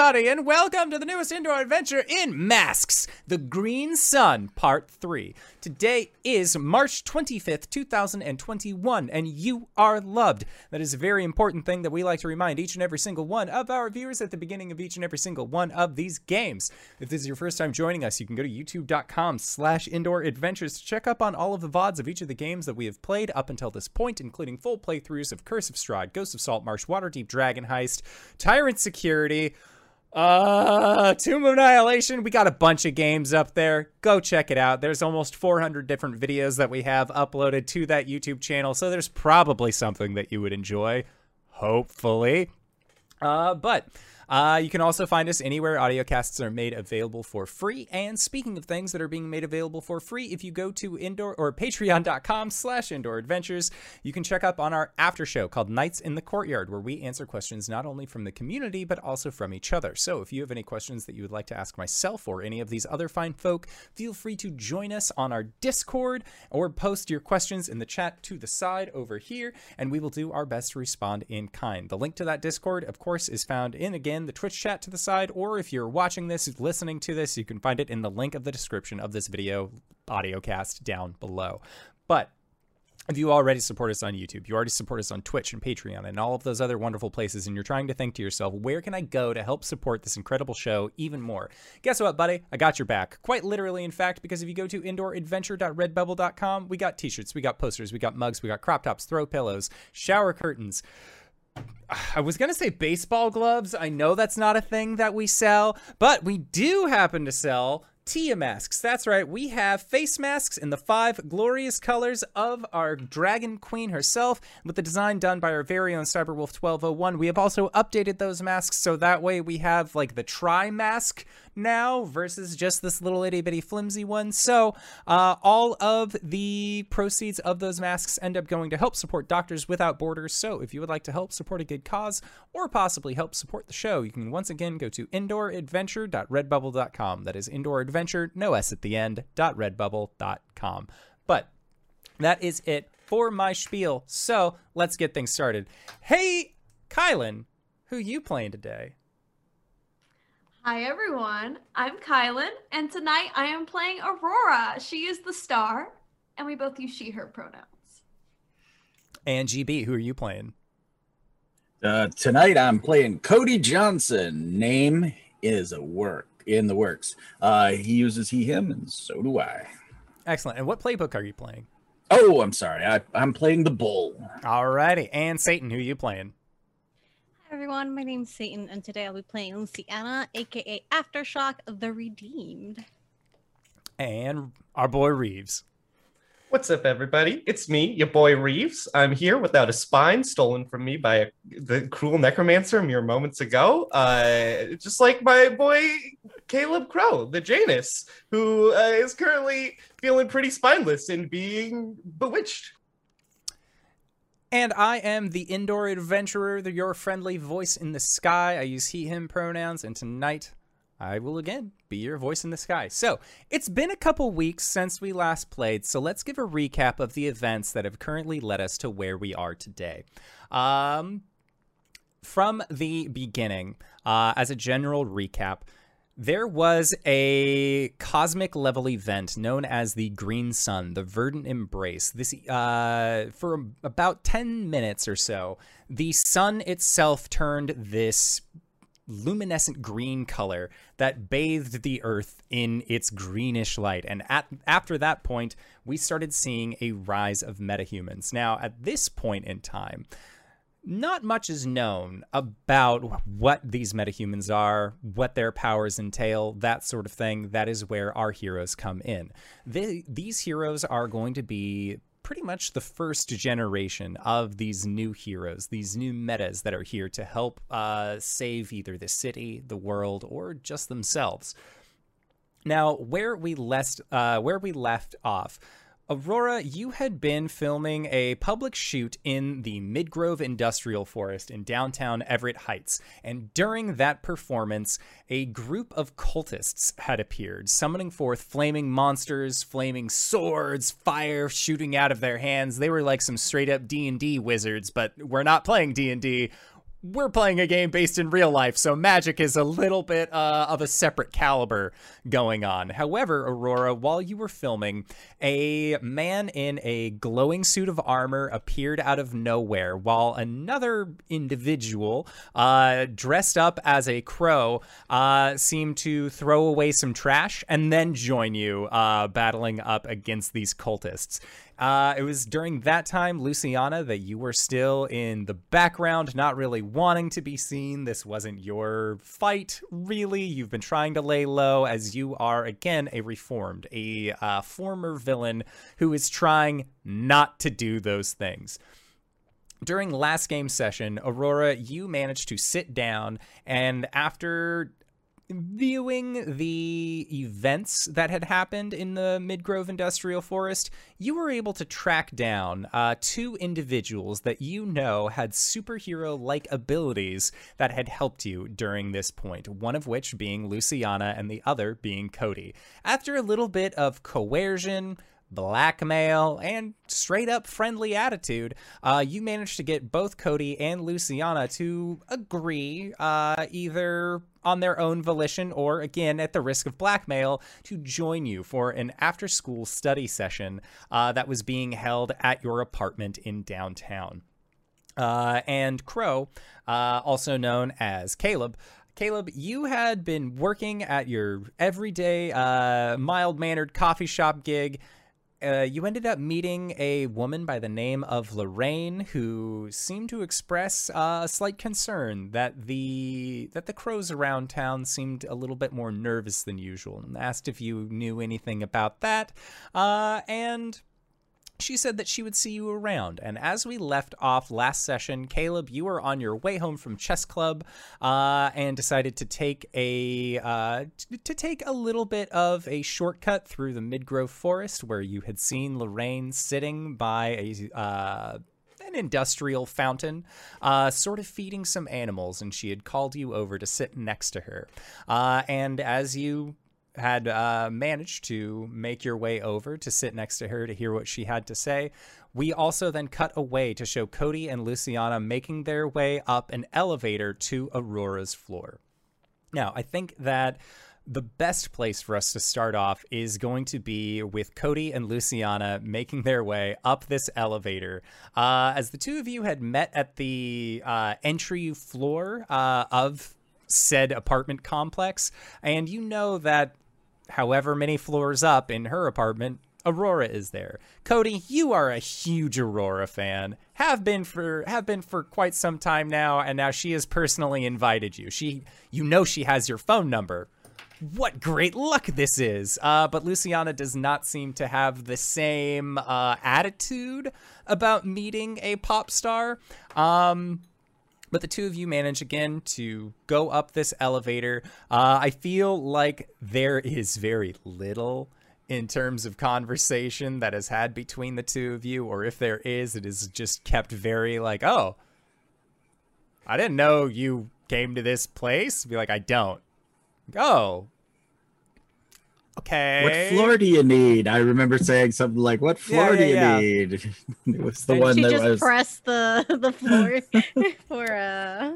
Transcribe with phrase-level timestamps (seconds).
[0.00, 5.34] everybody, and welcome to the newest indoor adventure in Masks, The Green Sun, Part 3.
[5.60, 10.46] Today is March 25th, 2021, and you are loved.
[10.70, 13.26] That is a very important thing that we like to remind each and every single
[13.26, 16.18] one of our viewers at the beginning of each and every single one of these
[16.18, 16.70] games.
[16.98, 20.22] If this is your first time joining us, you can go to youtube.com slash indoor
[20.22, 22.74] adventures to check up on all of the VODs of each of the games that
[22.74, 26.34] we have played up until this point, including full playthroughs of Curse of Strahd, Ghost
[26.34, 28.00] of Saltmarsh, Waterdeep Dragon Heist,
[28.38, 29.54] Tyrant Security,
[30.12, 32.22] uh, Tomb of Annihilation.
[32.22, 33.90] We got a bunch of games up there.
[34.00, 34.80] Go check it out.
[34.80, 39.08] There's almost 400 different videos that we have uploaded to that YouTube channel, so there's
[39.08, 41.04] probably something that you would enjoy.
[41.50, 42.50] Hopefully.
[43.22, 43.86] Uh, but
[44.30, 47.88] uh, you can also find us anywhere audiocasts are made available for free.
[47.90, 50.96] And speaking of things that are being made available for free, if you go to
[50.96, 53.72] indoor or patreon.com slash indoor adventures,
[54.04, 57.02] you can check up on our after show called Nights in the Courtyard, where we
[57.02, 59.96] answer questions not only from the community, but also from each other.
[59.96, 62.60] So if you have any questions that you would like to ask myself or any
[62.60, 63.66] of these other fine folk,
[63.96, 68.22] feel free to join us on our Discord or post your questions in the chat
[68.22, 71.88] to the side over here, and we will do our best to respond in kind.
[71.88, 74.90] The link to that Discord, of course, is found in again the Twitch chat to
[74.90, 78.02] the side, or if you're watching this, listening to this, you can find it in
[78.02, 79.70] the link of the description of this video
[80.08, 81.60] audio cast down below.
[82.08, 82.30] But
[83.08, 86.06] if you already support us on YouTube, you already support us on Twitch and Patreon
[86.06, 88.80] and all of those other wonderful places, and you're trying to think to yourself, where
[88.80, 91.50] can I go to help support this incredible show even more?
[91.82, 92.42] Guess what, buddy?
[92.52, 93.20] I got your back.
[93.22, 97.40] Quite literally, in fact, because if you go to indooradventure.redbubble.com, we got t shirts, we
[97.40, 100.82] got posters, we got mugs, we got crop tops, throw pillows, shower curtains.
[102.14, 103.74] I was going to say baseball gloves.
[103.74, 107.84] I know that's not a thing that we sell, but we do happen to sell
[108.10, 108.80] Tiamat masks.
[108.80, 109.28] That's right.
[109.28, 114.74] We have face masks in the five glorious colors of our Dragon Queen herself, with
[114.74, 117.18] the design done by our very own Cyberwolf 1201.
[117.18, 121.24] We have also updated those masks so that way we have like the tri mask
[121.54, 124.32] now versus just this little itty bitty flimsy one.
[124.32, 124.74] So,
[125.06, 129.68] uh, all of the proceeds of those masks end up going to help support Doctors
[129.68, 130.32] Without Borders.
[130.32, 132.20] So, if you would like to help support a good cause
[132.52, 137.24] or possibly help support the show, you can once again go to indooradventure.redbubble.com.
[137.24, 140.88] That is indoor adventure, no S at the end, .redbubble.com.
[141.26, 141.48] But
[142.18, 144.04] that is it for my spiel.
[144.06, 145.66] So, let's get things started.
[146.00, 146.54] Hey,
[146.88, 147.44] Kylan,
[147.86, 148.94] who you playing today?
[150.62, 154.78] Hi everyone, I'm Kylan, and tonight I am playing Aurora.
[154.78, 155.92] She is the star,
[156.36, 157.64] and we both use she, her pronouns.
[159.26, 160.52] And GB, who are you playing?
[161.82, 164.58] Uh, tonight I'm playing Cody Johnson.
[164.58, 167.16] Name is a work in the works.
[167.40, 169.66] Uh, he uses he, him, and so do I.
[170.26, 170.58] Excellent.
[170.58, 171.66] And what playbook are you playing?
[172.10, 172.84] Oh, I'm sorry.
[172.84, 174.14] I, I'm playing the bull.
[174.42, 175.08] Alrighty.
[175.12, 176.34] And Satan, who are you playing?
[177.48, 182.84] Hi everyone, my name's Satan, and today I'll be playing Luciana, aka Aftershock the Redeemed.
[183.98, 185.64] And our boy Reeves.
[186.50, 187.42] What's up, everybody?
[187.46, 188.88] It's me, your boy Reeves.
[188.94, 191.26] I'm here without a spine, stolen from me by a,
[191.58, 193.84] the cruel necromancer mere moments ago.
[193.92, 195.96] Uh, just like my boy
[196.50, 202.72] Caleb Crow, the Janus, who uh, is currently feeling pretty spineless and being bewitched.
[204.50, 208.58] And I am the indoor adventurer, the your friendly voice in the sky.
[208.58, 210.50] I use he, him pronouns, and tonight
[210.98, 212.88] I will again be your voice in the sky.
[212.88, 216.98] So, it's been a couple weeks since we last played, so let's give a recap
[216.98, 220.02] of the events that have currently led us to where we are today.
[220.50, 221.22] Um,
[222.24, 225.58] from the beginning, uh, as a general recap,
[226.20, 232.10] there was a cosmic level event known as the Green Sun, the Verdant Embrace.
[232.10, 235.56] This, uh, for about 10 minutes or so,
[235.88, 238.42] the sun itself turned this
[239.08, 244.04] luminescent green color that bathed the earth in its greenish light.
[244.06, 245.56] And at, after that point,
[245.86, 248.30] we started seeing a rise of metahumans.
[248.30, 250.04] Now, at this point in time,
[250.84, 257.06] not much is known about what these metahumans are, what their powers entail, that sort
[257.06, 257.50] of thing.
[257.50, 259.30] That is where our heroes come in.
[259.66, 265.12] They, these heroes are going to be pretty much the first generation of these new
[265.12, 269.76] heroes, these new metas that are here to help uh, save either the city, the
[269.76, 271.54] world, or just themselves.
[272.64, 275.58] Now, where we left, uh, where we left off
[276.12, 282.24] Aurora, you had been filming a public shoot in the Midgrove Industrial Forest in downtown
[282.26, 283.00] Everett Heights.
[283.22, 284.98] And during that performance,
[285.28, 292.10] a group of cultists had appeared, summoning forth flaming monsters, flaming swords, fire shooting out
[292.10, 292.78] of their hands.
[292.78, 296.50] They were like some straight up D&D wizards, but we're not playing D&D.
[297.02, 300.66] We're playing a game based in real life, so magic is a little bit uh,
[300.68, 301.92] of a separate caliber
[302.28, 302.90] going on.
[302.90, 305.06] However, Aurora, while you were filming,
[305.40, 312.26] a man in a glowing suit of armor appeared out of nowhere, while another individual
[312.54, 318.12] uh, dressed up as a crow uh, seemed to throw away some trash and then
[318.12, 321.40] join you, uh, battling up against these cultists.
[321.80, 326.54] Uh, it was during that time, Luciana, that you were still in the background, not
[326.54, 328.04] really wanting to be seen.
[328.04, 330.42] This wasn't your fight, really.
[330.42, 335.14] You've been trying to lay low as you are, again, a reformed, a uh, former
[335.14, 335.64] villain
[335.96, 338.78] who is trying not to do those things.
[339.82, 344.92] During last game session, Aurora, you managed to sit down, and after
[345.50, 351.84] viewing the events that had happened in the Midgrove Industrial Forest, you were able to
[351.84, 358.44] track down uh, two individuals that you know had superhero like abilities that had helped
[358.44, 362.74] you during this point, one of which being Luciana and the other being Cody.
[363.04, 365.18] After a little bit of coercion,
[365.50, 371.68] blackmail, and straight up friendly attitude, uh, you managed to get both Cody and Luciana
[371.68, 377.62] to agree, uh, either on their own volition or, again, at the risk of blackmail,
[377.84, 380.80] to join you for an after school study session
[381.10, 384.42] uh, that was being held at your apartment in downtown.
[385.16, 386.48] Uh, and Crow,
[386.86, 388.76] uh, also known as Caleb,
[389.16, 395.00] Caleb, you had been working at your everyday, uh, mild mannered coffee shop gig.
[395.62, 400.40] Uh, you ended up meeting a woman by the name of Lorraine, who seemed to
[400.40, 405.76] express uh, a slight concern that the that the crows around town seemed a little
[405.76, 409.52] bit more nervous than usual, and asked if you knew anything about that.
[409.94, 411.02] Uh, and
[411.80, 413.40] she said that she would see you around.
[413.42, 417.16] And as we left off last session, Caleb, you were on your way home from
[417.16, 417.84] chess club
[418.20, 423.02] uh, and decided to take a uh, t- to take a little bit of a
[423.02, 427.90] shortcut through the Midgrove Forest, where you had seen Lorraine sitting by a.
[427.98, 428.58] Uh,
[429.06, 430.44] an industrial fountain,
[430.82, 434.52] uh, sort of feeding some animals, and she had called you over to sit next
[434.52, 434.86] to her.
[435.26, 436.76] Uh, and as you
[437.16, 441.12] had uh, managed to make your way over to sit next to her to hear
[441.12, 442.10] what she had to say.
[442.54, 446.86] We also then cut away to show Cody and Luciana making their way up an
[446.92, 449.00] elevator to Aurora's floor.
[449.72, 450.78] Now, I think that
[451.26, 455.26] the best place for us to start off is going to be with Cody and
[455.26, 458.22] Luciana making their way up this elevator.
[458.56, 463.54] Uh, as the two of you had met at the uh, entry floor uh, of
[463.86, 465.52] said apartment complex,
[465.82, 466.96] and you know that
[467.50, 470.98] however many floors up in her apartment, Aurora is there.
[471.24, 473.76] Cody, you are a huge Aurora fan.
[473.94, 477.84] Have been for have been for quite some time now, and now she has personally
[477.84, 478.50] invited you.
[478.50, 480.68] She you know she has your phone number.
[481.34, 482.98] What great luck this is.
[483.02, 487.52] Uh, but Luciana does not seem to have the same uh, attitude
[487.86, 489.78] about meeting a pop star.
[490.16, 490.80] Um,
[491.50, 494.82] but the two of you manage again to go up this elevator.
[495.10, 498.48] Uh, I feel like there is very little
[498.88, 502.78] in terms of conversation that has had between the two of you, or if there
[502.78, 505.16] is, it is just kept very like, oh,
[506.66, 509.04] I didn't know you came to this place.
[509.04, 509.80] Be like, I don't.
[510.56, 511.06] Oh,
[512.80, 513.22] okay.
[513.50, 514.48] What floor do you need?
[514.48, 516.80] I remember saying something like, "What floor do you yeah, yeah.
[516.80, 517.12] need?"
[517.66, 518.80] it was the And one she that just was.
[518.80, 520.40] pressed the the floor
[521.08, 521.92] for uh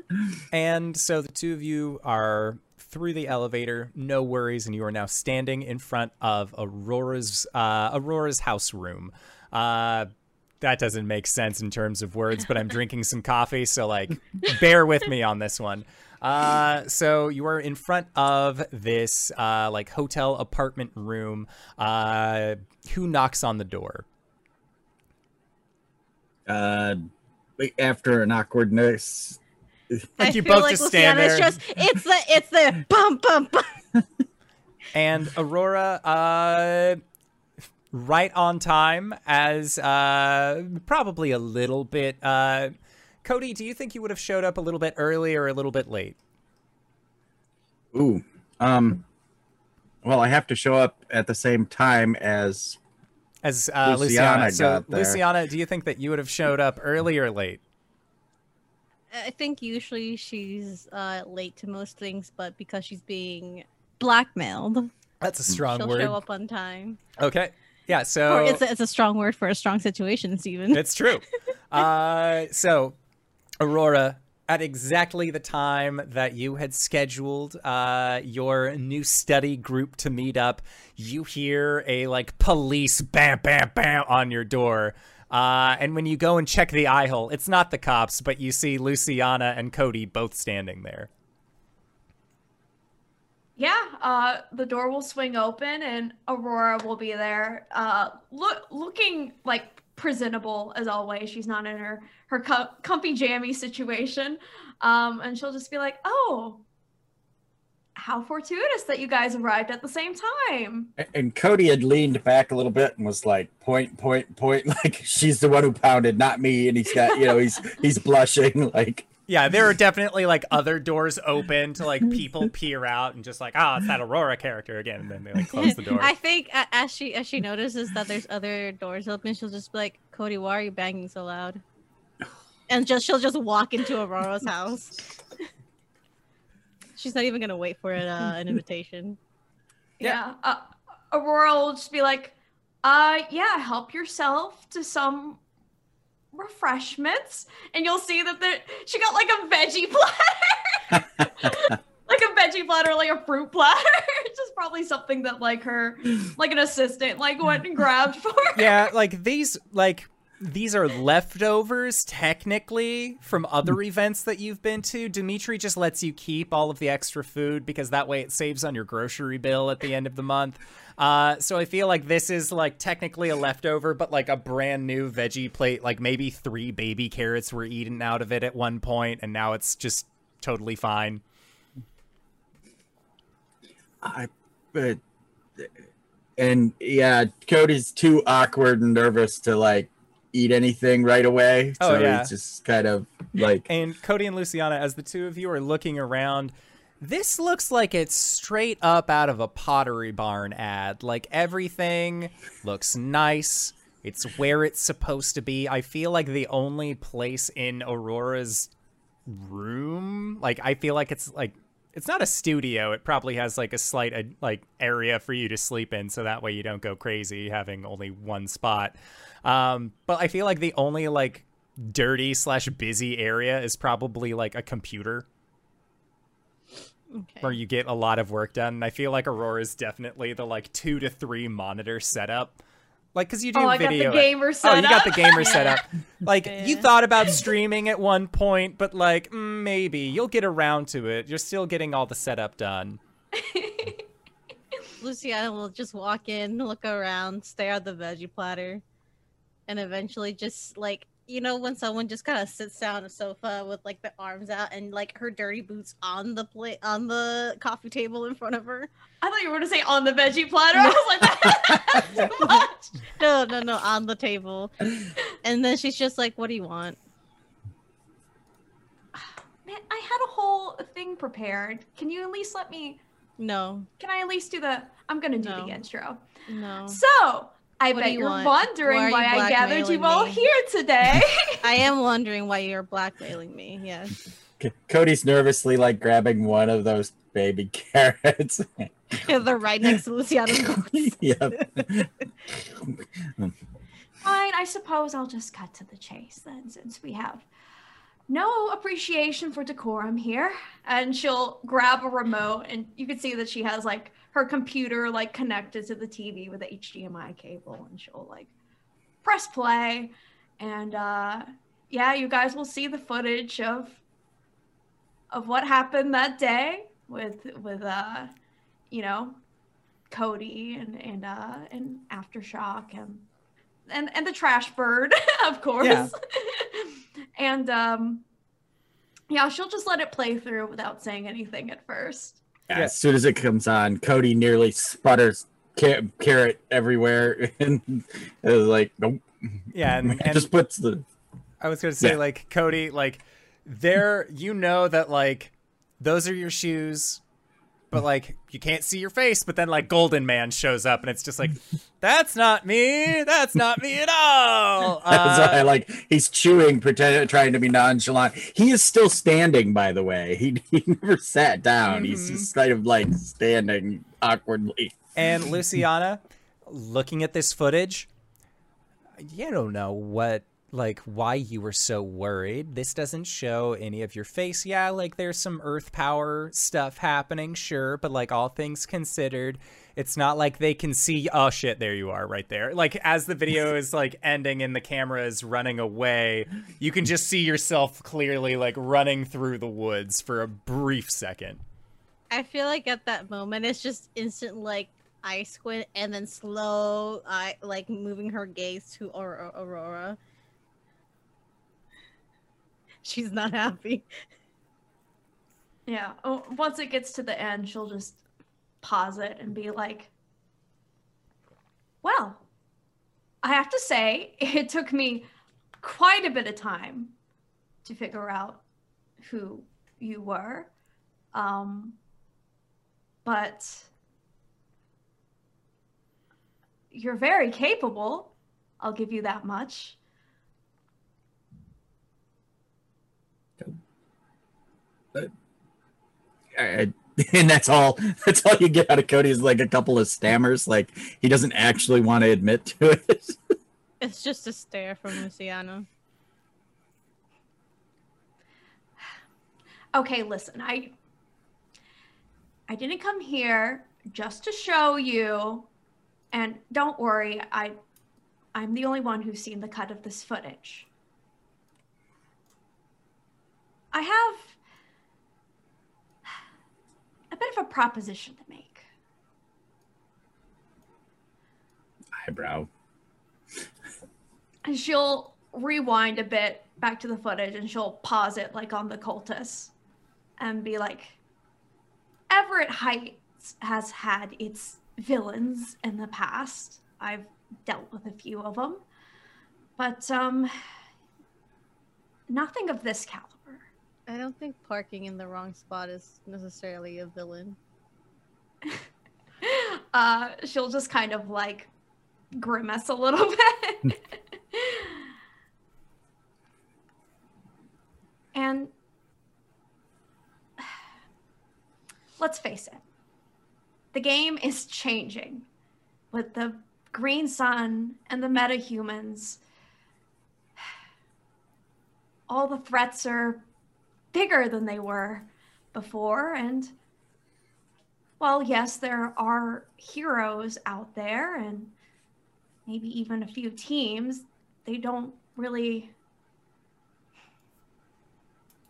[0.53, 4.93] And so the two of you are through the elevator, no worries, and you are
[4.93, 9.11] now standing in front of Aurora's uh, Aurora's house room.
[9.53, 10.07] Uh,
[10.61, 14.11] that doesn't make sense in terms of words, but I'm drinking some coffee, so like,
[14.61, 15.85] bear with me on this one.
[16.25, 21.47] Uh, so you are in front of this uh, like hotel apartment room.
[21.76, 22.54] Uh,
[22.95, 24.07] who knocks on the door?
[26.49, 26.95] Uh,
[27.78, 29.38] after an awkwardness,
[29.90, 31.38] Like I you feel both like just stand there.
[31.38, 34.04] just it's the it's the bum bum bum.
[34.95, 36.97] and Aurora, uh,
[37.93, 42.16] right on time as uh, probably a little bit.
[42.23, 42.71] Uh,
[43.25, 45.52] Cody, do you think you would have showed up a little bit early or a
[45.52, 46.16] little bit late?
[47.97, 48.23] ooh,
[48.61, 49.04] um,
[50.04, 52.78] well, I have to show up at the same time as
[53.43, 54.99] As uh, Luciana, Luciana so there.
[55.00, 57.61] Luciana, do you think that you would have showed up early or late?
[59.14, 63.62] I think usually she's uh late to most things, but because she's being
[64.00, 64.90] blackmailed,
[65.21, 66.02] That's a strong she'll word.
[66.02, 66.99] show up on time.
[67.21, 67.50] Okay,
[67.87, 68.02] yeah.
[68.02, 70.76] So Or it's a, it's a strong word for a strong situation, Steven.
[70.76, 71.21] It's true.
[71.73, 72.95] uh, so,
[73.61, 74.18] Aurora,
[74.49, 80.37] at exactly the time that you had scheduled uh, your new study group to meet
[80.37, 80.61] up,
[80.96, 84.94] you hear a like police bam bam bam on your door.
[85.30, 88.40] Uh, and when you go and check the eye hole, it's not the cops, but
[88.40, 91.08] you see Luciana and Cody both standing there.
[93.56, 99.32] Yeah, uh, the door will swing open and Aurora will be there, uh, look looking
[99.44, 101.31] like presentable as always.
[101.31, 104.39] She's not in her her com- comfy jammy situation,
[104.81, 106.61] um, and she'll just be like, "Oh,
[107.95, 110.15] how fortuitous that you guys arrived at the same
[110.49, 114.67] time." And Cody had leaned back a little bit and was like, point, point, point,
[114.85, 116.69] like she's the one who pounded, not me.
[116.69, 120.78] And he's got, you know, he's he's blushing like Yeah, there are definitely like other
[120.78, 124.78] doors open to like people peer out and just like, oh, it's that Aurora character
[124.78, 125.99] again, and then they like close the door.
[126.00, 129.73] I think uh, as she as she notices that there's other doors open, she'll just
[129.73, 131.61] be like, "Cody, why are you banging so loud?"
[132.71, 134.97] And just she'll just walk into Aurora's house.
[136.97, 139.19] She's not even gonna wait for it, uh, an invitation.
[139.99, 140.35] Yeah.
[140.43, 140.57] Uh,
[141.12, 142.35] Aurora will just be like,
[142.83, 145.38] uh, yeah, help yourself to some
[146.37, 147.47] refreshments.
[147.73, 149.91] And you'll see that there, she got like a veggie
[150.91, 151.83] platter.
[152.09, 153.88] like a veggie platter, like a fruit platter.
[154.37, 155.99] just probably something that like her,
[156.37, 158.61] like an assistant, like went and grabbed for her.
[158.61, 160.09] yeah, like these like
[160.41, 163.87] these are leftovers technically from other mm.
[163.87, 165.09] events that you've been to.
[165.09, 168.64] Dimitri just lets you keep all of the extra food because that way it saves
[168.64, 170.59] on your grocery bill at the end of the month.
[170.97, 174.87] Uh, so I feel like this is like technically a leftover, but like a brand
[174.87, 175.83] new veggie plate.
[175.83, 179.55] Like maybe three baby carrots were eaten out of it at one point, and now
[179.55, 180.07] it's just
[180.41, 181.21] totally fine.
[184.03, 184.29] I,
[184.73, 184.99] but,
[186.39, 189.89] and yeah, Cody's too awkward and nervous to like
[190.33, 191.75] eat anything right away.
[191.81, 192.19] Oh, so yeah.
[192.19, 195.61] he's just kind of like, And Cody and Luciana, as the two of you are
[195.61, 196.53] looking around,
[197.08, 201.02] this looks like it's straight up out of a Pottery Barn ad.
[201.02, 202.30] Like everything
[202.64, 203.73] looks nice.
[204.02, 205.68] It's where it's supposed to be.
[205.68, 208.70] I feel like the only place in Aurora's
[209.26, 211.54] room, like I feel like it's like
[211.92, 212.92] it's not a studio.
[212.92, 216.25] It probably has like a slight uh, like area for you to sleep in, so
[216.25, 218.96] that way you don't go crazy having only one spot.
[219.44, 221.44] Um, but I feel like the only like
[221.92, 225.26] dirty slash busy area is probably like a computer
[227.14, 227.40] Okay.
[227.40, 228.75] where you get a lot of work done.
[228.75, 232.61] And I feel like Aurora is definitely the like two to three monitor setup.
[233.14, 234.11] Like, cause you do Oh, I got video.
[234.11, 235.78] the gamer oh, you got the gamer setup.
[236.21, 240.88] Like, you thought about streaming at one point, but like, mm, maybe you'll get around
[240.88, 241.28] to it.
[241.28, 242.99] You're still getting all the setup done.
[245.02, 248.80] Luciana will just walk in, look around, stare at the veggie platter,
[249.68, 253.09] and eventually just like you know when someone just kind of sits down on a
[253.09, 257.07] sofa with like the arms out and like her dirty boots on the plate on
[257.07, 258.88] the coffee table in front of her.
[259.23, 260.78] I thought you were going to say on the veggie platter.
[260.78, 263.02] I was like, that's too much.
[263.21, 264.71] No, no, no, on the table.
[265.45, 266.99] And then she's just like, "What do you want?"
[269.66, 271.85] Man, I had a whole thing prepared.
[271.97, 273.00] Can you at least let me?
[273.38, 274.83] No, Can I at least do the?
[275.09, 275.66] I'm gonna do No.
[275.66, 276.16] the intro.
[276.49, 276.87] no.
[276.87, 277.49] So
[277.81, 278.47] I What bet you you're want?
[278.47, 280.31] wondering Why are why, I gathered you all me?
[280.31, 281.21] here today.
[281.64, 283.81] I am wondering why you're blackmailing me.
[283.83, 284.28] Yes.
[284.62, 288.61] C- Cody's nervously like grabbing one of those baby carrots.
[289.26, 291.16] They're right next to Luciana's boots.
[291.21, 291.52] yep.
[294.12, 297.45] Fine, I suppose I'll just cut to the chase then, since we have
[298.28, 300.52] no appreciation for decorum here.
[300.87, 305.09] And she'll grab a remote, and you can see that she has like her computer
[305.11, 308.49] like connected to the TV with the HDMI cable, and she'll like
[309.23, 310.11] press play,
[310.59, 311.43] and uh,
[311.88, 313.88] yeah, you guys will see the footage of
[315.31, 318.26] of what happened that day with with uh,
[318.91, 319.33] you know,
[320.11, 323.17] Cody and and uh, and aftershock and
[323.88, 325.14] and and the trash bird,
[325.47, 325.87] of course.
[325.87, 326.09] Yeah.
[327.38, 328.25] and um
[329.29, 332.41] yeah, she'll just let it play through without saying anything at first.
[332.71, 332.80] Yeah.
[332.80, 335.47] As soon as it comes on, Cody nearly sputters
[335.78, 338.04] ca- carrot everywhere, and
[338.42, 339.21] it was like, nope.
[339.75, 341.02] Yeah, and, and just puts the
[341.61, 342.16] I was gonna say Yeah.
[342.16, 343.18] like Cody, like
[343.66, 345.52] there, you know that like
[346.00, 347.21] those are your shoes,
[347.95, 349.43] but like you can't see your face.
[349.43, 351.53] But then like Golden Man shows up, and it's just like,
[352.01, 353.23] that's not me.
[353.25, 355.01] That's not me at all.
[355.05, 358.35] Uh, why, like he's chewing, pretending, trying to be nonchalant.
[358.35, 360.35] He is still standing, by the way.
[360.37, 362.05] He, he never sat down.
[362.05, 362.33] He's Mhm.
[362.35, 364.93] just kind of like standing awkwardly.
[365.17, 366.21] and Luciana,
[366.67, 368.09] looking at this footage,
[369.33, 370.43] you don't know what
[370.75, 372.75] like why you were so worried.
[372.75, 374.66] This doesn't show any of your face.
[374.66, 379.59] Yeah, like there's some earth power stuff happening, sure, but like all things considered,
[379.95, 382.75] it's not like they can see oh shit, there you are right there.
[382.75, 386.47] Like as the video is like ending and the camera is running away,
[386.81, 391.61] you can just see yourself clearly like running through the woods for a brief second.
[392.33, 394.88] I feel like at that moment it's just instant like
[395.23, 400.19] eye squint and then slow eye like moving her gaze to Aurora.
[403.04, 404.02] She's not happy.
[405.87, 406.12] Yeah.
[406.25, 408.14] Oh, once it gets to the end, she'll just
[408.80, 410.11] pause it and be like,
[412.02, 412.38] "Well,
[413.42, 415.26] I have to say, it took me
[415.82, 417.08] quite a bit of time
[417.84, 418.62] to figure out
[419.30, 419.62] who
[419.99, 420.66] you were.
[421.34, 421.92] Um,
[423.25, 423.66] but
[426.90, 428.32] you're very capable.
[428.80, 429.99] I'll give you that much.
[435.16, 436.92] I-
[437.33, 440.09] and that's all that's all you get out of cody is like a couple of
[440.09, 440.90] stammers like
[441.21, 443.30] he doesn't actually want to admit to it
[444.00, 445.87] It's just a stare from Luciana.
[449.94, 450.90] Okay, listen, I
[452.68, 455.64] I didn't come here just to show you
[456.33, 457.73] and don't worry, I
[458.54, 460.87] I'm the only one who's seen the cut of this footage.
[463.92, 464.53] I have
[467.35, 468.81] a bit of a proposition to make.
[472.26, 472.67] eyebrow
[474.64, 478.88] And she'll rewind a bit back to the footage and she'll pause it like on
[478.88, 479.71] the cultists
[480.38, 481.12] and be like,
[482.31, 486.81] Everett Heights has had its villains in the past.
[487.00, 487.26] I've
[487.67, 488.76] dealt with a few of them.
[489.76, 490.49] But um
[492.29, 493.34] nothing of this caliber.
[494.06, 497.56] I don't think parking in the wrong spot is necessarily a villain.
[499.94, 501.69] uh she'll just kind of like
[502.40, 503.34] grimace a little
[503.82, 504.00] bit.
[508.34, 508.69] and
[512.21, 512.78] let's face it.
[513.95, 515.43] The game is changing
[516.12, 516.54] with the
[516.93, 519.38] green sun and the metahumans.
[522.28, 523.43] All the threats are
[524.15, 525.21] bigger than they were
[525.75, 526.71] before and
[528.25, 531.67] well, yes, there are heroes out there and
[532.67, 534.23] maybe even a few teams.
[534.65, 535.91] They don't really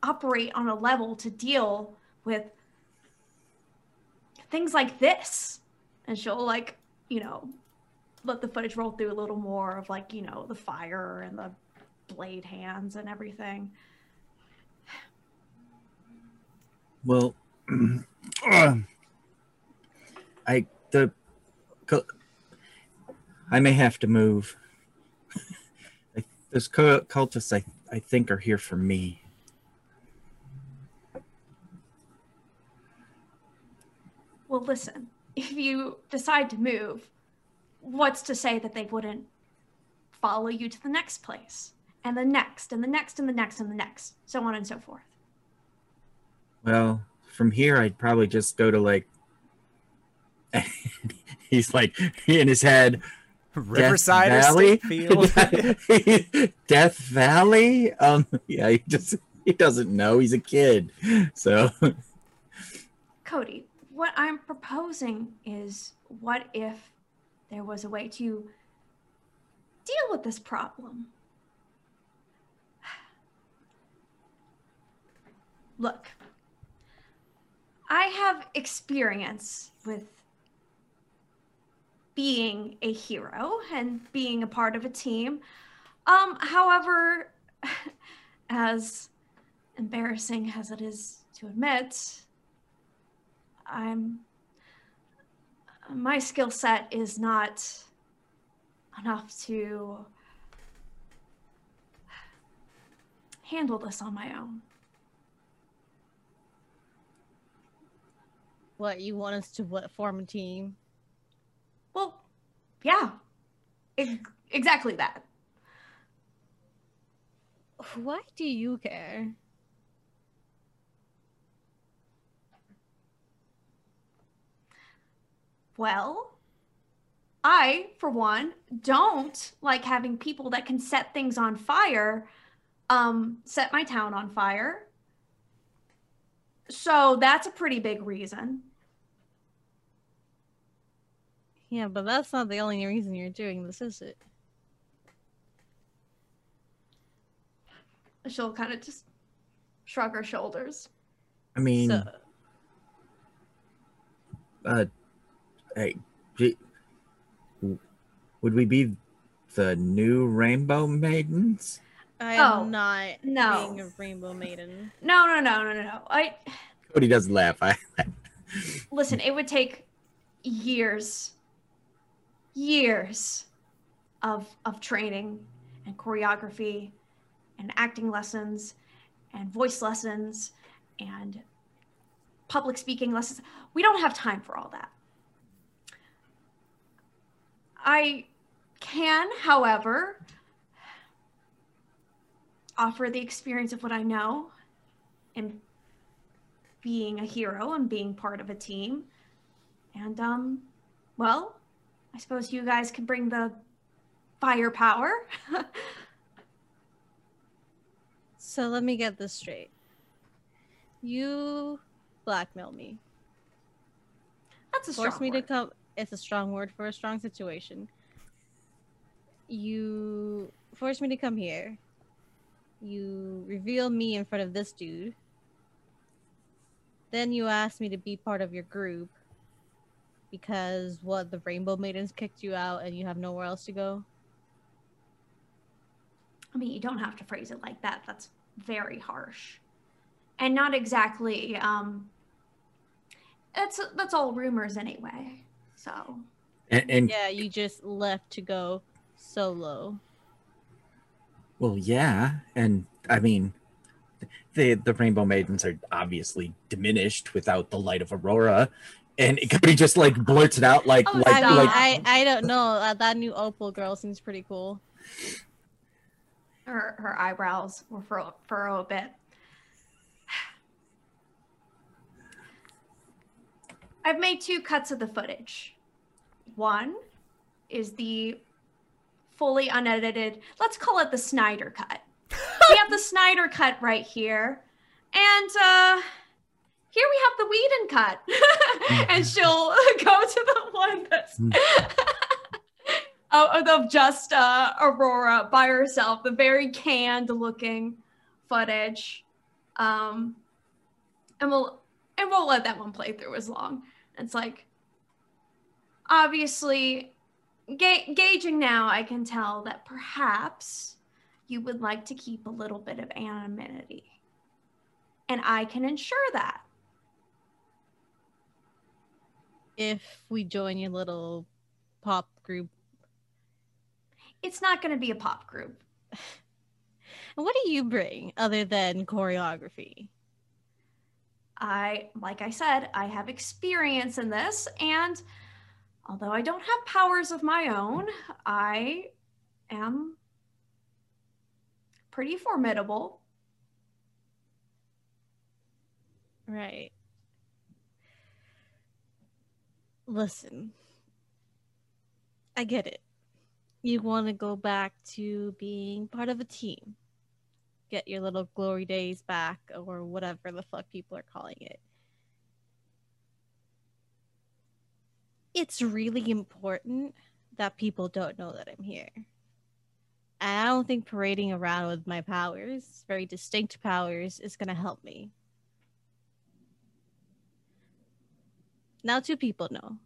[0.03, 2.45] operate on a level to deal with
[4.51, 5.61] things like this.
[6.09, 6.77] And she'll, like,
[7.09, 7.49] you know,
[8.25, 11.39] let the footage roll through a little more of, like, you know, the fire and
[11.39, 11.51] the
[12.09, 13.71] blade hands and everything.
[17.05, 17.35] Well
[20.47, 21.11] i the
[23.51, 24.57] i may have to move.
[26.51, 29.23] Those cultists I, I think are here for me.
[34.49, 37.09] Well, listen, if you decide to move,
[37.81, 39.27] what's to say that they wouldn't
[40.11, 41.73] follow you to the next place?
[42.05, 44.67] And the next and the next and the next and the next, so on and
[44.67, 45.13] so forth?
[46.64, 49.07] Well, from here, I'd probably just go to like.
[51.50, 53.03] He's like in his head.
[53.55, 54.77] Riverside Death Valley.
[54.79, 55.33] Field.
[56.66, 57.92] Death Valley.
[57.94, 58.27] Um.
[58.46, 58.70] Yeah.
[58.70, 60.18] He just he doesn't know.
[60.18, 60.90] He's a kid.
[61.35, 61.70] So
[63.24, 66.90] Cody, what I'm proposing is what if
[67.50, 68.48] there was a way to
[69.85, 71.07] deal with this problem?
[75.79, 76.09] Look,
[77.95, 80.03] I have experience with
[82.17, 85.39] being a hero and being a part of a team.
[86.05, 87.31] Um, however,
[88.51, 89.11] as
[89.79, 92.23] embarrassing as it is to admit,
[93.65, 94.19] I'm
[95.89, 97.85] my skill set is not
[98.99, 100.05] enough to
[103.45, 104.63] handle this on my own.
[108.77, 110.77] What you want us to what form a team?
[111.95, 112.23] Well,
[112.83, 113.11] yeah.
[113.97, 114.19] Ex-
[114.51, 115.25] exactly that.
[117.97, 119.35] Why do you care?
[125.77, 126.35] Well,
[127.43, 132.27] I, for one, don't like having people that can set things on fire,
[132.89, 134.84] um, set my town on fire.
[136.68, 138.62] So that's a pretty big reason.
[141.70, 144.16] Yeah, but that's not the only reason you're doing this, is it?
[148.29, 149.05] She'll kind of just
[149.85, 150.88] shrug her shoulders.
[151.57, 152.03] I mean, So,
[154.64, 154.85] uh,
[155.77, 155.96] hey,
[156.38, 156.57] gee,
[158.40, 158.96] would we be
[159.55, 161.81] the new Rainbow Maidens?
[162.20, 163.68] I Oh, am not no.
[163.68, 164.92] being a rainbow maiden.
[165.03, 166.00] No, no, no, no, no, no.
[166.09, 166.35] I
[166.92, 167.59] Cody doesn't laugh.
[167.61, 167.77] I
[168.90, 169.87] listen, it would take
[170.42, 171.33] years,
[172.55, 173.46] years
[174.22, 175.44] of of training
[175.87, 176.92] and choreography
[177.59, 178.74] and acting lessons
[179.33, 180.53] and voice lessons
[181.00, 181.40] and
[182.48, 183.40] public speaking lessons.
[183.74, 184.90] We don't have time for all that.
[187.85, 188.27] I
[188.81, 190.20] can, however,
[192.77, 194.51] offer the experience of what I know
[195.37, 195.61] and
[196.83, 199.05] being a hero and being part of a team.
[199.95, 200.59] And um
[201.17, 201.57] well,
[202.15, 203.53] I suppose you guys can bring the
[204.41, 205.11] firepower.
[208.55, 209.71] So let me get this straight.
[211.03, 211.81] You
[212.25, 212.99] blackmail me.
[214.73, 215.73] That's a Force me to come.
[215.97, 217.89] It's a strong word for a strong situation.
[219.49, 221.77] You force me to come here.
[222.81, 225.15] You reveal me in front of this dude.
[227.11, 229.09] Then you ask me to be part of your group
[230.31, 234.05] because what the Rainbow Maidens kicked you out and you have nowhere else to go.
[236.55, 238.03] I mean, you don't have to phrase it like that.
[238.07, 239.59] That's very harsh.
[240.39, 242.11] And not exactly um
[243.55, 245.45] that's that's all rumors anyway.
[245.77, 246.19] So,
[246.71, 248.83] and, and Yeah, you just left to go
[249.17, 249.99] solo.
[251.59, 253.53] Well, yeah, and I mean,
[254.55, 258.69] the the Rainbow Maidens are obviously diminished without the light of Aurora,
[259.19, 262.25] and Cody just like blurts it out like Oh, like I mean, like I, I
[262.25, 262.79] don't know.
[262.81, 264.81] Uh, that new Opal girl seems pretty cool.
[266.67, 269.11] her her eyebrows were furrow, furrow a bit.
[274.05, 275.75] I've made two cuts of the footage.
[276.57, 276.95] One
[277.71, 278.38] is the
[279.37, 282.01] fully unedited, let's call it the Snyder cut.
[282.31, 284.61] we have the Snyder cut right here.
[285.12, 286.01] And uh
[286.90, 289.09] here we have the Whedon cut.
[289.11, 289.70] and she'll
[290.05, 291.40] go to the one that's
[293.33, 297.97] of, of just uh, Aurora by herself, the very canned looking
[298.49, 299.25] footage.
[299.77, 300.37] Um,
[301.40, 301.81] and we'll
[302.16, 303.83] and we'll let that one play through as long.
[304.16, 304.66] It's like
[306.09, 307.13] obviously
[307.77, 310.96] ga- gauging now, I can tell that perhaps
[311.46, 314.05] you would like to keep a little bit of anonymity,
[315.29, 316.61] and I can ensure that.
[319.77, 321.46] If we join your little
[322.03, 322.68] pop group,
[324.42, 325.83] It's not going to be a pop group.
[326.12, 326.20] and
[327.44, 330.09] what do you bring other than choreography?
[331.59, 335.20] I, like I said, I have experience in this, and
[336.07, 338.07] although I don't have powers of my own,
[338.45, 339.07] I
[339.71, 340.17] am
[342.11, 343.21] pretty formidable.
[346.47, 346.93] Right.
[350.07, 350.73] Listen,
[352.57, 353.01] I get it.
[353.83, 356.95] You want to go back to being part of a team,
[357.90, 361.81] get your little glory days back, or whatever the fuck people are calling it.
[365.55, 367.14] It's really important
[367.57, 369.09] that people don't know that I'm here.
[370.40, 374.75] And I don't think parading around with my powers, very distinct powers, is going to
[374.75, 375.31] help me.
[379.05, 379.97] Now, two people know.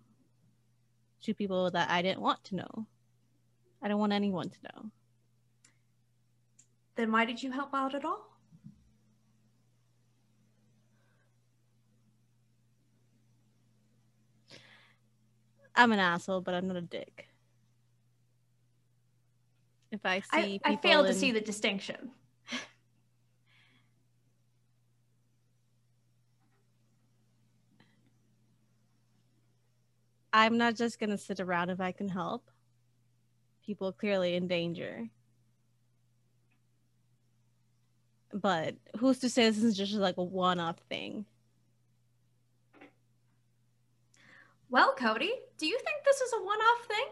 [1.22, 2.86] Two people that I didn't want to know.
[3.82, 4.90] I don't want anyone to know.
[6.96, 8.27] Then why did you help out at all?
[15.78, 17.28] I'm an asshole, but I'm not a dick.
[19.92, 22.10] If I see I, people I failed to see the distinction.
[30.32, 32.50] I'm not just gonna sit around if I can help.
[33.64, 35.06] People clearly in danger.
[38.32, 41.24] But who's to say this is just like a one-off thing?
[44.70, 47.06] Well, Cody, do you think this is a one-off thing?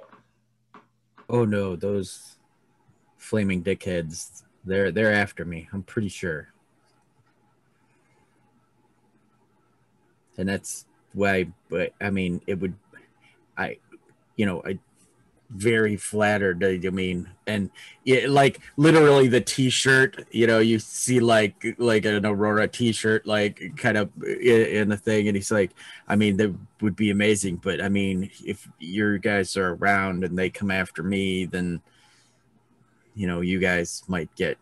[1.28, 2.36] Oh no, those
[3.16, 4.42] flaming dickheads.
[4.64, 5.68] They're they're after me.
[5.72, 6.48] I'm pretty sure.
[10.38, 12.74] And that's why but I mean it would
[13.56, 13.78] I
[14.36, 14.78] you know, I
[15.50, 16.62] very flattered.
[16.62, 17.70] Uh, I mean, and
[18.04, 20.26] yeah, like literally the T-shirt.
[20.30, 24.96] You know, you see like like an Aurora T-shirt, like kind of in, in the
[24.96, 25.72] thing, and he's like,
[26.08, 27.56] I mean, that would be amazing.
[27.56, 31.80] But I mean, if your guys are around and they come after me, then
[33.14, 34.58] you know, you guys might get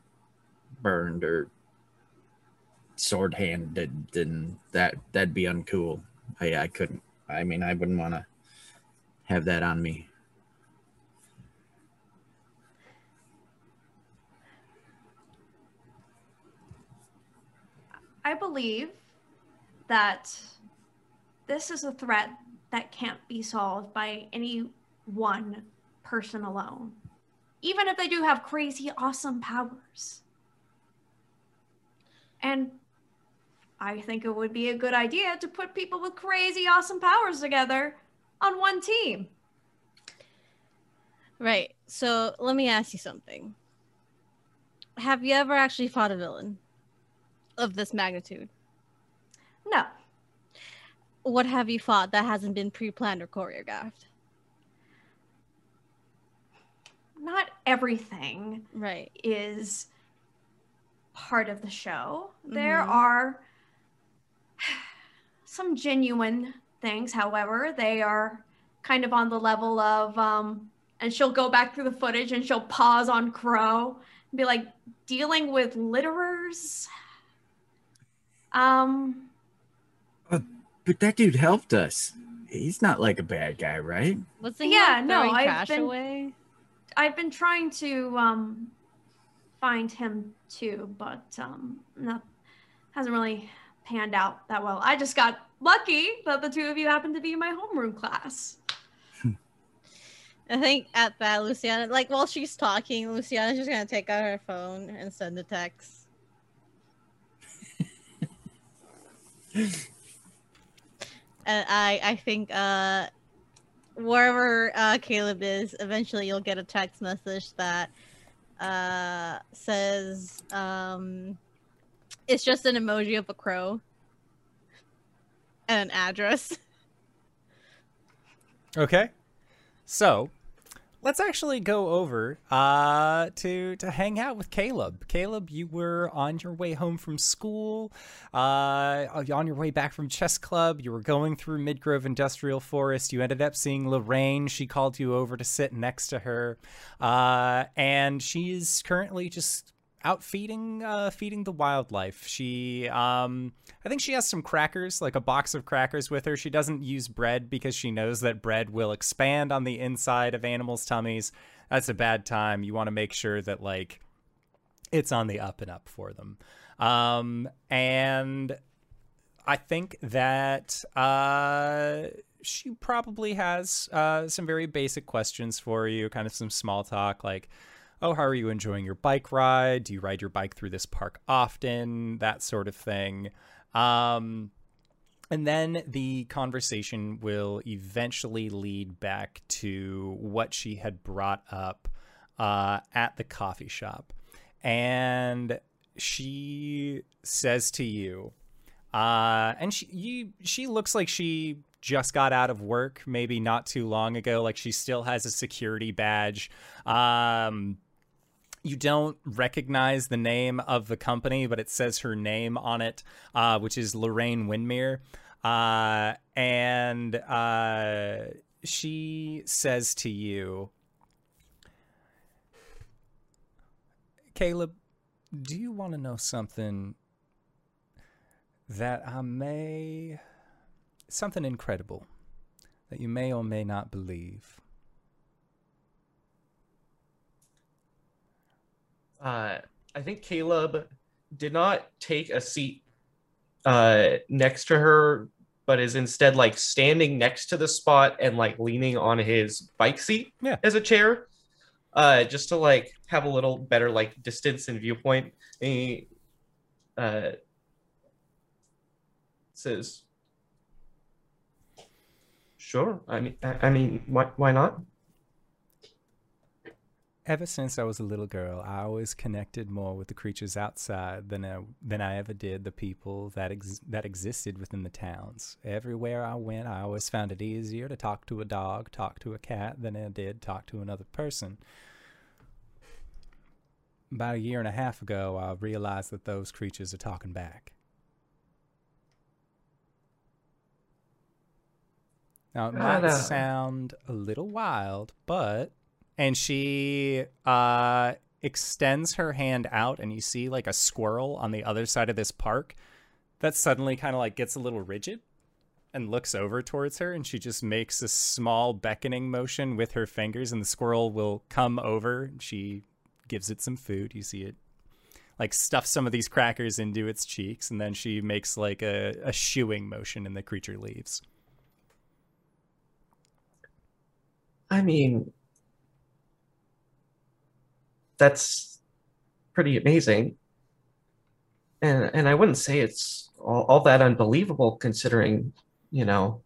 [0.82, 1.48] burned or
[2.96, 6.00] sword handed, and that that'd be uncool.
[6.40, 7.02] I I couldn't.
[7.28, 8.26] I mean, I wouldn't want to
[9.24, 10.08] have that on me.
[18.24, 18.90] I believe
[19.88, 20.34] that
[21.46, 22.30] this is a threat
[22.70, 24.64] that can't be solved by any
[25.04, 25.62] one
[26.02, 26.92] person alone,
[27.62, 30.22] even if they do have crazy, awesome powers.
[32.42, 32.70] And
[33.78, 37.40] I think it would be a good idea to put people with crazy, awesome powers
[37.40, 37.96] together
[38.40, 39.28] on one team.
[41.38, 41.74] Right.
[41.87, 43.54] So let me ask you something.
[44.96, 46.58] Have you ever actually fought a villain
[47.58, 48.48] of this magnitude?
[49.66, 49.84] No,
[51.22, 54.06] What have you fought that hasn't been pre-planned or choreographed?
[57.18, 59.10] not everything Right.
[59.24, 59.86] is
[61.14, 62.32] part of the show.
[62.44, 62.88] There Mhm.
[62.88, 63.40] are
[65.46, 68.44] some genuine things, however, they are
[68.82, 72.44] kind of on the level of um and she'll go back through the footage and
[72.44, 73.98] she'll pause on Crow
[74.30, 74.66] and be like
[75.06, 76.86] dealing with litterers.
[78.54, 79.28] Um
[80.30, 82.12] But that dude helped us.
[82.48, 84.18] He's not like a bad guy, right?
[84.40, 86.32] Wasn't he Yeah, like, no, I've trash been- away?
[86.96, 88.68] I've been trying to um
[89.60, 92.20] find him too, but um no
[92.92, 93.50] hasn't really
[93.84, 94.78] panned out that well.
[94.82, 97.96] I just got lucky that the two of you happened to be in my homeroom
[97.96, 98.58] class.
[100.50, 104.38] I think at that, Luciana, like while she's talking, Luciana's just gonna take out her
[104.46, 106.03] phone and send a text.
[109.54, 109.70] And
[111.46, 113.06] I, I think, uh,
[113.94, 117.90] wherever uh, Caleb is, eventually you'll get a text message that
[118.60, 121.38] uh, says, um,
[122.26, 123.80] it's just an emoji of a crow
[125.68, 126.56] and an address.
[128.76, 129.10] Okay.
[129.86, 130.30] So
[131.04, 135.06] let's actually go over uh, to to hang out with Caleb.
[135.06, 137.92] Caleb, you were on your way home from school,
[138.32, 140.80] uh, on your way back from chess club.
[140.80, 143.12] You were going through Midgrove Industrial Forest.
[143.12, 144.48] You ended up seeing Lorraine.
[144.48, 146.58] She called you over to sit next to her,
[147.00, 149.73] uh, and she's currently just
[150.04, 152.26] out feeding uh, feeding the wildlife.
[152.26, 153.52] She um
[153.84, 156.36] I think she has some crackers, like a box of crackers with her.
[156.36, 160.44] She doesn't use bread because she knows that bread will expand on the inside of
[160.44, 161.32] animals' tummies.
[161.70, 162.62] That's a bad time.
[162.62, 164.00] You want to make sure that like
[164.92, 166.38] it's on the up and up for them.
[166.78, 168.56] Um and
[169.46, 172.08] I think that uh
[172.44, 177.24] she probably has uh, some very basic questions for you, kind of some small talk,
[177.24, 177.48] like,
[178.02, 179.85] oh, how are you enjoying your bike ride?
[179.85, 182.18] Do you ride your bike through this park often?
[182.18, 183.30] That sort of thing.
[183.74, 184.50] Um,
[185.30, 191.88] and then the conversation will eventually lead back to what she had brought up
[192.38, 194.12] uh, at the coffee shop.
[194.62, 195.59] And
[195.96, 198.33] she says to you,
[198.92, 203.66] uh, and she you she looks like she just got out of work, maybe not
[203.66, 204.42] too long ago.
[204.42, 206.50] Like she still has a security badge.
[206.87, 207.78] Um,
[208.64, 213.05] you don't recognize the name of the company, but it says her name on it,
[213.35, 214.98] uh, which is Lorraine Windmere.
[215.44, 218.24] Uh, and uh,
[218.64, 220.70] she says to you,
[224.35, 224.72] Caleb,
[225.42, 226.94] do you want to know something
[228.68, 230.18] that I may.
[231.09, 232.07] something incredible
[232.88, 234.59] that you may or may not believe?
[239.24, 239.58] Uh,
[239.94, 240.87] I think Caleb
[241.34, 242.82] did not take a seat
[243.64, 245.28] uh, next to her,
[245.66, 249.98] but is instead like standing next to the spot and like leaning on his bike
[249.98, 250.56] seat Yeah.
[250.62, 251.26] as a chair,
[251.94, 255.32] uh, just to like have a little better like distance and viewpoint.
[255.62, 256.08] And he
[256.98, 257.30] uh,
[259.54, 260.02] says,
[262.58, 263.00] sure.
[263.08, 264.80] I mean, I, I mean, why, why not?
[267.26, 271.30] Ever since I was a little girl, I always connected more with the creatures outside
[271.30, 275.56] than I, than I ever did the people that ex- that existed within the towns.
[275.64, 279.32] Everywhere I went, I always found it easier to talk to a dog, talk to
[279.32, 281.56] a cat, than I did talk to another person.
[284.12, 287.72] About a year and a half ago, I realized that those creatures are talking back.
[292.54, 295.72] Now, it might sound a little wild, but
[296.16, 301.64] and she uh extends her hand out and you see like a squirrel on the
[301.64, 302.74] other side of this park
[303.40, 305.20] that suddenly kind of like gets a little rigid
[305.94, 310.07] and looks over towards her and she just makes a small beckoning motion with her
[310.07, 312.83] fingers and the squirrel will come over she
[313.29, 314.14] gives it some food.
[314.14, 314.57] You see it
[315.38, 319.14] like stuff some of these crackers into its cheeks and then she makes like a,
[319.24, 321.22] a shooing motion and the creature leaves.
[324.70, 325.33] I mean,
[328.24, 328.80] that's
[329.52, 330.37] pretty amazing.
[331.82, 335.52] And and I wouldn't say it's all, all that unbelievable considering,
[335.90, 336.42] you know,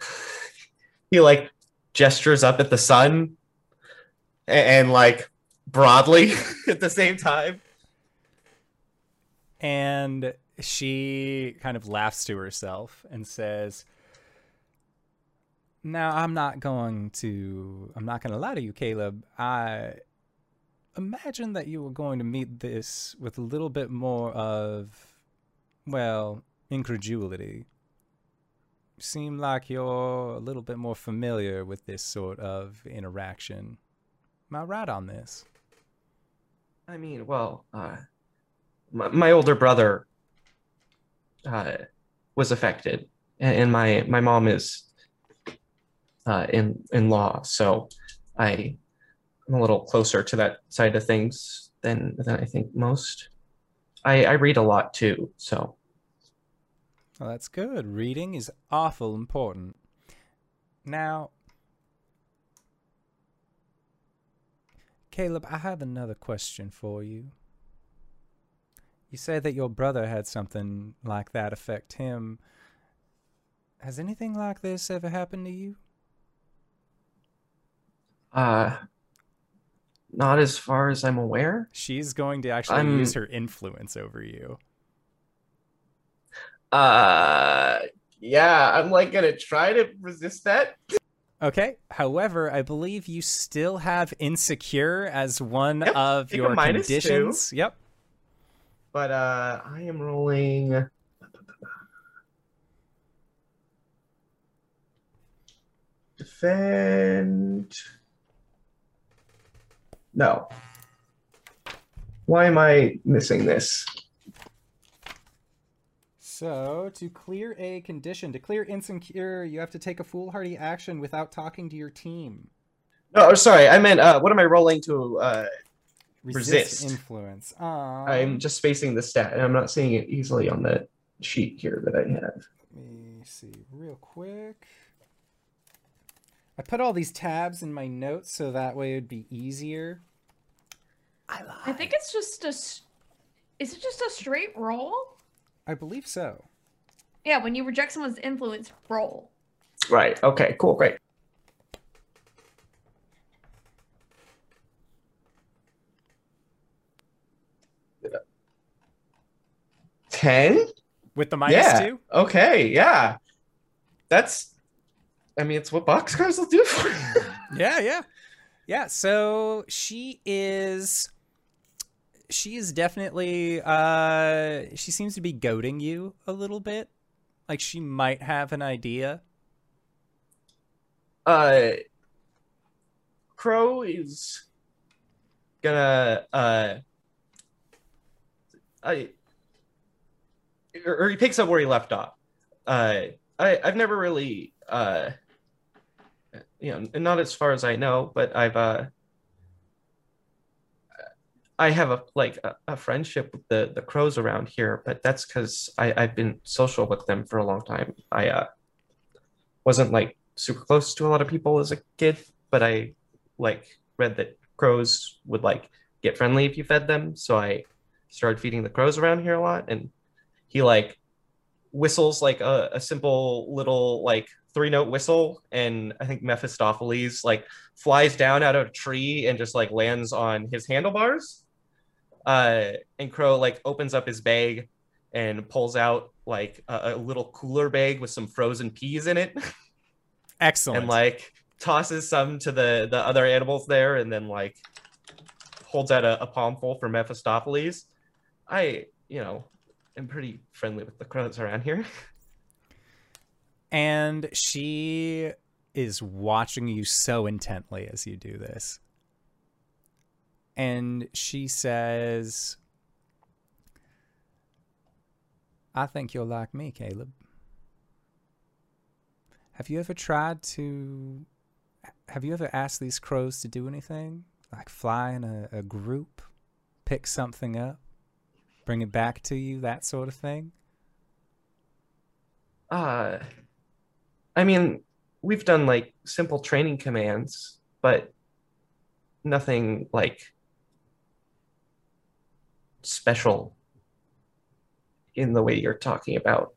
[1.10, 1.50] he like
[1.94, 3.36] gestures up at the sun
[4.46, 5.30] and, and like
[5.66, 6.32] broadly
[6.68, 7.60] at the same time.
[9.60, 13.84] and she kind of laughs to herself and says
[15.82, 19.94] now i'm not going to i'm not going to lie to you caleb i
[20.96, 25.16] imagine that you were going to meet this with a little bit more of
[25.86, 27.66] well incredulity.
[28.98, 33.78] Seem like you're a little bit more familiar with this sort of interaction.
[34.50, 35.44] Am i right on this?
[36.86, 37.96] I mean, well, uh,
[38.92, 40.06] my, my older brother
[41.46, 41.72] uh,
[42.34, 43.08] was affected,
[43.40, 44.84] and, and my my mom is
[46.26, 47.88] uh, in in law, so
[48.38, 48.76] I
[49.48, 53.28] I'm a little closer to that side of things than than I think most.
[54.04, 55.76] I I read a lot too, so
[57.18, 57.86] Well, that's good.
[57.86, 59.76] Reading is awful important.
[60.84, 61.30] Now,
[65.10, 67.30] Caleb, I have another question for you.
[69.10, 72.38] You say that your brother had something like that affect him.
[73.78, 75.76] Has anything like this ever happened to you?
[78.32, 78.76] uh,
[80.12, 81.68] not as far as I'm aware.
[81.72, 84.58] She's going to actually I'm- use her influence over you.
[86.70, 87.80] Uh,
[88.20, 90.76] yeah, I'm like gonna try to resist that.
[91.42, 91.76] Okay.
[91.90, 96.94] However, I believe you still have insecure as one Yep, of your minus two.
[96.94, 97.52] conditions.
[97.52, 97.76] Yep.
[98.92, 100.88] But uh, I am rolling.
[106.42, 107.72] Defend.
[110.14, 110.48] No.
[112.26, 113.86] Why am I missing this?
[116.18, 120.98] So, to clear a condition, to clear insecure, you have to take a foolhardy action
[120.98, 122.48] without talking to your team.
[123.14, 123.68] No, oh, sorry.
[123.68, 125.20] I meant uh, what am I rolling to?
[125.20, 125.46] Uh,
[126.24, 126.84] Resist.
[126.84, 127.52] influence.
[127.58, 130.86] Um, I'm just spacing the stat, and I'm not seeing it easily on the
[131.20, 132.44] sheet here that I have.
[132.74, 134.66] Let me see real quick.
[136.58, 140.02] I put all these tabs in my notes so that way it'd be easier.
[141.28, 141.56] I lied.
[141.66, 142.48] I think it's just a.
[143.58, 144.94] Is it just a straight roll?
[145.66, 146.44] I believe so.
[147.24, 149.30] Yeah, when you reject someone's influence, roll.
[149.88, 150.22] Right.
[150.22, 150.56] Okay.
[150.58, 150.74] Cool.
[150.74, 150.98] Great.
[160.10, 160.66] Ten.
[161.14, 161.80] With the minus yeah.
[161.80, 162.00] two?
[162.12, 162.68] Okay.
[162.68, 163.16] Yeah.
[164.08, 164.51] That's.
[165.38, 167.24] I mean, it's what boxcars will do for you.
[167.56, 168.02] Yeah, yeah.
[168.66, 171.10] Yeah, so she is
[172.30, 176.88] she is definitely uh she seems to be goading you a little bit.
[177.48, 179.20] Like she might have an idea.
[181.26, 181.70] uh
[183.36, 184.44] crow is
[185.62, 186.74] gonna uh
[188.82, 189.08] i
[190.84, 192.14] or, or he picks up where he left off
[192.66, 193.02] uh
[193.38, 195.10] i i've never really uh
[196.62, 198.84] you know not as far as i know but i've uh
[201.58, 205.24] I have a like a, a friendship with the the crows around here, but that's
[205.26, 207.94] because I I've been social with them for a long time.
[208.10, 208.46] I uh
[209.64, 212.18] wasn't like super close to a lot of people as a kid,
[212.50, 212.94] but I
[213.38, 213.64] like
[213.96, 215.70] read that crows would like
[216.02, 217.14] get friendly if you fed them.
[217.14, 217.64] So I
[218.08, 219.90] started feeding the crows around here a lot, and
[220.48, 220.98] he like
[221.70, 227.46] whistles like a, a simple little like three note whistle, and I think Mephistopheles like
[227.74, 231.44] flies down out of a tree and just like lands on his handlebars.
[232.24, 234.68] Uh, and Crow like opens up his bag
[235.12, 239.36] and pulls out like a, a little cooler bag with some frozen peas in it,
[240.40, 240.80] Excellent.
[240.80, 244.56] and like tosses some to the the other animals there, and then like
[245.66, 247.86] holds out a, a palmful for Mephistopheles.
[248.48, 249.46] I, you know,
[249.96, 251.84] am pretty friendly with the crows around here.
[253.72, 255.32] and she
[255.74, 258.78] is watching you so intently as you do this.
[260.54, 262.58] And she says,
[265.74, 267.10] I think you're like me, Caleb.
[269.52, 271.24] Have you ever tried to.
[272.08, 274.24] Have you ever asked these crows to do anything?
[274.52, 276.20] Like fly in a, a group,
[276.84, 277.80] pick something up,
[278.66, 280.52] bring it back to you, that sort of thing?
[282.70, 283.18] Uh,
[284.34, 284.82] I mean,
[285.20, 288.12] we've done like simple training commands, but
[289.24, 290.32] nothing like
[292.82, 293.54] special
[295.14, 296.54] in the way you're talking about.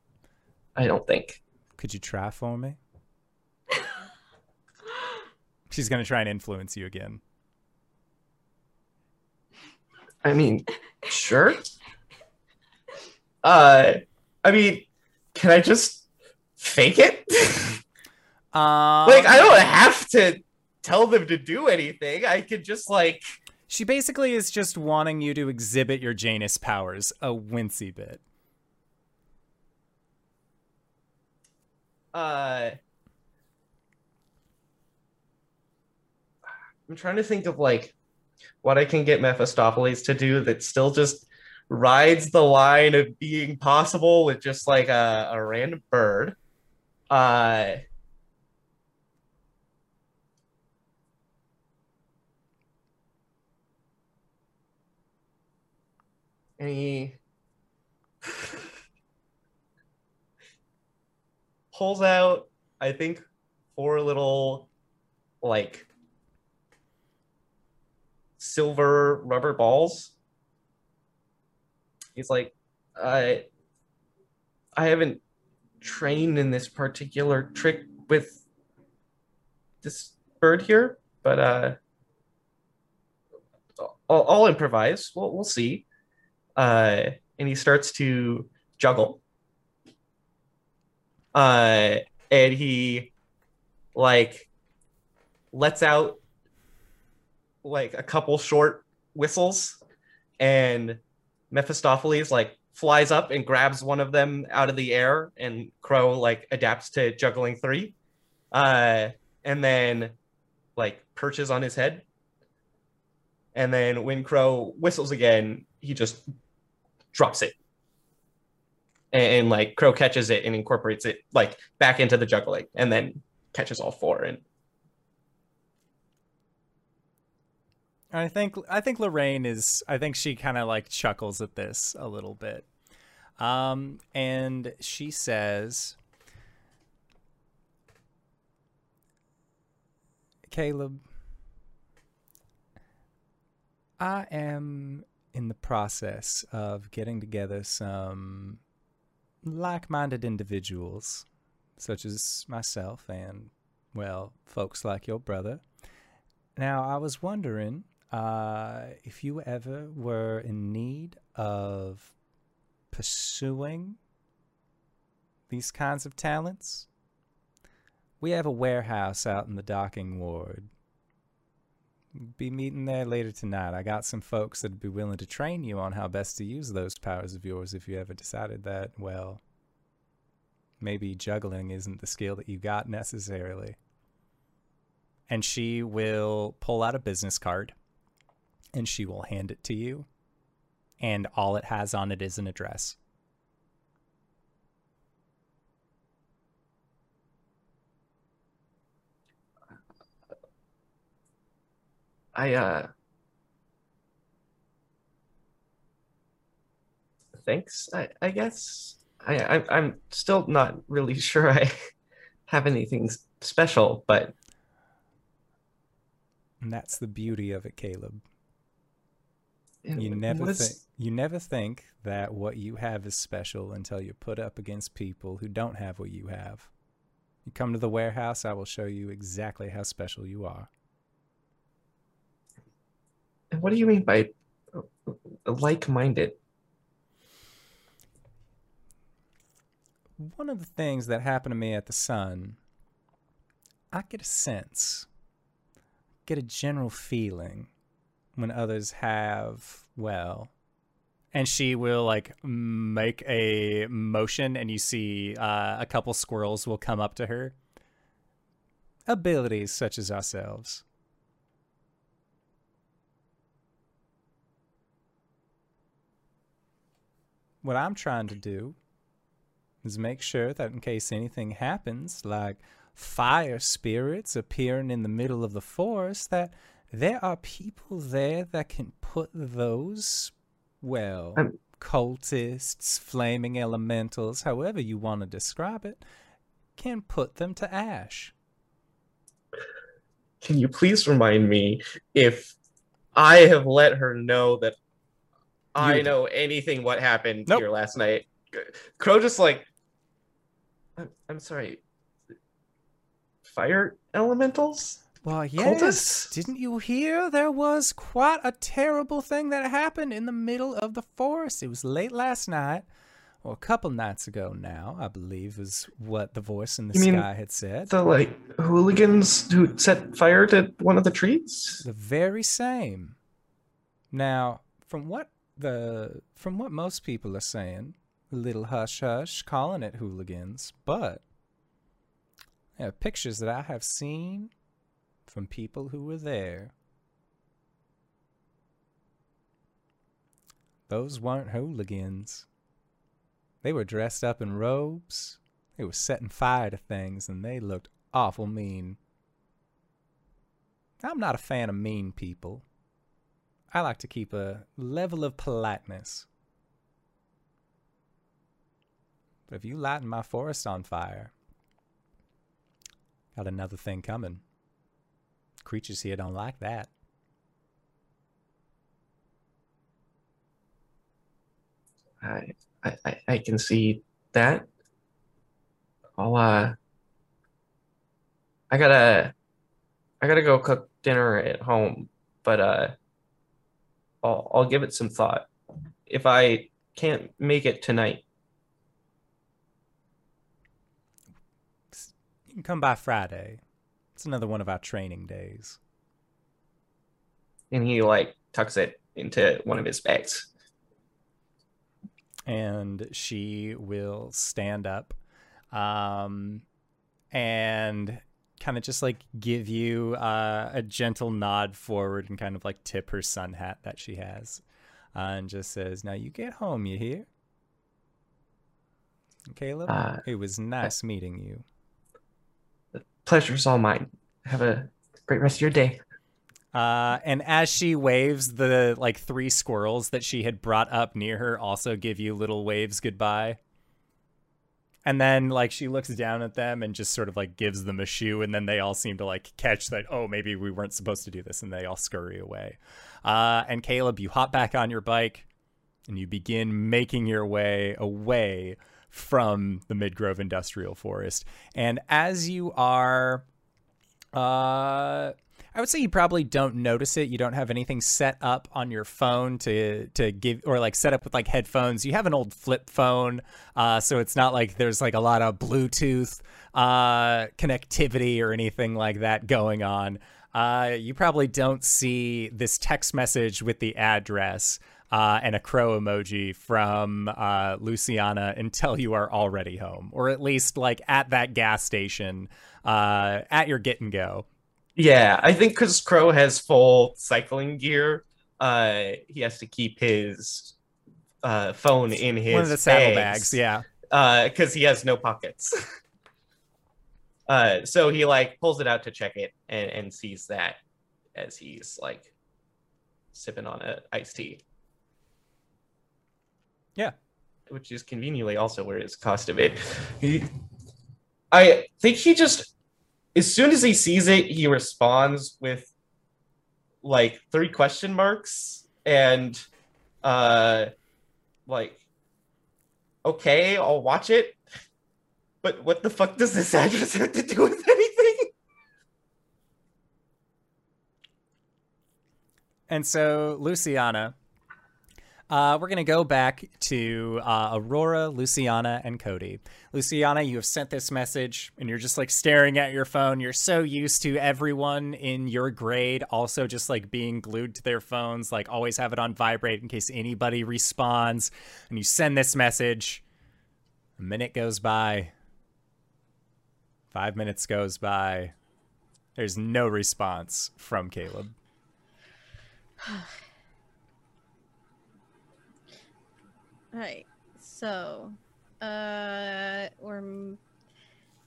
[0.76, 1.42] I don't think.
[1.78, 2.76] Could you try for me?
[5.70, 7.22] She's going to try and influence you again.
[10.24, 10.66] I mean,
[11.04, 11.56] sure.
[13.44, 13.94] Uh,
[14.44, 14.84] I mean,
[15.36, 16.05] can I just
[16.66, 17.24] fake it?
[18.54, 20.42] Um, like, I don't have to
[20.82, 22.24] tell them to do anything.
[22.24, 23.22] I could just like.
[23.68, 28.22] She basically is just wanting you to exhibit your Janus powers a wincy bit.
[32.16, 32.72] uh
[36.90, 37.94] I'm trying to think of like
[38.62, 41.26] what I can get Mephistopheles to do that still just
[41.68, 46.36] rides the line of being possible with just like a, a random bird.
[47.10, 47.78] Uh
[56.60, 57.16] he
[61.78, 62.48] pulls out,
[62.80, 63.22] I think,
[63.76, 64.70] four little
[65.42, 65.86] like
[68.38, 70.12] silver rubber balls.
[72.16, 72.56] He's like,
[72.96, 73.46] I
[74.76, 75.22] I haven't
[75.86, 78.44] trained in this particular trick with
[79.84, 81.76] this bird here, but uh
[84.10, 85.12] I'll, I'll improvise.
[85.16, 85.86] We'll we'll see.
[86.56, 89.22] Uh and he starts to juggle
[91.34, 91.98] uh
[92.32, 93.12] and he
[93.94, 94.50] like
[95.52, 96.16] lets out
[97.64, 99.84] like a couple short whistles
[100.40, 100.98] and
[101.52, 106.20] mephistopheles like flies up and grabs one of them out of the air and crow
[106.20, 107.96] like adapts to juggling three.
[108.52, 109.10] Uh
[109.44, 110.12] and then
[110.76, 112.02] like perches on his head.
[113.56, 116.22] And then when crow whistles again he just
[117.14, 117.54] drops it.
[119.14, 122.92] And, and, like crow catches it and incorporates it like back into the juggling and
[122.92, 123.22] then
[123.54, 124.40] catches all four and
[128.16, 131.96] I think I think Lorraine is I think she kind of like chuckles at this
[132.00, 132.66] a little bit.
[133.40, 135.98] Um and she says
[140.50, 141.02] Caleb
[144.00, 145.04] I am
[145.34, 148.60] in the process of getting together some
[149.44, 151.26] like-minded individuals
[151.78, 153.50] such as myself and
[153.94, 155.60] well folks like your brother.
[156.58, 157.84] Now I was wondering
[158.16, 162.14] uh, if you ever were in need of
[162.90, 163.96] pursuing
[165.50, 166.88] these kinds of talents,
[168.22, 170.70] we have a warehouse out in the docking ward.
[172.38, 173.74] Be meeting there later tonight.
[173.74, 176.72] I got some folks that'd be willing to train you on how best to use
[176.72, 179.42] those powers of yours if you ever decided that, well,
[180.80, 183.76] maybe juggling isn't the skill that you got necessarily.
[185.30, 187.74] And she will pull out a business card
[188.76, 190.06] and she will hand it to you.
[191.00, 192.98] And all it has on it is an address.
[202.38, 202.88] I uh
[207.46, 208.96] thanks I, I guess
[209.26, 211.72] I, I I'm still not really sure I
[212.48, 213.10] have anything
[213.40, 214.34] special but
[216.66, 218.22] And that's the beauty of it, Caleb.
[219.88, 224.40] You never think You never think that what you have is special until you're put
[224.40, 226.70] up against people who don't have what you have.
[227.46, 230.70] You come to the warehouse, I will show you exactly how special you are.
[233.52, 234.30] And what do you mean by
[234.74, 234.82] uh,
[235.46, 236.32] like-minded?
[240.38, 242.56] One of the things that happened to me at the Sun,
[243.92, 245.08] I get a sense,
[246.26, 247.68] get a general feeling
[248.36, 250.50] when others have, well,
[251.34, 256.78] and she will like make a motion and you see uh, a couple squirrels will
[256.78, 257.54] come up to her.
[259.06, 260.84] Abilities such as ourselves.
[267.62, 268.76] What i'm trying to do
[269.84, 272.58] is make sure that in case anything happens like
[272.94, 276.54] fire spirits appearing in the middle of the forest that
[277.00, 280.32] there are people there that can put those
[280.82, 286.04] well, I'm- cultists, flaming elementals, however you want to describe it,
[286.76, 288.34] can put them to ash.
[290.42, 291.82] Can you please remind me
[292.14, 292.56] if
[293.16, 294.76] I have let her know that
[295.74, 297.62] I know anything what happened Nope.
[297.62, 298.26] here last night?
[299.00, 299.66] Crow just like,
[300.98, 301.80] I'm, I'm sorry,
[303.44, 305.00] fire elementals?
[305.26, 305.82] Well, yes.
[305.82, 306.34] Cultists?
[306.34, 310.94] Didn't you hear there was quite a terrible thing that happened in the middle of
[310.94, 311.64] the forest?
[311.64, 312.84] It was late last night,
[313.44, 317.14] or a couple nights ago now, I believe, is what the voice in the You
[317.14, 317.90] sky had said.
[317.90, 321.82] The like hooligans who set fire to one of the trees?
[321.84, 323.16] The very same.
[324.12, 327.96] Now, from what the from what most people are saying,
[328.32, 331.24] a little hush hush, calling it hooligans, but
[332.80, 334.52] are pictures that I have seen
[335.36, 336.72] from people who were there.
[340.88, 342.46] Those weren't hooligans.
[343.62, 345.40] They were dressed up in robes.
[345.78, 348.96] They were setting fire to things, and they looked awful mean.
[351.04, 352.64] I'm not a fan of mean people.
[353.74, 356.28] I like to keep a level of politeness.
[359.48, 361.34] But if you lighten my forest on fire,
[363.36, 364.40] got another thing coming.
[365.64, 366.90] Creatures here don't like that.
[372.22, 372.54] I,
[372.84, 374.02] I, I- can see
[374.34, 374.68] that.
[376.18, 376.74] I'll uh
[378.72, 379.34] I gotta
[380.22, 382.10] I gotta go cook dinner at home,
[382.44, 382.88] but uh
[384.24, 385.48] I'll I'll give it some thought.
[386.06, 388.24] If I can't make it tonight,
[392.48, 393.60] You can come by Friday.
[394.16, 395.78] It's another one of our training days.
[397.72, 400.48] and he like tucks it into one of his bags.
[402.46, 405.14] and she will stand up
[405.74, 406.62] um,
[407.32, 408.20] and
[408.60, 412.84] kind of just like give you uh, a gentle nod forward and kind of like
[412.84, 414.62] tip her sun hat that she has
[415.16, 417.26] uh, and just says, Now you get home, you hear?
[419.56, 421.64] Caleb, Uh, it was nice meeting you.
[423.26, 424.10] Pleasure's all mine.
[424.46, 424.90] Have a
[425.26, 426.00] great rest of your day.
[426.74, 431.38] Uh, and as she waves, the like three squirrels that she had brought up near
[431.38, 433.58] her also give you little waves goodbye.
[435.06, 438.00] And then like she looks down at them and just sort of like gives them
[438.00, 440.94] a shoe, and then they all seem to like catch that, oh, maybe we weren't
[440.94, 442.78] supposed to do this, and they all scurry away.
[443.24, 445.46] Uh, and Caleb, you hop back on your bike
[446.08, 448.76] and you begin making your way away
[449.16, 451.46] from the Midgrove Industrial Forest.
[451.74, 453.44] And as you are
[454.34, 455.32] uh
[455.76, 457.28] I would say you probably don't notice it.
[457.28, 461.14] You don't have anything set up on your phone to to give or like set
[461.14, 462.06] up with like headphones.
[462.06, 463.42] You have an old flip phone,
[463.76, 466.40] uh, so it's not like there's like a lot of Bluetooth
[466.74, 470.20] uh, connectivity or anything like that going on.
[470.54, 474.80] Uh, you probably don't see this text message with the address
[475.12, 480.42] uh, and a crow emoji from uh, Luciana until you are already home, or at
[480.42, 482.50] least like at that gas station
[482.84, 484.46] uh, at your get and go.
[484.96, 488.24] Yeah, I think because Crow has full cycling gear,
[488.60, 490.74] uh, he has to keep his
[491.44, 493.82] uh, phone in his One of the saddlebags, yeah.
[494.10, 495.74] because he has no pockets.
[497.50, 500.78] uh, so he like pulls it out to check it and, and sees that
[501.36, 502.34] as he's like
[503.34, 504.60] sipping on a iced tea.
[506.96, 507.12] Yeah.
[507.70, 509.78] which is conveniently also where his cost of it.
[510.22, 510.44] He,
[511.52, 512.76] I think he just
[513.36, 515.92] as soon as he sees it, he responds with
[517.04, 519.60] like three question marks and
[520.24, 520.90] Uh,
[521.68, 522.00] like,
[523.24, 524.56] okay, I'll watch it.
[525.62, 528.52] But what the fuck does this address have to do with anything?
[532.90, 534.36] And so, Luciana,
[535.50, 539.60] uh, we're going to go back to uh, Aurora, Luciana, and Cody.
[539.94, 543.40] Luciana, you have sent this message and you're just like staring at your phone.
[543.40, 548.02] You're so used to everyone in your grade also just like being glued to their
[548.02, 551.52] phones, like always have it on vibrate in case anybody responds.
[551.90, 553.24] And you send this message.
[554.18, 555.32] A minute goes by.
[557.10, 558.54] Five minutes goes by.
[559.36, 561.50] There's no response from Caleb.
[566.96, 567.26] Right.
[567.60, 568.32] So,
[568.82, 570.56] uh, we're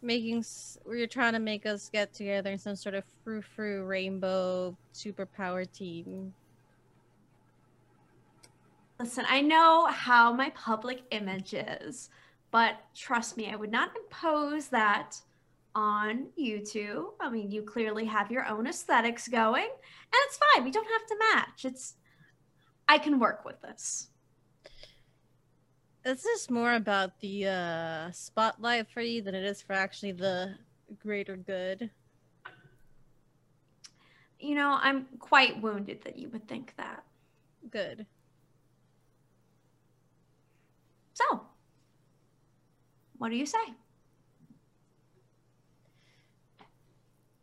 [0.02, 0.44] making.
[0.84, 5.70] We're trying to make us get together in some sort of frou frou rainbow superpower
[5.72, 6.34] team.
[9.00, 12.10] Listen, I know how my public image is,
[12.50, 15.18] but trust me, I would not impose that
[15.74, 17.14] on you two.
[17.20, 20.64] I mean, you clearly have your own aesthetics going, and it's fine.
[20.64, 21.64] We don't have to match.
[21.64, 21.94] It's
[22.86, 24.08] I can work with this.
[26.04, 30.12] Is this is more about the uh, spotlight for you than it is for actually
[30.12, 30.54] the
[31.02, 31.90] greater good.
[34.38, 37.02] You know, I'm quite wounded that you would think that.
[37.70, 38.06] Good.
[41.14, 41.42] So,
[43.18, 43.58] what do you say?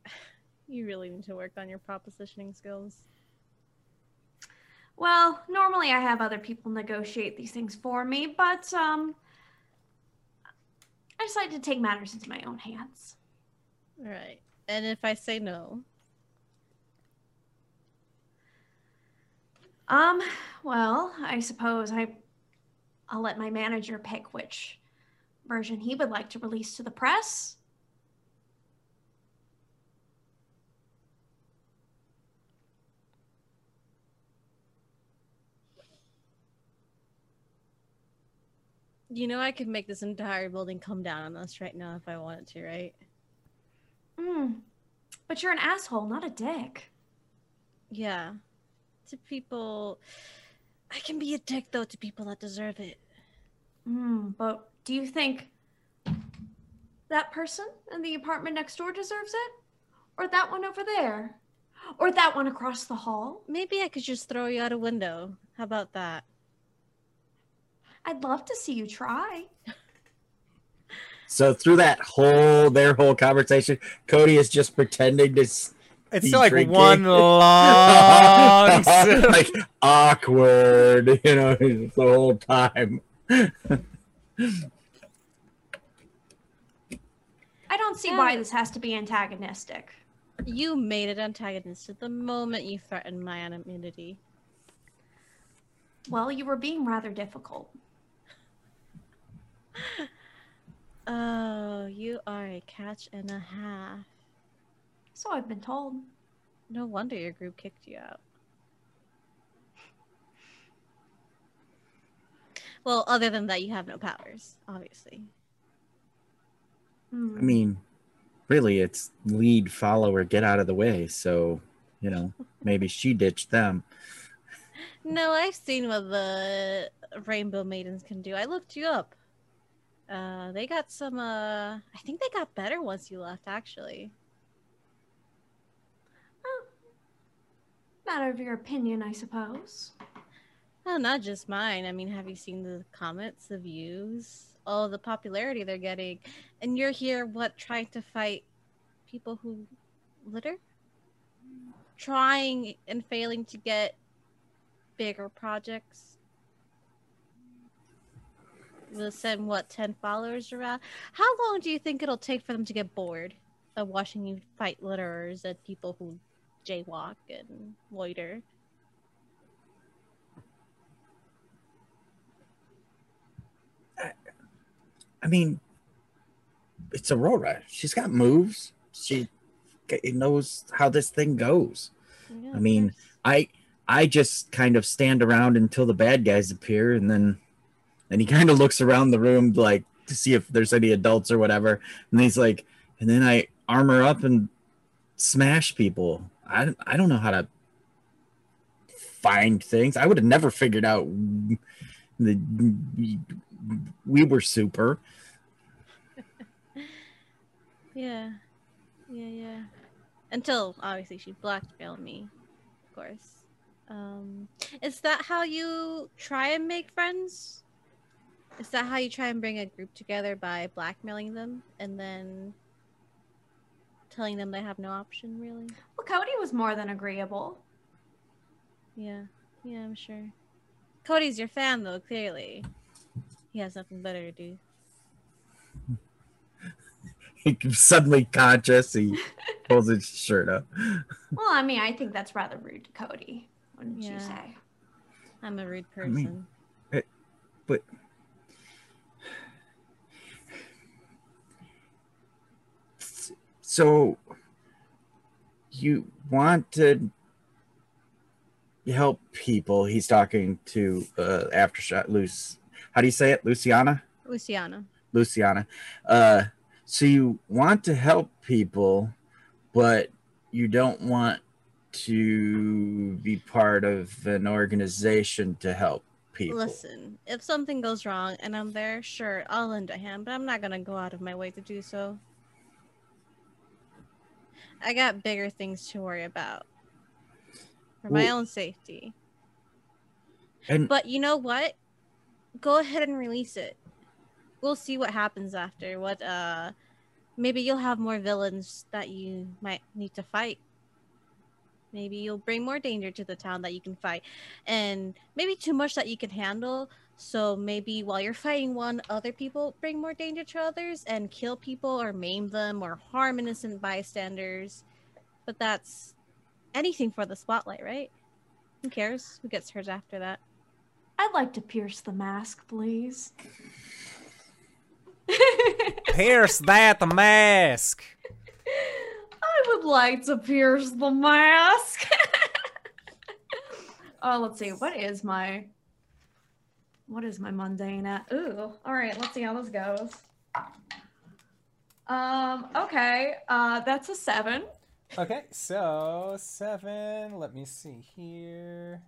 [0.68, 2.96] You really need to work on your propositioning skills.
[4.98, 9.16] Well, normally I have other people negotiate these things for me, but um
[11.20, 13.16] I decided to take matters into my own hands.
[13.98, 14.40] Right.
[14.68, 15.84] And if I say no,
[19.88, 20.22] Um,
[20.64, 22.08] well, I suppose I
[23.08, 24.80] I'll let my manager pick which
[25.48, 27.58] version he would like to release to the press.
[39.16, 42.08] You know I could make this entire building come down on us right now if
[42.08, 42.94] I wanted to, right?
[44.20, 44.48] Hmm.
[45.28, 46.92] But you're an asshole, not a dick.
[47.92, 48.34] Yeah.
[49.10, 50.00] To people
[50.92, 53.00] I can be a dick though to people that deserve it.
[53.86, 55.48] Hmm, but do you think
[57.10, 59.52] that person in the apartment next door deserves it?
[60.18, 61.36] Or that one over there?
[62.00, 63.44] Or that one across the hall?
[63.48, 65.36] Maybe I could just throw you out a window.
[65.58, 66.24] How about that?
[68.06, 69.46] I'd love to see you try.
[71.28, 75.74] So through that whole their whole conversation, Cody is just pretending to It's
[76.12, 76.74] Be like drinking.
[76.74, 79.50] one long like
[79.82, 83.02] awkward, you know, the whole time.
[83.30, 83.52] I
[87.78, 89.92] don't see why this has to be antagonistic.
[90.46, 94.18] You made it antagonistic the moment you threatened my anonymity.
[96.10, 97.70] Well, you were being rather difficult.
[101.08, 104.00] Oh, you are a catch and a half.
[105.14, 105.94] So I've been told.
[106.70, 108.20] No wonder your group kicked you out.
[112.84, 115.22] Well, other than that, you have no powers, obviously.
[117.12, 117.38] Hmm.
[117.38, 117.78] I mean,
[118.48, 121.08] really, it's lead follower, get out of the way.
[121.08, 121.62] So,
[122.02, 123.84] you know, maybe she ditched them.
[125.08, 126.90] No, I've seen what the
[127.26, 128.34] Rainbow Maidens can do.
[128.34, 129.14] I looked you up.
[130.10, 131.20] Uh, they got some.
[131.20, 133.44] Uh, I think they got better once you left.
[133.48, 134.12] Actually,
[138.06, 139.94] Matter of your opinion, I suppose.
[140.86, 141.86] well, not just mine.
[141.86, 146.20] I mean, have you seen the comments, the views, all the popularity they're getting?
[146.62, 148.44] And you're here, what, trying to fight
[149.10, 149.66] people who
[150.32, 150.58] litter,
[151.98, 153.96] trying and failing to get
[154.98, 156.15] bigger projects.
[158.96, 160.80] We'll send what ten followers around.
[161.12, 163.34] How long do you think it'll take for them to get bored
[163.76, 166.18] of watching you fight litterers and people who
[166.66, 168.42] jaywalk and loiter?
[175.22, 175.60] I mean,
[176.94, 177.64] it's Aurora.
[177.68, 178.72] She's got moves.
[178.92, 179.28] She
[180.04, 181.92] knows how this thing goes.
[182.30, 182.94] Yeah, I mean.
[183.26, 183.50] I
[183.88, 187.40] I just kind of stand around until the bad guys appear, and then
[188.10, 191.32] and he kind of looks around the room like to see if there's any adults
[191.32, 191.82] or whatever.
[192.12, 192.66] And he's like,
[193.00, 194.50] and then I armor up and
[195.16, 196.30] smash people.
[196.48, 197.48] I I don't know how to
[199.22, 199.98] find things.
[199.98, 201.08] I would have never figured out
[202.20, 202.40] the
[204.06, 205.00] we were super.
[207.98, 208.32] Yeah.
[209.10, 209.64] Yeah, yeah.
[210.30, 212.28] Until obviously she blackmailed me,
[212.90, 213.46] of course.
[213.90, 214.50] Um
[214.82, 217.64] is that how you try and make friends?
[218.60, 222.54] Is that how you try and bring a group together by blackmailing them and then
[224.10, 225.68] telling them they have no option really?
[225.98, 227.58] Well, Cody was more than agreeable.
[228.96, 229.24] Yeah.
[229.64, 230.32] Yeah, I'm sure.
[231.04, 232.64] Cody's your fan though, clearly.
[233.52, 234.58] He has nothing better to do.
[237.36, 238.94] He suddenly conscious.
[238.94, 239.18] He
[239.70, 240.66] pulls his shirt up.
[241.32, 244.56] Well, I mean, I think that's rather rude to Cody, wouldn't you say?
[245.44, 246.12] I'm a rude person.
[246.18, 246.48] I person.
[246.94, 247.04] mean-
[247.68, 247.82] But
[253.76, 254.18] so
[255.70, 257.10] you want to
[258.88, 259.84] help people.
[259.84, 262.08] He's talking to uh, Aftershock.
[262.08, 262.58] Luce,
[262.94, 263.44] how do you say it?
[263.44, 264.02] Luciana.
[264.26, 264.86] Luciana.
[265.12, 265.68] Luciana.
[266.08, 266.44] Uh,
[266.86, 269.10] so you want to help people,
[269.74, 270.10] but
[270.52, 271.42] you don't want
[271.92, 276.58] to be part of an organization to help people.
[276.58, 280.46] Listen, if something goes wrong and I'm there, sure, I'll lend a hand, but I'm
[280.46, 282.18] not gonna go out of my way to do so.
[284.86, 286.68] I got bigger things to worry about
[288.02, 289.14] for my own safety.
[290.70, 291.74] And But you know what?
[292.62, 293.76] Go ahead and release it.
[294.62, 296.00] We'll see what happens after.
[296.00, 296.72] What uh
[297.36, 300.60] maybe you'll have more villains that you might need to fight.
[301.92, 304.22] Maybe you'll bring more danger to the town that you can fight.
[304.68, 306.90] And maybe too much that you can handle.
[307.18, 311.56] So maybe while you're fighting one, other people bring more danger to others and kill
[311.56, 314.84] people or maim them or harm innocent bystanders.
[315.46, 316.14] But that's
[316.74, 318.12] anything for the spotlight, right?
[318.84, 319.40] Who cares?
[319.42, 320.40] Who gets hurt after that?
[321.18, 323.32] I'd like to pierce the mask, please.
[326.08, 328.04] Pierce that mask.
[328.68, 332.08] I would like to pierce the mask.
[334.22, 334.70] oh, let's see.
[334.70, 335.66] What is my
[337.08, 338.26] what is my mundane at?
[338.34, 338.74] Ooh.
[338.86, 340.12] All right, let's see how this goes.
[342.08, 343.36] Um, okay.
[343.48, 344.64] Uh that's a seven.
[345.18, 347.40] Okay, so seven.
[347.40, 349.02] Let me see here.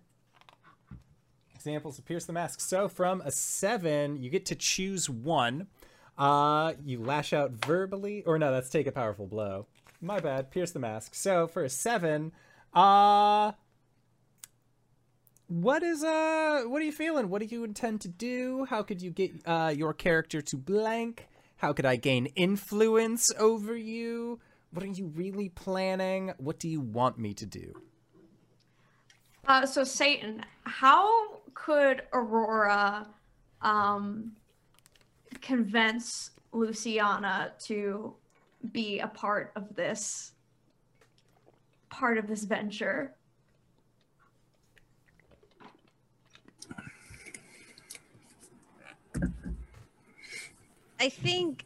[1.54, 2.60] Examples of Pierce the Mask.
[2.60, 5.66] So from a seven, you get to choose one.
[6.16, 9.66] Uh, you lash out verbally, or no, that's take a powerful blow.
[10.00, 10.50] My bad.
[10.50, 11.14] Pierce the Mask.
[11.14, 12.32] So for a seven,
[12.72, 13.52] uh,
[15.48, 17.30] what is uh, what are you feeling?
[17.30, 18.66] What do you intend to do?
[18.68, 21.26] How could you get uh your character to blank?
[21.56, 24.40] How could I gain influence over you?
[24.70, 26.32] What are you really planning?
[26.36, 27.72] What do you want me to do?
[29.46, 33.08] Uh so Satan, how could Aurora
[33.62, 34.32] um
[35.40, 38.14] convince Luciana to
[38.72, 40.32] be a part of this
[41.88, 43.14] part of this venture?
[51.00, 51.64] I think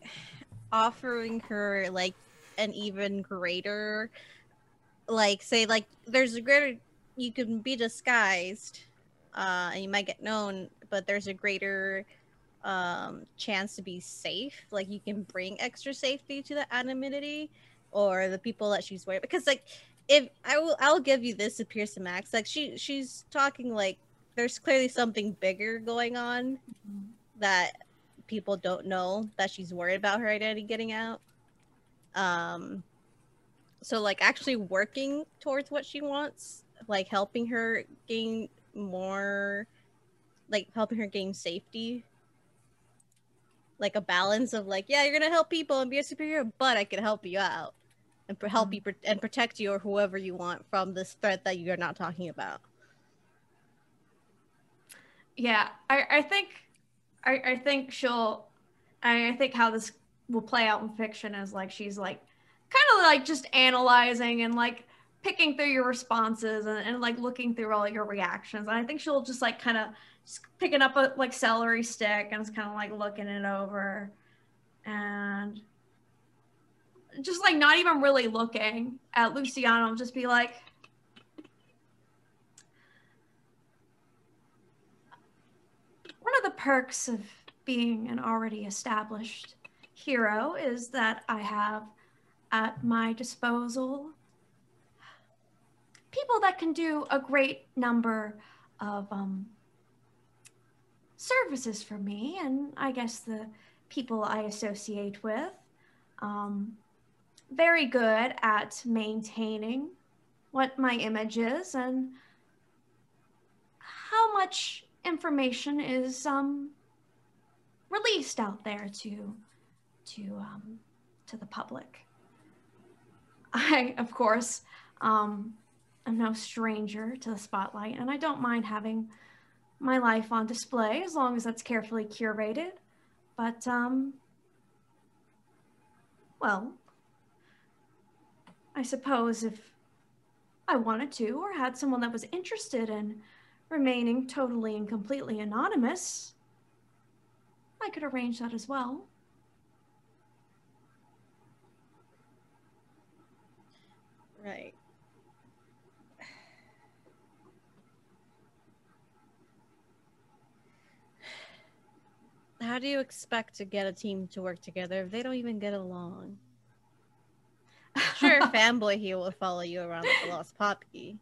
[0.72, 2.14] offering her like
[2.58, 4.10] an even greater
[5.08, 6.78] like say like there's a greater
[7.16, 8.80] you can be disguised
[9.34, 12.06] uh and you might get known but there's a greater
[12.64, 14.54] um chance to be safe.
[14.70, 17.50] Like you can bring extra safety to the anonymity
[17.90, 19.64] or the people that she's worried because like
[20.08, 22.32] if i will i'll give you this to pierce mask.
[22.32, 23.98] Like she she's talking like
[24.36, 26.58] there's clearly something bigger going on
[27.38, 27.72] that
[28.26, 31.20] people don't know that she's worried about her identity getting out.
[32.14, 32.82] Um
[33.82, 39.66] so like actually working towards what she wants, like helping her gain more
[40.48, 42.04] like helping her gain safety.
[43.78, 46.76] Like a balance of like, yeah, you're gonna help people and be a superhero, but
[46.76, 47.74] I can help you out
[48.28, 51.58] and help you pr- and protect you or whoever you want from this threat that
[51.58, 52.60] you're not talking about.
[55.36, 56.48] Yeah, I, I think
[57.24, 58.46] I, I think she'll
[59.02, 59.92] I, I think how this
[60.28, 62.20] will play out in fiction is like she's like
[62.70, 64.84] kind of like just analyzing and like
[65.22, 68.66] picking through your responses and, and like looking through all your reactions.
[68.66, 69.88] And I think she'll just like kind of
[70.58, 74.10] picking up a like celery stick and it's kind of like looking it over
[74.84, 75.60] and
[77.20, 80.54] just like not even really looking at Luciano, just be like,
[86.20, 87.20] one of the perks of
[87.64, 89.56] being an already established
[89.94, 91.82] hero is that I have
[92.52, 94.10] at my disposal
[96.12, 98.38] people that can do a great number
[98.78, 99.46] of um,
[101.16, 103.46] services for me, and I guess the
[103.88, 105.52] people I associate with.
[106.20, 106.74] Um,
[107.50, 109.88] very good at maintaining
[110.52, 112.10] what my image is and
[113.78, 116.70] how much information is um,
[117.90, 119.34] released out there to
[120.04, 120.78] to um,
[121.26, 122.00] to the public.
[123.52, 124.62] I, of course,
[125.00, 125.54] um,
[126.06, 129.08] am no stranger to the spotlight, and I don't mind having
[129.78, 132.72] my life on display as long as that's carefully curated.
[133.36, 134.14] But um,
[136.40, 136.72] well,
[138.74, 139.60] I suppose if
[140.66, 143.20] I wanted to, or had someone that was interested in
[143.72, 146.34] remaining totally and completely anonymous,
[147.80, 149.06] I could arrange that as well.
[154.44, 154.74] Right.
[162.60, 165.58] How do you expect to get a team to work together if they don't even
[165.58, 166.38] get along?
[168.16, 171.18] Sure, fanboy here will follow you around like a lost puppy,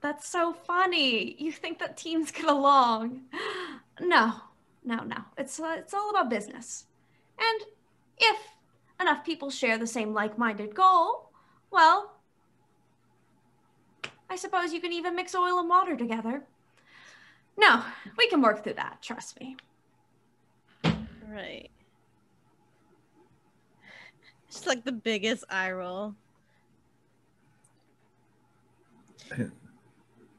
[0.00, 1.36] That's so funny.
[1.38, 3.22] You think that teams get along?
[4.00, 4.34] No,
[4.84, 5.18] no, no.
[5.36, 6.86] It's uh, it's all about business.
[7.38, 7.60] And
[8.18, 8.36] if
[9.00, 11.30] enough people share the same like-minded goal,
[11.70, 12.14] well,
[14.28, 16.44] I suppose you can even mix oil and water together.
[17.58, 17.82] No,
[18.16, 19.02] we can work through that.
[19.02, 19.56] Trust me.
[21.28, 21.68] right.
[24.48, 26.14] It's like the biggest eye roll.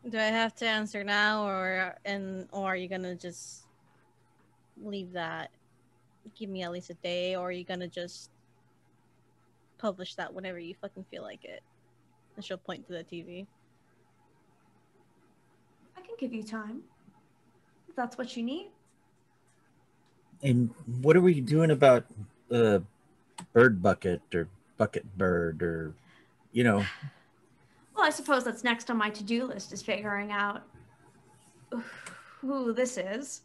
[0.10, 3.68] Do I have to answer now, or and or are you gonna just
[4.82, 5.52] leave that?
[6.36, 8.32] Give me at least a day, or are you gonna just
[9.78, 11.62] publish that whenever you fucking feel like it?
[12.36, 13.46] And she'll point to the TV.
[15.96, 16.82] I can give you time.
[17.90, 18.72] If that's what you need.
[20.42, 20.72] And
[21.02, 22.06] what are we doing about
[22.52, 22.80] uh,
[23.54, 24.48] bird bucket or
[24.78, 25.94] bucket bird or,
[26.52, 26.84] you know,
[27.96, 30.64] Well, I suppose that's next on my to-do list is figuring out
[32.40, 33.42] who this is.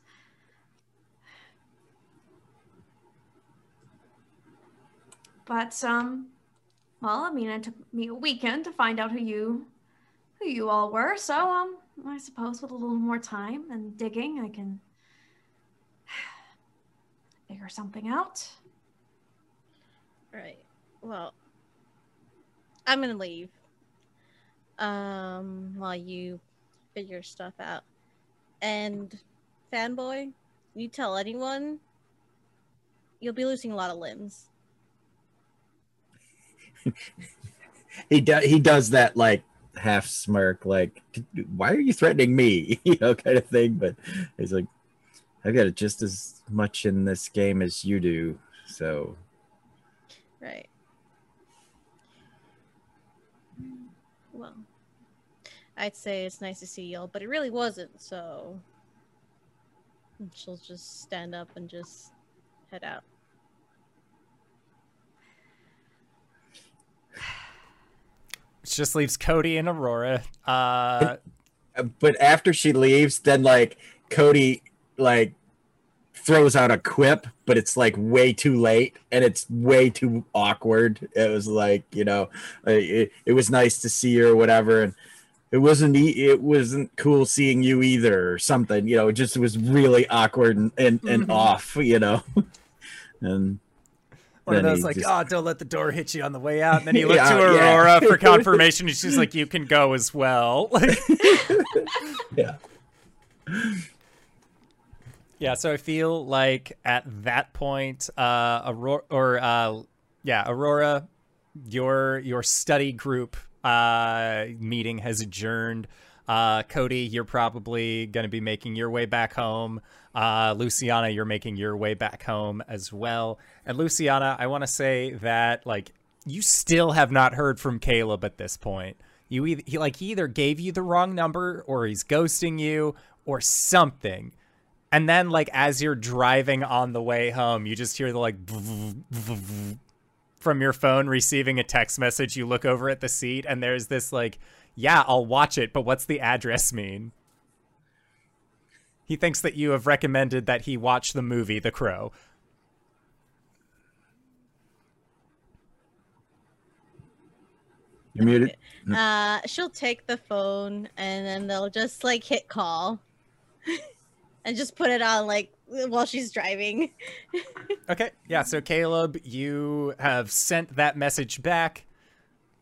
[5.44, 6.28] But um
[7.00, 9.66] well, I mean, it took me a weekend to find out who you
[10.40, 11.16] who you all were.
[11.16, 14.80] So um I suppose with a little more time and digging, I can
[17.48, 18.48] figure something out.
[20.32, 20.58] Right.
[21.00, 21.32] Well,
[22.86, 23.48] I'm gonna leave.
[24.78, 26.38] Um, while you
[26.94, 27.82] figure stuff out.
[28.60, 29.18] And
[29.72, 30.32] fanboy,
[30.74, 31.78] you tell anyone,
[33.20, 34.46] you'll be losing a lot of limbs.
[38.10, 39.42] he does he does that like
[39.76, 41.02] half smirk like
[41.56, 43.96] why are you threatening me you know kind of thing but
[44.38, 44.66] he's like
[45.44, 49.16] "I've got it just as much in this game as you do so
[50.40, 50.68] Right.
[54.32, 54.54] Well,
[55.76, 58.60] I'd say it's nice to see y'all, but it really wasn't, so
[60.18, 62.12] And she'll just stand up and just
[62.70, 63.02] head out.
[68.62, 70.22] Which just leaves Cody and Aurora.
[70.46, 71.16] Uh,
[71.98, 73.76] but after she leaves then like
[74.10, 74.62] cody
[74.96, 75.34] like
[76.14, 81.08] throws out a quip but it's like way too late and it's way too awkward
[81.14, 82.22] it was like you know
[82.66, 84.94] uh, it, it was nice to see her or whatever and
[85.52, 89.36] it wasn't e- it wasn't cool seeing you either or something you know it just
[89.36, 91.32] was really awkward and and, and Mhm.
[91.32, 92.22] off you know
[93.20, 93.58] and
[94.44, 96.30] one of then those he like, just- oh, don't let the door hit you on
[96.30, 96.78] the way out.
[96.78, 97.76] And then you look Yeah, to yeah.
[97.76, 100.70] Aurora for confirmation, and she's like, you can go as well.
[102.36, 102.54] Yeah
[105.38, 109.82] Yeah, so I feel like at that point, uh, Aurora, or uh,
[110.22, 111.08] yeah, Aurora,
[111.68, 113.36] your your study group
[113.66, 115.88] uh, meeting has adjourned.
[116.28, 119.80] Uh, Cody, you're probably going to be making your way back home.
[120.14, 123.38] Uh, Luciana, you're making your way back home as well.
[123.64, 125.92] And Luciana, I want to say that like
[126.24, 128.96] you still have not heard from Caleb at this point.
[129.28, 132.94] You either he, like he either gave you the wrong number or he's ghosting you
[133.24, 134.32] or something.
[134.92, 138.36] And then, like, as you're driving on the way home, you just hear the like
[140.46, 142.36] from your phone receiving a text message.
[142.36, 144.38] You look over at the seat, and there's this like,
[144.76, 147.10] "Yeah, I'll watch it, but what's the address mean?"
[149.06, 152.12] He thinks that you have recommended that he watch the movie The Crow.
[158.14, 158.56] You're muted.
[158.94, 163.00] Uh, she'll take the phone and then they'll just like hit call,
[164.46, 166.90] and just put it on like while she's driving.
[167.88, 171.84] Okay, yeah, so Caleb, you have sent that message back.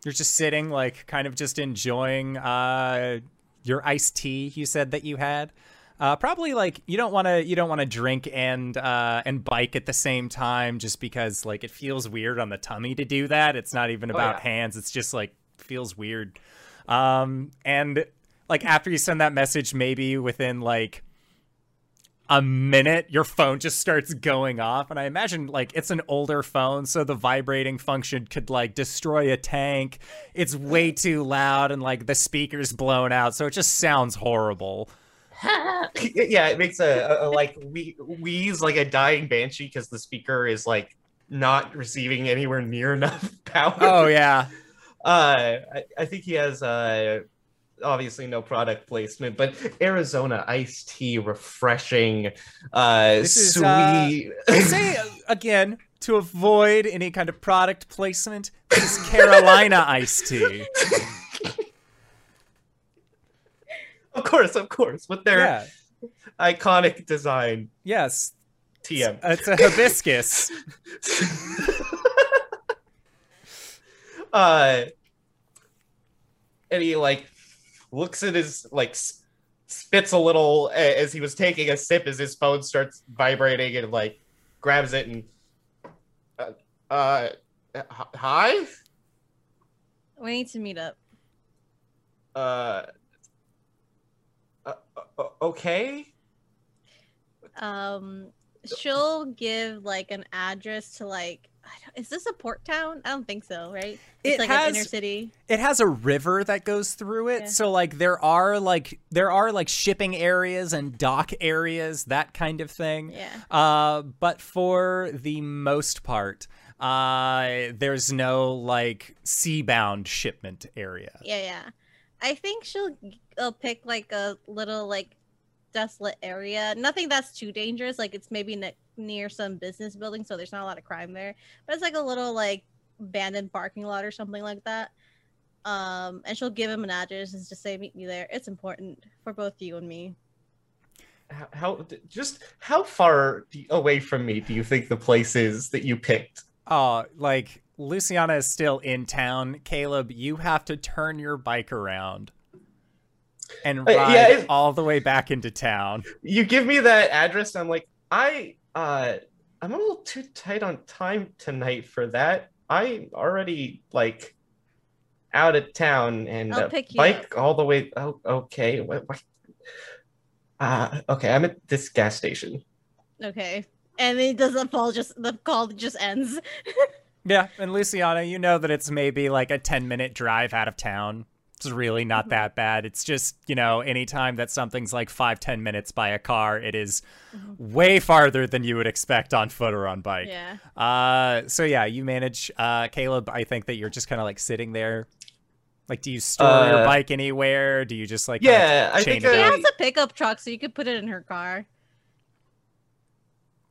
[0.04, 3.20] You're just sitting, like, kind of just enjoying uh,
[3.62, 5.50] your iced tea you said that you had.
[5.98, 9.44] Uh, probably like you don't want to you don't want to drink and uh, and
[9.44, 13.04] bike at the same time just because like it feels weird on the tummy to
[13.04, 13.54] do that.
[13.56, 14.40] It's not even Oh, about yeah.
[14.42, 14.76] hands.
[14.76, 16.38] It's just like feels weird.
[16.88, 18.04] Um, and
[18.48, 21.03] like after you send that message, maybe within like
[22.28, 24.90] a minute your phone just starts going off.
[24.90, 29.32] And i imagine like it's an older phone so the vibrating function could like destroy
[29.32, 29.98] a tank.
[30.34, 34.88] It's way too loud and like the speakers blown out so it just sounds horrible.
[35.96, 39.98] Yeah, it makes a, a, a like we wheeze like a dying banshee because the
[39.98, 40.96] speaker is like
[41.28, 43.76] not receiving anywhere near enough power.
[43.80, 44.48] oh yeah.
[45.04, 47.20] Uh, I, I think he has uh,
[47.84, 52.32] obviously no product placement, but Arizona iced tea, refreshing,
[52.72, 54.32] uh, This is, uh, sweet.
[54.48, 60.26] I say uh, again to avoid any kind of product placement this is carolina iced
[60.26, 60.66] tea
[64.14, 65.66] of course, of course, with their yeah
[66.38, 67.70] iconic design.
[67.84, 68.32] yes
[68.82, 69.18] TM.
[69.22, 70.50] it's a hibiscus
[74.32, 74.84] uh,
[76.70, 77.24] he like
[77.94, 78.96] looks at his like
[79.66, 83.90] spits a little as he was taking a sip as his phone starts vibrating and
[83.90, 84.20] like
[84.60, 85.24] grabs it and
[86.38, 86.50] uh,
[86.90, 87.28] uh
[88.14, 88.66] hi
[90.16, 90.96] We need to meet up.
[92.34, 92.82] uh,
[94.66, 94.72] uh
[95.18, 96.06] uh, okay
[97.56, 98.30] Um,
[98.64, 101.48] she'll give like an address to like.
[101.96, 103.00] Is this a port town?
[103.04, 103.98] I don't think so, right?
[104.24, 105.30] It's It like has- an inner city.
[105.48, 107.48] it has a river that goes through it Yeah.
[107.48, 112.60] so like there are like there are like shipping areas and dock areas that kind
[112.60, 113.28] of thing Yeah.
[113.50, 116.46] uh but for the most part
[116.80, 121.62] uh there's no like seabound shipment area Yeah, yeah.
[122.22, 122.96] I think she'll
[123.38, 125.16] uh, pick like a little like
[125.74, 126.74] desolate area.
[126.76, 127.98] Nothing that's too dangerous.
[127.98, 131.12] Like it's maybe ne- near some business building, so there's not a lot of crime
[131.12, 131.34] there.
[131.66, 132.64] But it's like a little like
[133.00, 134.90] abandoned parking lot or something like that.
[135.66, 139.04] Um, and she'll give him an address and just say, "Meet me there." It's important
[139.22, 140.14] for both you and me.
[141.30, 145.70] how, how just how far do, away from me do you think the place is
[145.70, 151.18] that you picked oh like luciana is still in town caleb you have to turn
[151.18, 152.30] your bike around
[153.64, 157.10] and Uh, ride yeah, it- all the way back into town you give me that
[157.10, 159.14] address and i'm like i uh
[159.62, 164.34] i'm a little too tight on time tonight for that i already like
[165.32, 169.08] out of town and I'll uh, pick you bike all the way oh okay what,
[169.08, 169.22] what?
[170.60, 172.62] uh okay i'm at this gas station
[173.22, 173.64] Okay.
[173.98, 174.90] And it doesn't fall.
[174.90, 176.38] Just the call just ends.
[177.26, 180.76] Yeah, and Luciana, you know that it's maybe like a 10 minute drive out of
[180.76, 181.24] town.
[181.64, 182.84] It's really not that bad.
[182.86, 186.74] It's just, you know, anytime that something's like five, 10 minutes by a car, it
[186.74, 187.02] is
[187.58, 190.28] way farther than you would expect on foot or on bike.
[190.28, 190.56] yeah.
[190.76, 194.38] Uh, so yeah, you manage, uh, Caleb, I think that you're just kind of like
[194.38, 195.06] sitting there.
[195.88, 197.84] Like, do you store your Uh, bike anywhere?
[197.84, 200.48] Do you just like, kinda yeah i think it She has a pickup truck, so
[200.50, 201.66] you could put it in her car.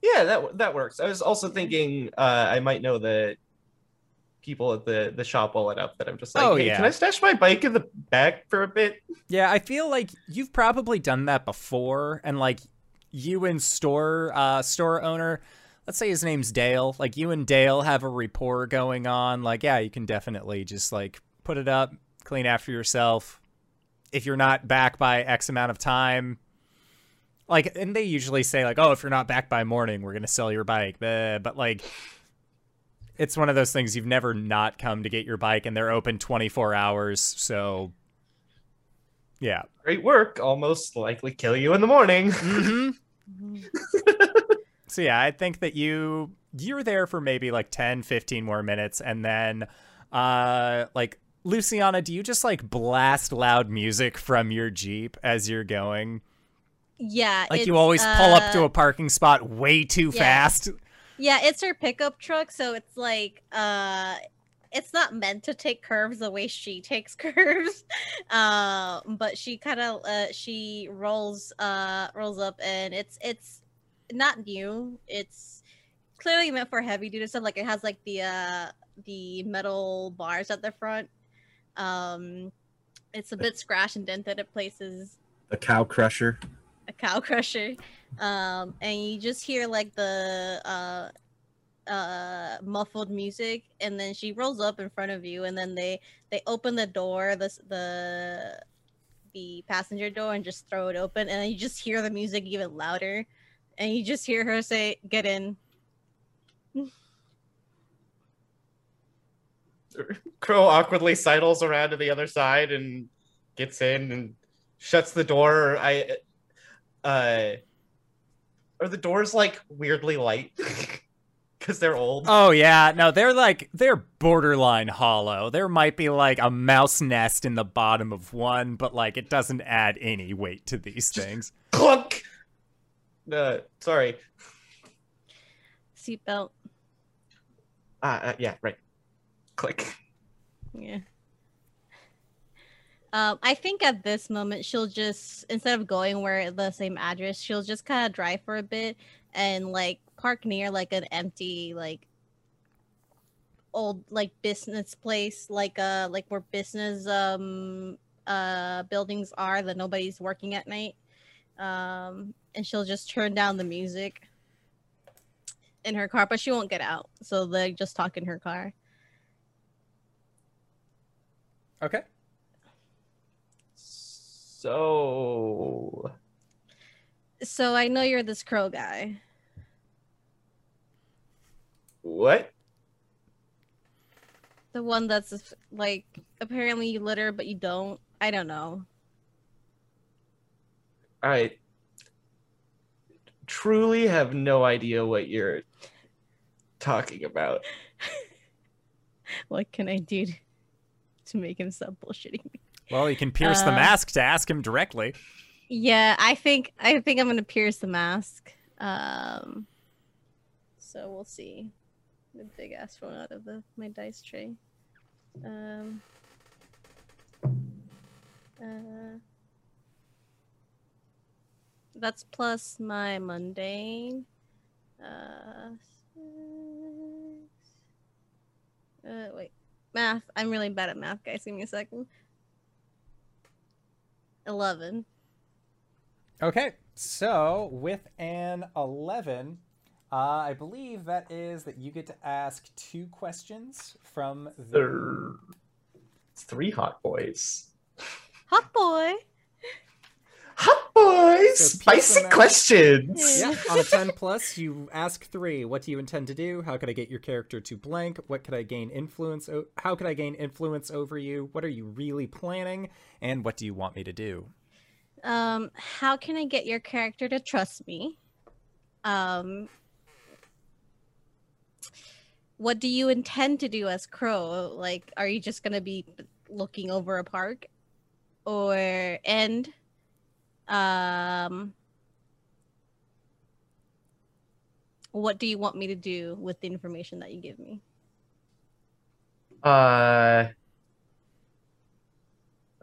[0.02, 3.36] yeah that that works i was also thinking uh i might know the
[4.44, 6.76] people at the the shop well up that i'm just like Oh, hey, yeah.
[6.76, 10.12] can i stash my bike in the back for a bit Yeah, I feel like
[10.28, 12.60] you've probably done that before, and like
[13.12, 15.42] you and store uh, store owner,
[15.88, 16.96] let's say his name's Dale.
[17.00, 19.44] Like you and Dale have a rapport going on.
[19.44, 23.40] Like, yeah, you can definitely just like put it up, clean after yourself.
[24.12, 26.38] If you're not back by X amount of time,
[27.48, 30.28] like, and they usually say like, oh, if you're not back by morning, we're gonna
[30.28, 30.98] sell your bike.
[31.00, 31.84] But like.
[33.18, 35.92] It's one of those things you've never not come to get your bike, and they're
[35.92, 37.22] open 24 hours.
[37.22, 37.94] So,
[39.40, 42.90] yeah, great work almost likely kill you in the morning hmm
[44.88, 49.02] so yeah, I think that you you're there for maybe like 10, 15 more minutes
[49.02, 49.68] and then
[50.12, 55.66] uh like Luciana, do you just like blast loud music from your Jeep as you're
[55.66, 56.22] going?
[56.98, 57.48] Yeah.
[57.50, 60.22] Like you it's, always pull up to uh, a parking spot way too yeah.
[60.22, 60.70] fast.
[61.18, 64.16] Yeah, it's her pickup truck, so it's like uh
[64.72, 67.84] it's not meant to take curves the way she takes curves.
[68.30, 73.62] Um but she kind of uh she rolls uh rolls up and it's it's
[74.12, 74.98] not new.
[75.08, 75.64] It's
[76.18, 78.68] clearly meant for heavy duty stuff like it has like the uh
[79.06, 81.10] the metal bars at the front.
[81.78, 82.52] Um,
[83.14, 85.18] it's a bit scratched and dented at places.
[85.50, 86.40] The cow crusher.
[86.98, 87.76] Cow crusher.
[88.20, 91.10] Um, and you just hear like the uh
[91.90, 96.00] uh muffled music and then she rolls up in front of you and then they
[96.32, 98.58] they open the door the the
[99.34, 102.78] the passenger door and just throw it open and you just hear the music even
[102.78, 103.26] louder
[103.78, 105.58] and you just hear her say get in
[110.40, 113.10] Crow awkwardly sidles around to the other side and
[113.56, 114.36] gets in and
[114.78, 115.78] shuts the door.
[115.78, 116.18] I
[117.04, 117.52] uh
[118.80, 120.52] are the doors like weirdly light?
[121.60, 122.26] Because they're old.
[122.28, 125.50] Oh yeah, no, they're like they're borderline hollow.
[125.50, 129.30] There might be like a mouse nest in the bottom of one, but like it
[129.30, 131.54] doesn't add any weight to these things.
[131.72, 132.22] Clunk.
[133.32, 134.18] Uh, sorry.
[135.96, 136.50] seatbelt
[138.02, 138.76] Uh, uh, yeah, right.
[139.56, 139.96] Click.
[140.78, 141.00] Yeah.
[143.14, 147.40] Um, I think at this moment she'll just instead of going where the same address,
[147.40, 148.98] she'll just kind of drive for a bit
[149.34, 152.08] and like park near like an empty like
[153.72, 160.20] old like business place, like uh like where business um uh buildings are that nobody's
[160.20, 160.96] working at night.
[161.60, 164.28] Um, and she'll just turn down the music
[165.86, 168.74] in her car, but she won't get out, so they just talk in her car.
[171.84, 172.02] Okay.
[174.64, 176.10] So
[177.44, 179.20] So I know you're this crow guy.
[182.02, 182.50] what?
[184.72, 186.06] The one that's like
[186.40, 188.00] apparently you litter but you don't.
[188.22, 188.86] I don't know.
[191.22, 191.58] I
[193.46, 195.64] truly have no idea what you're
[196.80, 197.66] talking about.
[199.50, 200.34] What can I do to,
[201.26, 202.63] to make him stop bullshitting me?
[202.92, 205.14] Well, you can pierce the Uh, mask to ask him directly.
[205.70, 208.54] Yeah, I think I think I'm gonna pierce the mask.
[208.80, 209.66] Um
[210.78, 211.70] so we'll see.
[212.36, 214.52] The big ass phone out of the my dice tray.
[215.44, 216.02] Um
[218.62, 219.18] uh
[221.96, 224.26] that's plus my mundane.
[225.04, 225.72] Uh,
[229.08, 229.52] uh wait.
[229.94, 230.24] Math.
[230.36, 231.44] I'm really bad at math, guys.
[231.46, 232.08] Give me a second.
[234.48, 235.06] Eleven.
[236.42, 239.58] Okay, so with an 11,
[240.12, 244.80] uh, I believe that is that you get to ask two questions from the.
[244.80, 245.36] There-
[246.36, 247.68] three hot boys.
[248.48, 249.14] Hot boy.
[250.96, 251.58] Hot boys!
[251.58, 253.40] So Spicy questions!
[253.40, 255.66] Yeah, on a 10 plus, you ask three.
[255.66, 256.62] What do you intend to do?
[256.62, 258.20] How could I get your character to blank?
[258.28, 259.50] What could I gain influence?
[259.50, 261.50] O- how could I gain influence over you?
[261.52, 262.90] What are you really planning?
[263.22, 264.46] And what do you want me to do?
[265.24, 268.18] Um, how can I get your character to trust me?
[269.04, 269.70] Um,
[272.58, 274.74] what do you intend to do as Crow?
[274.76, 276.06] Like, are you just gonna be
[276.50, 277.66] looking over a park,
[278.46, 279.72] or and
[280.68, 281.74] um,
[285.12, 287.82] what do you want me to do with the information that you give me?
[289.64, 290.48] Uh.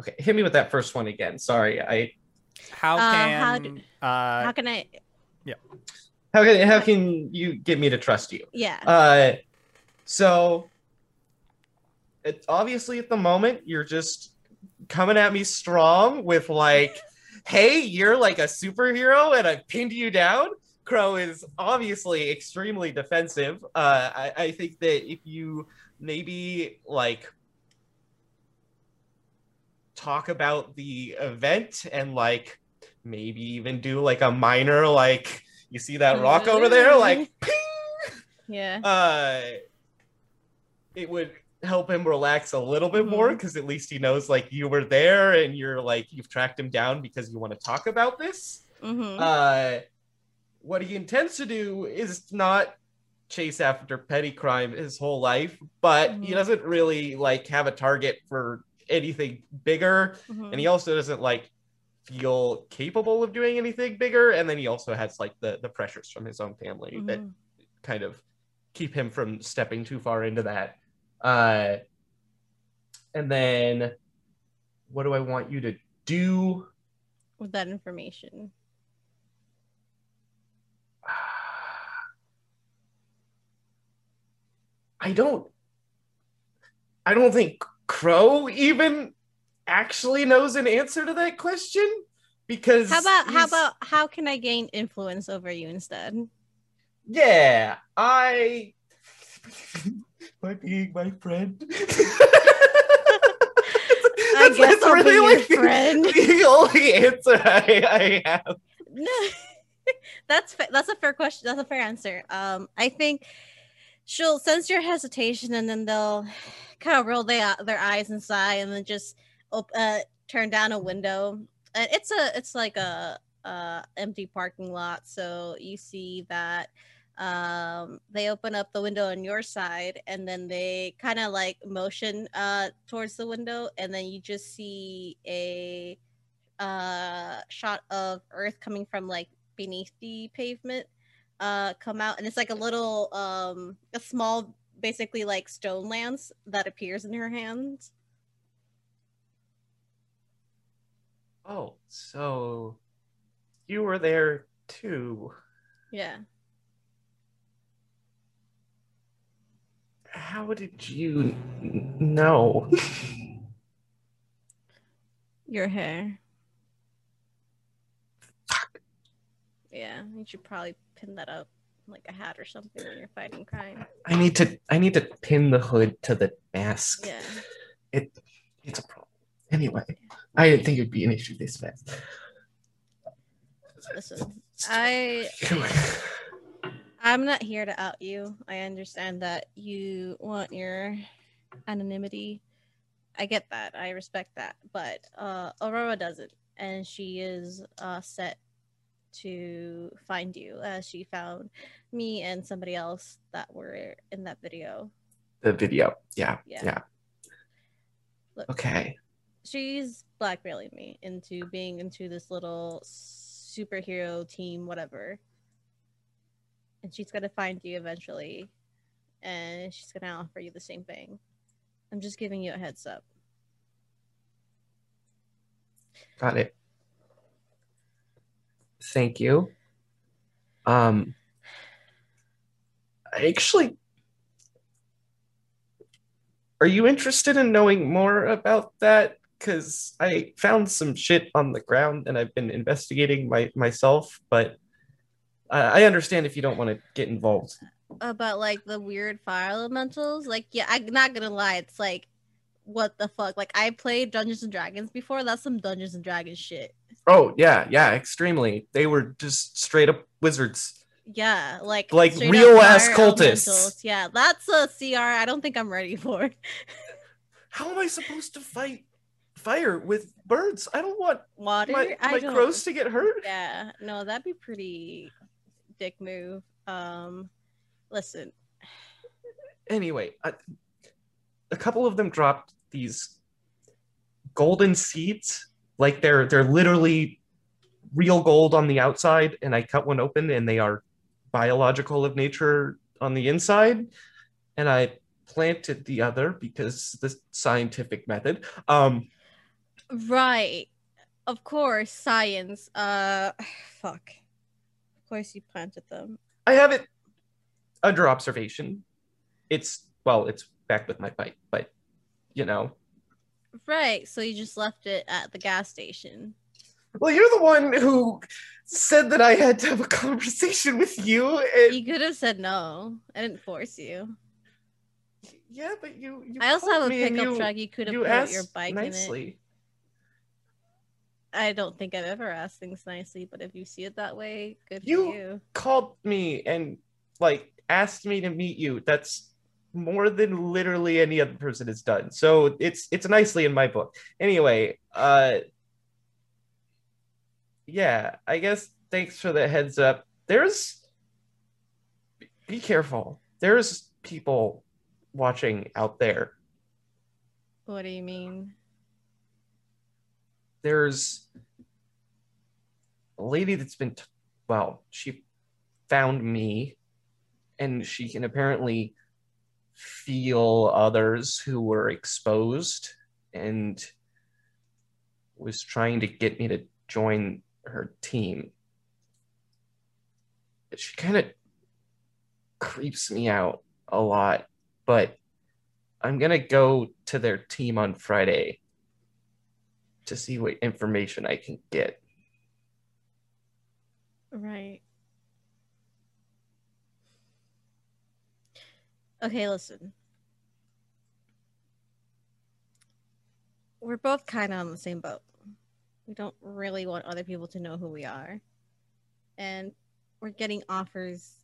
[0.00, 1.38] Okay, hit me with that first one again.
[1.38, 2.12] Sorry, I.
[2.70, 3.40] How Uh, can.
[3.42, 4.86] how d- uh, How can I?
[5.44, 5.54] Yeah.
[6.32, 8.46] How can how can you get me to trust you?
[8.52, 8.78] Yeah.
[8.86, 9.32] Uh,
[10.04, 10.68] so.
[12.22, 14.32] It, obviously, at the moment, you're just
[14.88, 17.00] coming at me strong with like,
[17.46, 20.48] "Hey, you're like a superhero, and I pinned you down."
[20.84, 23.64] Crow is obviously extremely defensive.
[23.74, 25.68] Uh, I, I think that if you
[26.00, 27.32] maybe like
[29.94, 32.58] talk about the event and like
[33.04, 37.54] maybe even do like a minor like you see that rock over there like ping,
[38.48, 38.80] yeah.
[38.82, 39.42] uh
[40.94, 41.30] it would
[41.62, 44.84] help him relax a little bit more because at least he knows like you were
[44.84, 48.64] there and you're like you've tracked him down because you want to talk about this
[48.82, 49.18] Mm-hmm.
[49.20, 49.80] uh
[50.62, 52.74] what he intends to do is not
[53.28, 56.34] chase after petty crime his whole life but he Mhm.
[56.34, 60.44] doesn't really like have a target for anything bigger mm-hmm.
[60.46, 61.50] and he also doesn't like
[62.04, 66.10] feel capable of doing anything bigger and then he also has like the the pressures
[66.10, 67.32] from his own family that Mhm.
[67.82, 68.18] kind of
[68.72, 70.76] keep him from stepping too far into that
[71.22, 71.76] uh
[73.14, 73.92] and then
[74.92, 75.76] what do i want you to
[76.06, 76.66] do
[77.38, 78.50] with that information.
[85.00, 85.46] i don't
[87.06, 89.12] i don't think Crow even
[89.66, 91.88] actually knows an answer to that question
[92.46, 96.28] because How about how about how can I gain influence over you instead?
[97.08, 98.74] yeah I
[100.40, 101.62] by being my friend.
[104.32, 106.04] I That's- guess that's I'll be your like the- friend.
[106.14, 108.56] The only answer I, I have.
[108.92, 109.12] No,
[110.28, 111.46] that's fa- that's a fair question.
[111.46, 112.22] That's a fair answer.
[112.30, 113.24] Um, I think
[114.04, 116.26] she'll sense your hesitation, and then they'll
[116.80, 119.16] kind of roll their their eyes and sigh, and then just
[119.52, 119.98] op- uh,
[120.28, 121.38] turn down a window.
[121.74, 126.70] And it's a it's like a uh empty parking lot, so you see that
[127.20, 131.58] um they open up the window on your side and then they kind of like
[131.66, 135.98] motion uh towards the window and then you just see a
[136.58, 140.86] uh shot of earth coming from like beneath the pavement
[141.40, 146.32] uh come out and it's like a little um a small basically like stone lance
[146.46, 147.92] that appears in her hands
[151.44, 152.78] Oh, so
[153.66, 155.32] you were there too.
[155.90, 156.18] yeah
[160.12, 162.70] How did you know?
[165.52, 166.16] your hair
[169.72, 171.48] yeah you should probably pin that up
[171.88, 175.00] like a hat or something when you're fighting crime I need to I need to
[175.22, 177.04] pin the hood to the mask.
[177.04, 177.20] yeah
[177.92, 178.12] It
[178.62, 179.08] it's a problem.
[179.50, 179.82] Anyway,
[180.36, 181.90] I didn't think it'd be an issue this fast.
[183.96, 185.26] listen i
[187.02, 188.36] I'm not here to out you.
[188.46, 190.96] I understand that you want your
[191.66, 192.42] anonymity.
[193.18, 193.74] I get that.
[193.74, 194.56] I respect that.
[194.72, 196.32] But uh, Aurora doesn't.
[196.58, 198.38] And she is uh, set
[199.12, 201.48] to find you as she found
[201.90, 204.90] me and somebody else that were in that video.
[205.40, 205.94] The video.
[206.16, 206.38] Yeah.
[206.46, 206.60] Yeah.
[206.62, 206.78] Yeah.
[208.36, 208.50] Look.
[208.50, 208.96] Okay.
[209.44, 215.18] She's blackmailing me into being into this little superhero team, whatever.
[216.82, 218.48] And she's gonna find you eventually,
[219.22, 221.18] and she's gonna offer you the same thing.
[221.92, 223.04] I'm just giving you a heads up.
[226.18, 226.54] Got it.
[228.82, 229.50] Thank you.
[230.64, 231.14] Um
[233.12, 233.76] I actually
[236.60, 239.16] Are you interested in knowing more about that?
[239.40, 244.56] Cuz I found some shit on the ground and I've been investigating my myself, but
[245.50, 247.54] I, I understand if you don't want to get involved.
[248.00, 252.06] About like the weird fire elementals, like yeah, I'm not gonna lie, it's like
[252.64, 253.36] what the fuck?
[253.36, 255.24] Like I played Dungeons and Dragons before.
[255.24, 256.74] That's some Dungeons and Dragons shit.
[257.06, 258.68] Oh, yeah, yeah, extremely.
[258.72, 260.84] They were just straight up wizards.
[261.12, 263.48] Yeah, like Like real-ass cultists.
[263.48, 263.80] elementals.
[263.82, 265.00] Yeah, that's a CR.
[265.00, 266.30] I don't think I'm ready for.
[267.48, 268.84] How am I supposed to fight
[269.34, 270.68] fire with birds?
[270.72, 271.72] I don't want Water.
[271.72, 273.22] my, my crows to get hurt.
[273.24, 275.10] Yeah, no, that'd be pretty
[275.80, 276.44] dick move.
[276.68, 277.28] Um,
[277.90, 278.30] listen,
[279.70, 280.32] Anyway, I,
[281.52, 283.20] a couple of them dropped these
[284.34, 285.46] golden seeds,
[285.78, 287.20] like they're they're literally
[287.94, 290.82] real gold on the outside, and I cut one open, and they are
[291.30, 293.86] biological of nature on the inside,
[294.56, 298.44] and I planted the other because the scientific method.
[298.66, 299.06] Um,
[300.08, 300.66] right?
[301.28, 302.70] Of course, science.
[302.74, 303.30] Uh,
[303.80, 304.10] fuck.
[305.10, 306.20] Of course, you planted them.
[306.46, 306.86] I have it
[307.82, 308.84] under observation.
[309.50, 311.72] It's well, it's back with my bike, but
[312.32, 312.70] you know.
[313.66, 314.06] Right.
[314.06, 316.34] So you just left it at the gas station.
[317.00, 318.20] Well, you're the one who
[318.66, 322.38] said that I had to have a conversation with you, and You could have said
[322.38, 322.96] no.
[323.12, 324.14] I didn't force you.
[325.50, 326.22] yeah, but you.
[326.24, 327.56] you I also have a pickup you, truck.
[327.56, 329.36] You could have put your bike in it.
[331.32, 334.56] I don't think I've ever asked things nicely, but if you see it that way,
[334.68, 335.40] good You- for you.
[335.54, 336.78] Called me and
[337.20, 338.80] like asked me to meet you.
[338.80, 339.30] That's
[339.72, 342.10] more than literally any other person has done.
[342.10, 343.94] So it's it's nicely in my book.
[344.18, 345.38] Anyway, uh,
[347.66, 350.06] yeah, I guess thanks for the heads up.
[350.26, 350.82] There's
[352.48, 353.20] be careful.
[353.38, 354.64] There's people
[355.14, 356.32] watching out there.
[357.66, 358.54] What do you mean?
[360.62, 361.28] There's
[363.18, 364.02] a lady that's been t-
[364.48, 365.24] well she
[365.88, 366.76] found me
[367.58, 368.94] and she can apparently
[369.74, 372.90] feel others who were exposed
[373.32, 373.84] and
[375.36, 378.50] was trying to get me to join her team.
[380.76, 381.24] She kind of
[382.58, 384.46] creeps me out a lot
[384.86, 385.16] but
[386.02, 388.59] I'm gonna go to their team on Friday
[390.06, 392.00] to see what information I can get.
[394.32, 394.80] Right.
[399.22, 399.92] Okay, listen.
[403.80, 405.20] We're both kind of on the same boat.
[406.06, 408.40] We don't really want other people to know who we are.
[409.38, 409.72] And
[410.20, 411.36] we're getting offers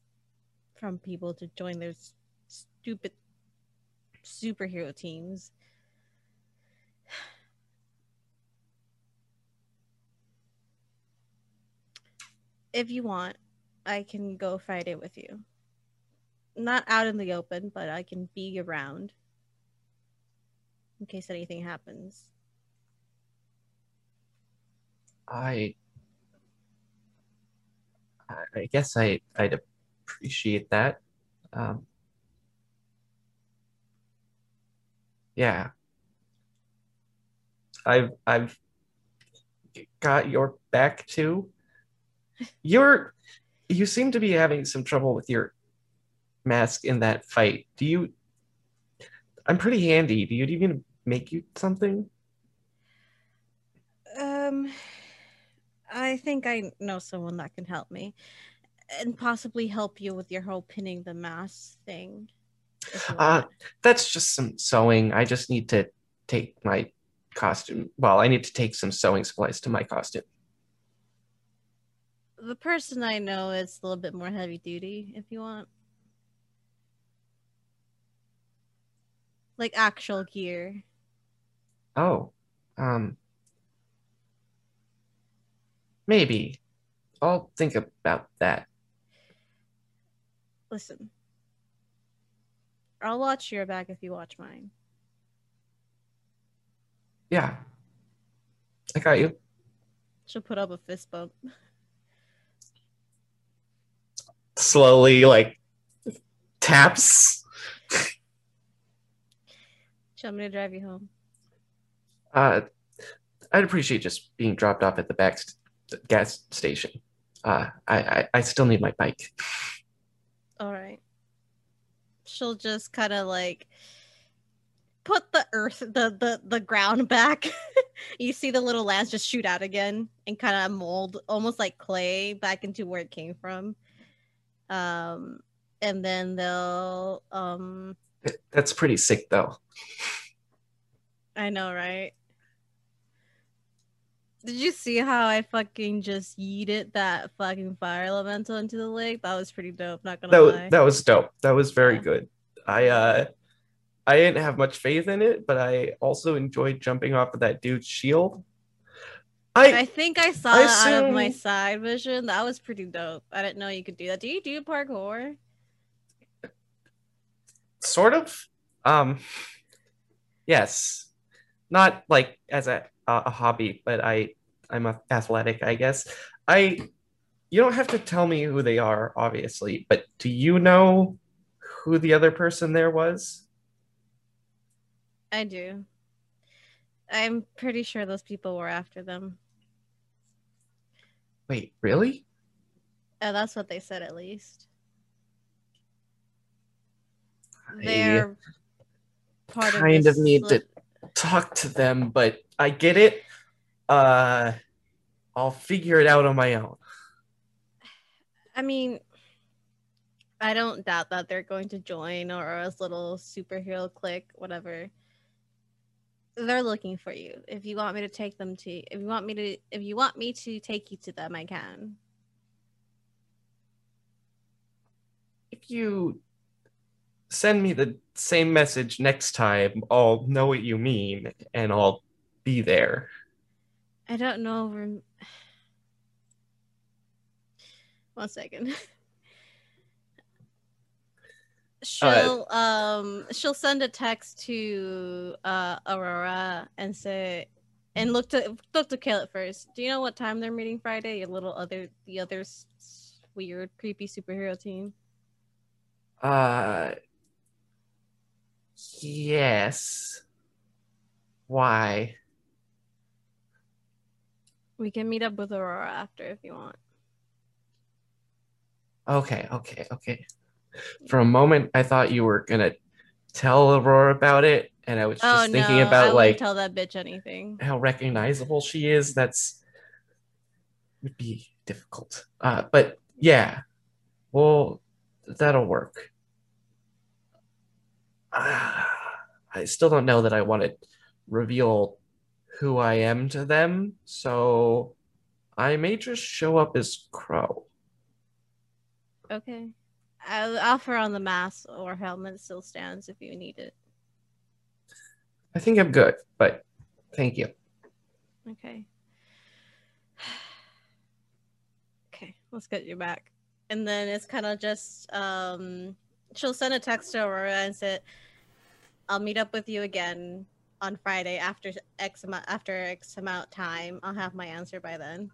[0.75, 1.95] from people to join their
[2.47, 3.13] stupid
[4.25, 5.51] superhero teams.
[12.77, 13.39] If you want,
[13.87, 15.41] I can go Friday with you.
[16.55, 19.15] Not out in the open, but I can be around
[21.01, 22.29] in case anything happens.
[25.27, 25.75] I
[28.29, 29.59] I I guess I I'd
[30.05, 31.01] appreciate that.
[31.55, 31.87] Um,
[35.35, 35.71] yeah.
[37.87, 38.59] I've I've
[40.01, 41.49] got your back too.
[42.63, 43.15] You're
[43.69, 45.53] you seem to be having some trouble with your
[46.45, 47.67] mask in that fight.
[47.77, 48.13] Do you
[49.47, 50.27] I'm pretty handy.
[50.27, 52.09] Do you even make you something?
[54.19, 54.73] Um,
[55.93, 58.15] I think I know someone that can help me,
[59.01, 62.29] and possibly help you with your whole pinning the mask thing.
[63.19, 63.43] Uh,
[63.83, 65.13] that's just some sewing.
[65.13, 65.89] I just need to
[66.27, 66.91] take my
[67.35, 67.91] costume.
[67.99, 70.23] Well, I need to take some sewing supplies to my costume.
[72.39, 75.13] The person I know is a little bit more heavy duty.
[75.17, 75.69] If you want,
[79.59, 80.85] like actual gear.
[81.97, 82.33] Oh,
[82.77, 83.17] um,
[86.07, 86.61] maybe.
[87.23, 88.67] I'll think about that.
[90.71, 91.09] Listen,
[93.01, 94.71] I'll watch your back if you watch mine.
[97.31, 97.57] Yeah,
[98.95, 99.35] I got you.
[100.27, 101.33] She'll put up a fist bump.
[104.59, 105.59] Slowly, like
[106.61, 107.45] taps.
[110.17, 111.09] She'll me to drive you home.
[112.33, 112.63] Uh,
[113.53, 116.91] I'd appreciate just being dropped off at the back st- gas station.
[117.45, 119.33] Uh, I, I I still need my bike.
[120.59, 121.01] All right.
[122.25, 123.67] She'll just kind of like
[125.05, 127.47] put the earth, the the the ground back.
[128.19, 131.79] you see the little lands just shoot out again and kind of mold, almost like
[131.79, 133.77] clay, back into where it came from.
[134.71, 135.41] Um,
[135.83, 137.97] and then they'll um,
[138.51, 139.57] That's pretty sick, though.
[141.37, 142.13] I know, right?
[144.45, 149.23] Did you see how I fucking just yeeted that fucking fire elemental into the lake?
[149.23, 150.05] That was pretty dope.
[150.05, 150.69] Not gonna that was, lie.
[150.71, 151.31] that was dope.
[151.43, 152.01] That was very Yeah.
[152.03, 152.29] good.
[152.67, 153.25] I uh
[154.07, 157.61] I didn't have much faith in it, but I also enjoyed jumping off of that
[157.61, 158.45] dude's shield.
[159.57, 162.27] I I think I saw I it out of my side vision.
[162.27, 163.25] That was pretty dope.
[163.33, 164.21] I didn't know you could do that.
[164.21, 165.37] Do you do parkour?
[167.81, 168.47] sort of
[168.85, 169.19] um
[170.47, 171.07] yes.
[171.71, 174.35] Not like as a a a hobby, but I
[174.69, 176.07] I'm a athletic, I guess.
[176.47, 176.79] I
[177.49, 181.17] you don't have to tell me who they are, obviously, but do you know
[181.85, 183.47] who the other person there was?
[185.33, 185.85] I do.
[187.11, 189.39] I'm pretty sure those people were after them.
[191.49, 192.25] Wait, really?
[193.21, 194.67] Uh, that's what they said, at least.
[197.69, 198.37] I- They're
[199.49, 200.63] part kind the of need to
[201.15, 203.23] talk to them, but I get it.
[203.89, 204.53] Uh,
[205.35, 206.77] I'll figure it out on my own.
[208.55, 209.01] I mean,
[210.41, 214.89] I don't doubt that they're going to join or a little superhero clique, whatever.
[216.37, 217.41] They're looking for you.
[217.49, 219.97] If you want me to take them to, if you want me to, if you
[219.97, 221.97] want me to take you to them, I can.
[225.51, 226.21] If you
[227.31, 232.03] send me the same message next time, I'll know what you mean and I'll
[232.45, 233.09] be there.
[234.09, 234.69] I don't know.
[234.69, 235.03] Rem-
[238.15, 238.75] One second.
[241.83, 247.47] She'll um she'll send a text to uh Aurora and say
[247.95, 249.69] and look to look to Caleb first.
[249.75, 251.19] Do you know what time they're meeting Friday?
[251.19, 252.45] Your little other the other
[253.35, 254.95] weird creepy superhero team.
[256.23, 256.93] Uh,
[259.01, 260.23] yes.
[261.47, 262.17] Why?
[264.79, 266.77] We can meet up with Aurora after if you want.
[269.09, 270.27] Okay, okay, okay.
[271.09, 272.73] For a moment, I thought you were gonna
[273.33, 276.75] tell Aurora about it, and I was just oh thinking no, about like tell that
[276.75, 277.59] bitch anything.
[277.61, 279.15] how recognizable she is.
[279.15, 279.63] That's
[281.03, 282.27] would be difficult.
[282.41, 283.61] Uh, but yeah,
[284.33, 284.81] well,
[285.27, 286.11] that'll work.
[288.33, 288.89] Ah,
[289.55, 290.75] I still don't know that I want to
[291.29, 291.97] reveal
[292.61, 294.95] who I am to them, so
[295.57, 297.65] I may just show up as Crow.
[299.31, 299.69] Okay.
[300.27, 303.75] I'll offer on the mask or helmet still stands if you need it.
[305.55, 306.65] I think I'm good, but
[307.15, 307.49] thank you.
[308.51, 308.85] Okay.
[312.15, 313.31] Okay, let's get you back.
[313.69, 315.95] And then it's kind of just um
[316.35, 317.99] she'll send a text to Aurora and say
[319.11, 320.47] I'll meet up with you again
[320.81, 324.01] on Friday after X amount after X amount time.
[324.03, 325.31] I'll have my answer by then.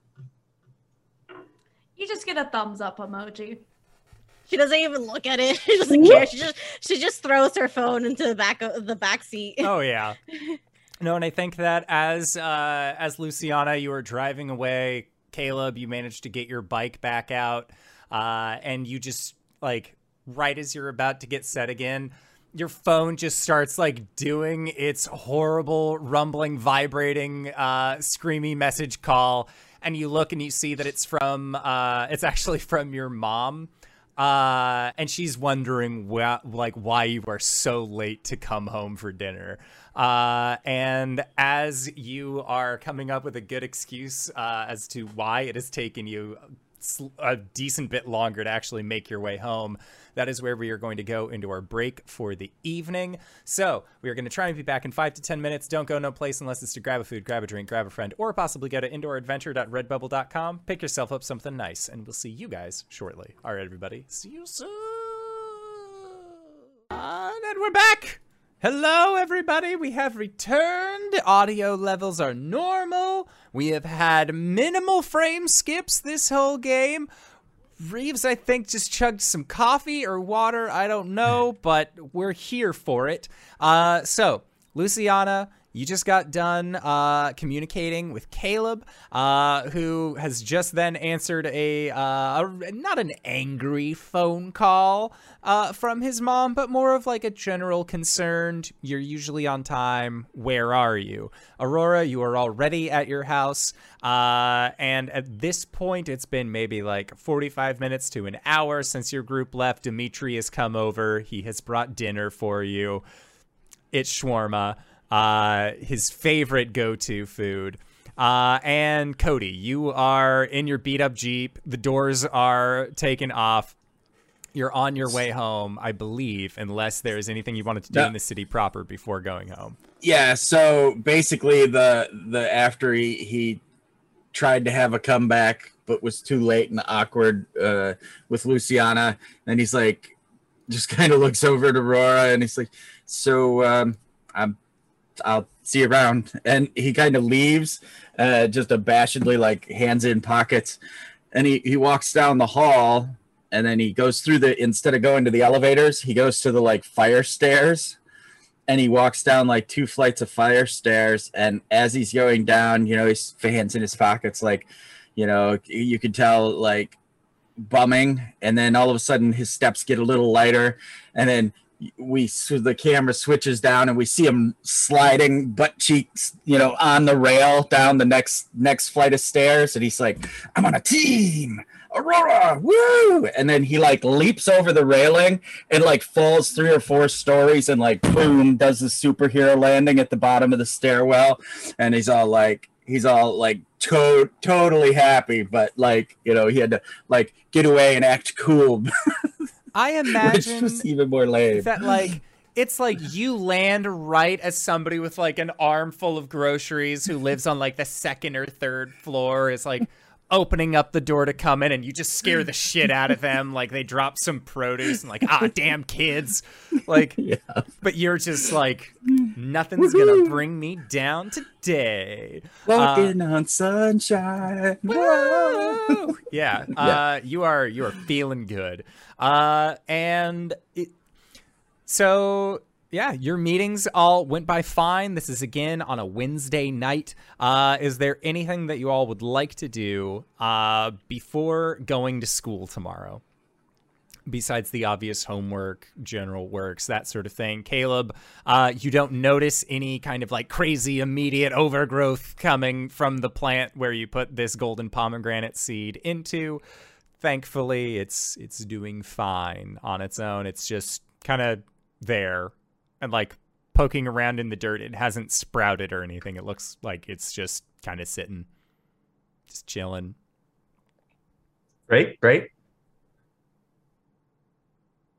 [1.97, 3.59] You just get a thumbs up emoji.
[4.47, 5.59] She doesn't even look at it.
[5.62, 6.27] She doesn't care.
[6.27, 9.56] She just she just throws her phone into the back of the back seat.
[9.59, 10.14] Oh yeah.
[11.02, 15.09] No, and I think that as uh, as Luciana, you were driving away.
[15.32, 17.70] Caleb, you managed to get your bike back out,
[18.12, 19.97] uh, and you just like
[20.28, 22.12] right as you're about to get set again,
[22.55, 29.48] your phone just starts like doing its horrible, rumbling, vibrating, uh, screamy message call,
[29.81, 33.69] and you look and you see that it's from uh, it's actually from your mom.
[34.16, 39.10] Uh, and she's wondering wh- like why you are so late to come home for
[39.10, 39.59] dinner.
[39.97, 45.43] Uh, and as you are coming up with a good excuse uh, as to why
[45.43, 46.36] it has taken you
[47.18, 49.78] a decent bit longer to actually make your way home,
[50.14, 53.18] that is where we are going to go into our break for the evening.
[53.44, 55.68] So we are going to try and be back in five to ten minutes.
[55.68, 57.90] Don't go no place unless it's to grab a food, grab a drink, grab a
[57.90, 60.60] friend, or possibly go to indooradventure.redbubble.com.
[60.66, 63.34] Pick yourself up something nice, and we'll see you guys shortly.
[63.44, 64.05] All right, everybody.
[64.09, 64.68] See you soon.
[66.90, 68.20] And we're back.
[68.62, 69.74] Hello, everybody.
[69.74, 71.20] We have returned.
[71.26, 73.28] Audio levels are normal.
[73.52, 77.09] We have had minimal frame skips this whole game.
[77.90, 80.70] Reeves, I think, just chugged some coffee or water.
[80.70, 83.28] I don't know, but we're here for it.
[83.59, 84.42] Uh, so,
[84.74, 91.47] Luciana, you just got done uh, communicating with Caleb, uh, who has just then answered
[91.47, 97.07] a, uh, a not an angry phone call uh, from his mom, but more of
[97.07, 98.73] like a general concerned.
[98.82, 100.27] You're usually on time.
[100.32, 102.05] Where are you, Aurora?
[102.05, 103.73] You are already at your house,
[104.03, 109.12] uh, and at this point, it's been maybe like 45 minutes to an hour since
[109.12, 109.85] your group left.
[109.85, 111.20] Dimitri has come over.
[111.20, 113.03] He has brought dinner for you.
[113.90, 114.77] It's shawarma
[115.12, 117.76] uh, his favorite go-to food.
[118.16, 121.59] Uh, and Cody, you are in your beat up Jeep.
[121.66, 123.74] The doors are taken off.
[124.55, 128.01] You're on your way home, I believe, unless there is anything you wanted to do
[128.01, 128.06] No.
[128.09, 129.76] in the city proper before going home.
[130.01, 133.60] Yeah, so basically the the after he he
[134.32, 137.94] tried to have a comeback but was too late and awkward uh
[138.30, 140.16] with Luciana and he's like
[140.70, 142.70] just kind of looks over at Aurora and he's like
[143.05, 143.97] so um
[144.34, 144.56] I'm
[145.24, 146.32] I'll see you around.
[146.44, 147.81] And he kind of leaves
[148.19, 150.78] uh just abashedly like hands in pockets.
[151.32, 153.16] And he he walks down the hall
[153.51, 156.53] and then he goes through the instead of going to the elevators he goes to
[156.53, 157.99] the like fire stairs.
[158.69, 162.86] And he walks down like two flights of fire stairs and as he's going down
[162.86, 164.66] you know his hands in his pockets like
[165.15, 166.97] you know you could tell like
[167.57, 168.20] bumming.
[168.40, 170.78] And then all of a sudden his steps get a little lighter.
[171.15, 171.53] And then
[171.96, 176.76] we so the camera switches down and we see him sliding butt cheeks you know
[176.80, 179.76] on the rail down the next next flight of stairs.
[179.76, 180.26] And he's like
[180.56, 181.60] i'm on a team
[181.94, 183.26] aurora woo!
[183.26, 185.40] And then he like leaps over the railing
[185.70, 190.10] and like falls three or four stories and like boom does the superhero landing at
[190.10, 191.40] the bottom of the stairwell.
[191.78, 196.59] And he's all like he's all like to- totally happy but like you know he
[196.59, 198.84] had to like get away and act cool
[199.74, 201.62] I imagine even more lame.
[201.62, 202.20] that like
[202.55, 207.47] it's like you land right as somebody with like an armful of groceries who lives
[207.47, 209.89] on like the second or third floor is like
[210.32, 213.20] opening up the door to come in and you just scare the shit out of
[213.20, 216.42] them like they drop some produce and like ah damn kids.
[216.88, 217.36] Like yeah.
[217.82, 222.42] but you're just like nothing's gonna bring me down today.
[222.66, 224.78] Walking on sunshine.
[224.82, 226.18] Woo!
[226.32, 228.84] yeah, uh, you are you are feeling good,
[229.18, 230.88] uh, and it,
[231.84, 232.62] so
[232.93, 235.14] yeah, your meetings all went by fine.
[235.14, 237.14] This is again on a Wednesday night.
[237.40, 242.27] Uh, is there anything that you all would like to do uh, before going to
[242.27, 243.23] school tomorrow?
[244.31, 247.64] besides the obvious homework, general works, that sort of thing.
[247.64, 248.14] Caleb,
[248.47, 253.77] uh, you don't notice any kind of like crazy immediate overgrowth coming from the plant
[253.77, 256.60] where you put this golden pomegranate seed into.
[257.20, 260.47] Thankfully, it's it's doing fine on its own.
[260.47, 261.64] It's just kind of
[262.01, 262.52] there
[263.02, 263.36] and like
[263.74, 264.80] poking around in the dirt.
[264.80, 266.36] It hasn't sprouted or anything.
[266.36, 268.46] It looks like it's just kind of sitting,
[269.48, 270.14] just chilling.
[271.88, 272.48] Great, great.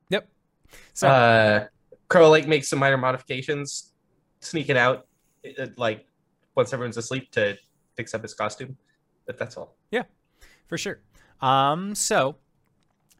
[0.08, 0.28] Yep.
[0.94, 1.66] So uh,
[2.08, 3.92] Crow like makes some minor modifications,
[4.40, 5.06] sneak it out,
[5.58, 6.06] uh, like
[6.56, 7.56] once everyone's asleep to
[7.96, 8.76] fix up his costume.
[9.26, 9.76] But that's all.
[9.90, 10.02] Yeah,
[10.66, 11.00] for sure.
[11.40, 12.36] Um, so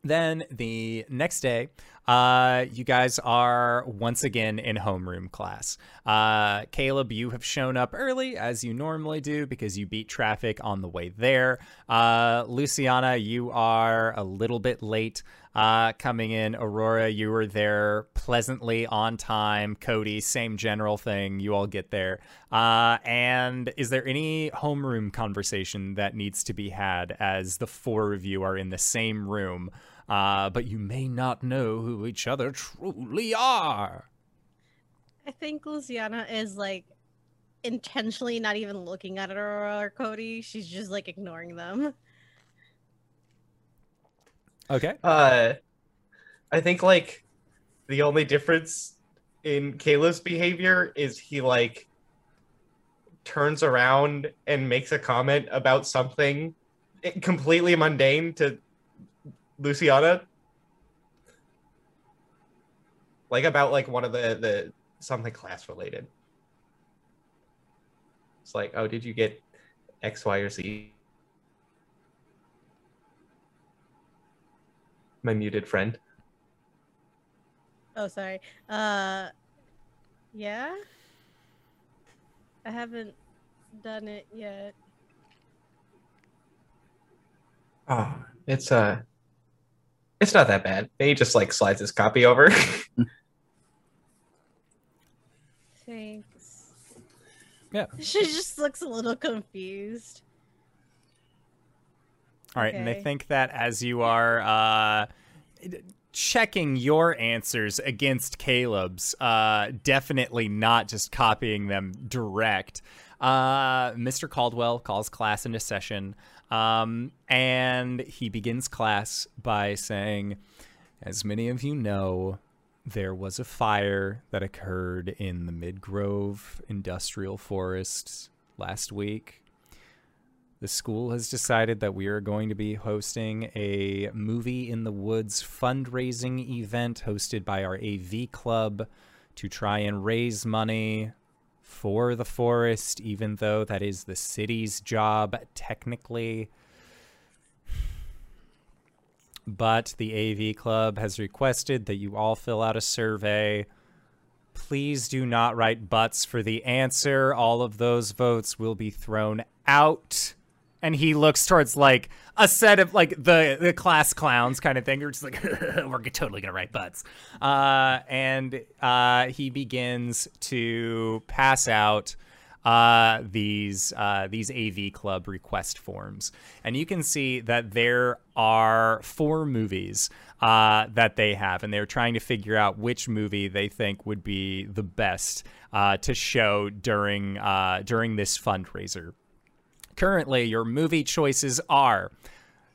[0.05, 1.69] then the next day,
[2.07, 5.79] uh, you guys are once again in homeroom class.
[6.05, 10.59] Uh, Caleb, you have shown up early as you normally do because you beat traffic
[10.63, 11.59] on the way there.
[11.89, 15.23] Uh, Luciana, you are a little bit late
[15.55, 16.55] uh, coming in.
[16.57, 19.77] Aurora, you were there pleasantly on time.
[19.77, 21.41] Cody, same general thing.
[21.41, 22.21] You all get there.
[22.53, 28.13] Uh, and is there any homeroom conversation that needs to be had as the four
[28.13, 29.71] of you are in the same room?
[30.09, 34.11] Uh, but you may not know who each other truly are.
[35.27, 36.85] I think Luciana is like
[37.63, 40.43] intentionally not even looking at Aurora or Cody.
[40.43, 41.95] She's just like ignoring them.
[44.71, 44.95] Okay.
[45.03, 45.55] Uh,
[46.53, 47.25] I think like
[47.87, 48.97] the only difference
[49.43, 51.89] in Caleb's behavior is he like
[53.25, 56.55] turns around and makes a comment about something
[57.21, 58.59] completely mundane to
[59.59, 60.23] Luciana.
[63.31, 66.07] Like about like one of the the something class related.
[68.43, 69.41] It's like, oh, did you get
[70.03, 70.93] X, Y, or Z?
[75.23, 75.99] My muted friend.
[77.97, 78.41] Oh, sorry.
[78.69, 79.29] Uh,
[80.35, 80.75] yeah.
[82.67, 83.15] I haven't
[83.83, 84.75] done it yet.
[87.89, 88.15] Oh,
[88.47, 89.01] it's uh
[90.25, 90.91] it's not that bad.
[90.99, 92.51] He just like slides his copy over.
[95.87, 96.75] Thanks.
[97.73, 97.87] Yeah.
[98.01, 100.23] She just looks a little confused.
[102.57, 105.07] All right, and I think that as you are uh,
[106.13, 112.81] checking your answers against Caleb's, uh, definitely not just copying them direct.
[113.21, 114.31] Uh, Mr.
[114.31, 116.15] Caldwell calls class into session,
[116.55, 120.37] um, and he begins class by saying,
[121.03, 122.39] "As many of you know."
[122.87, 128.29] There was a fire that occurred in the Midgrove Industrial Forest
[128.59, 129.43] last week
[130.65, 134.91] the school has decided that we are going to be hosting a movie in the
[134.91, 138.87] woods fundraising event hosted by our AV club
[139.35, 141.13] to try and raise money
[141.65, 146.49] for the forest, even though that is the city's job technically.
[149.47, 153.67] But the AV club has requested that you all fill out a survey.
[154.53, 157.35] Please do not write butts for the answer.
[157.35, 160.35] All of those votes will be thrown out
[160.85, 164.85] and he looks towards like a set of like the the class clowns kind of
[164.85, 165.01] thing.
[165.01, 167.05] You're just like we're totally gonna write butts,
[167.41, 172.17] uh, and uh, he begins to pass out
[172.67, 176.33] uh, these uh, these AV Club request forms,
[176.63, 180.11] and you can see that there are four movies
[180.43, 184.23] uh, that they have, and they're trying to figure out which movie they think would
[184.23, 189.15] be the best uh, to show during uh, during this fundraiser.
[189.97, 192.11] Currently, your movie choices are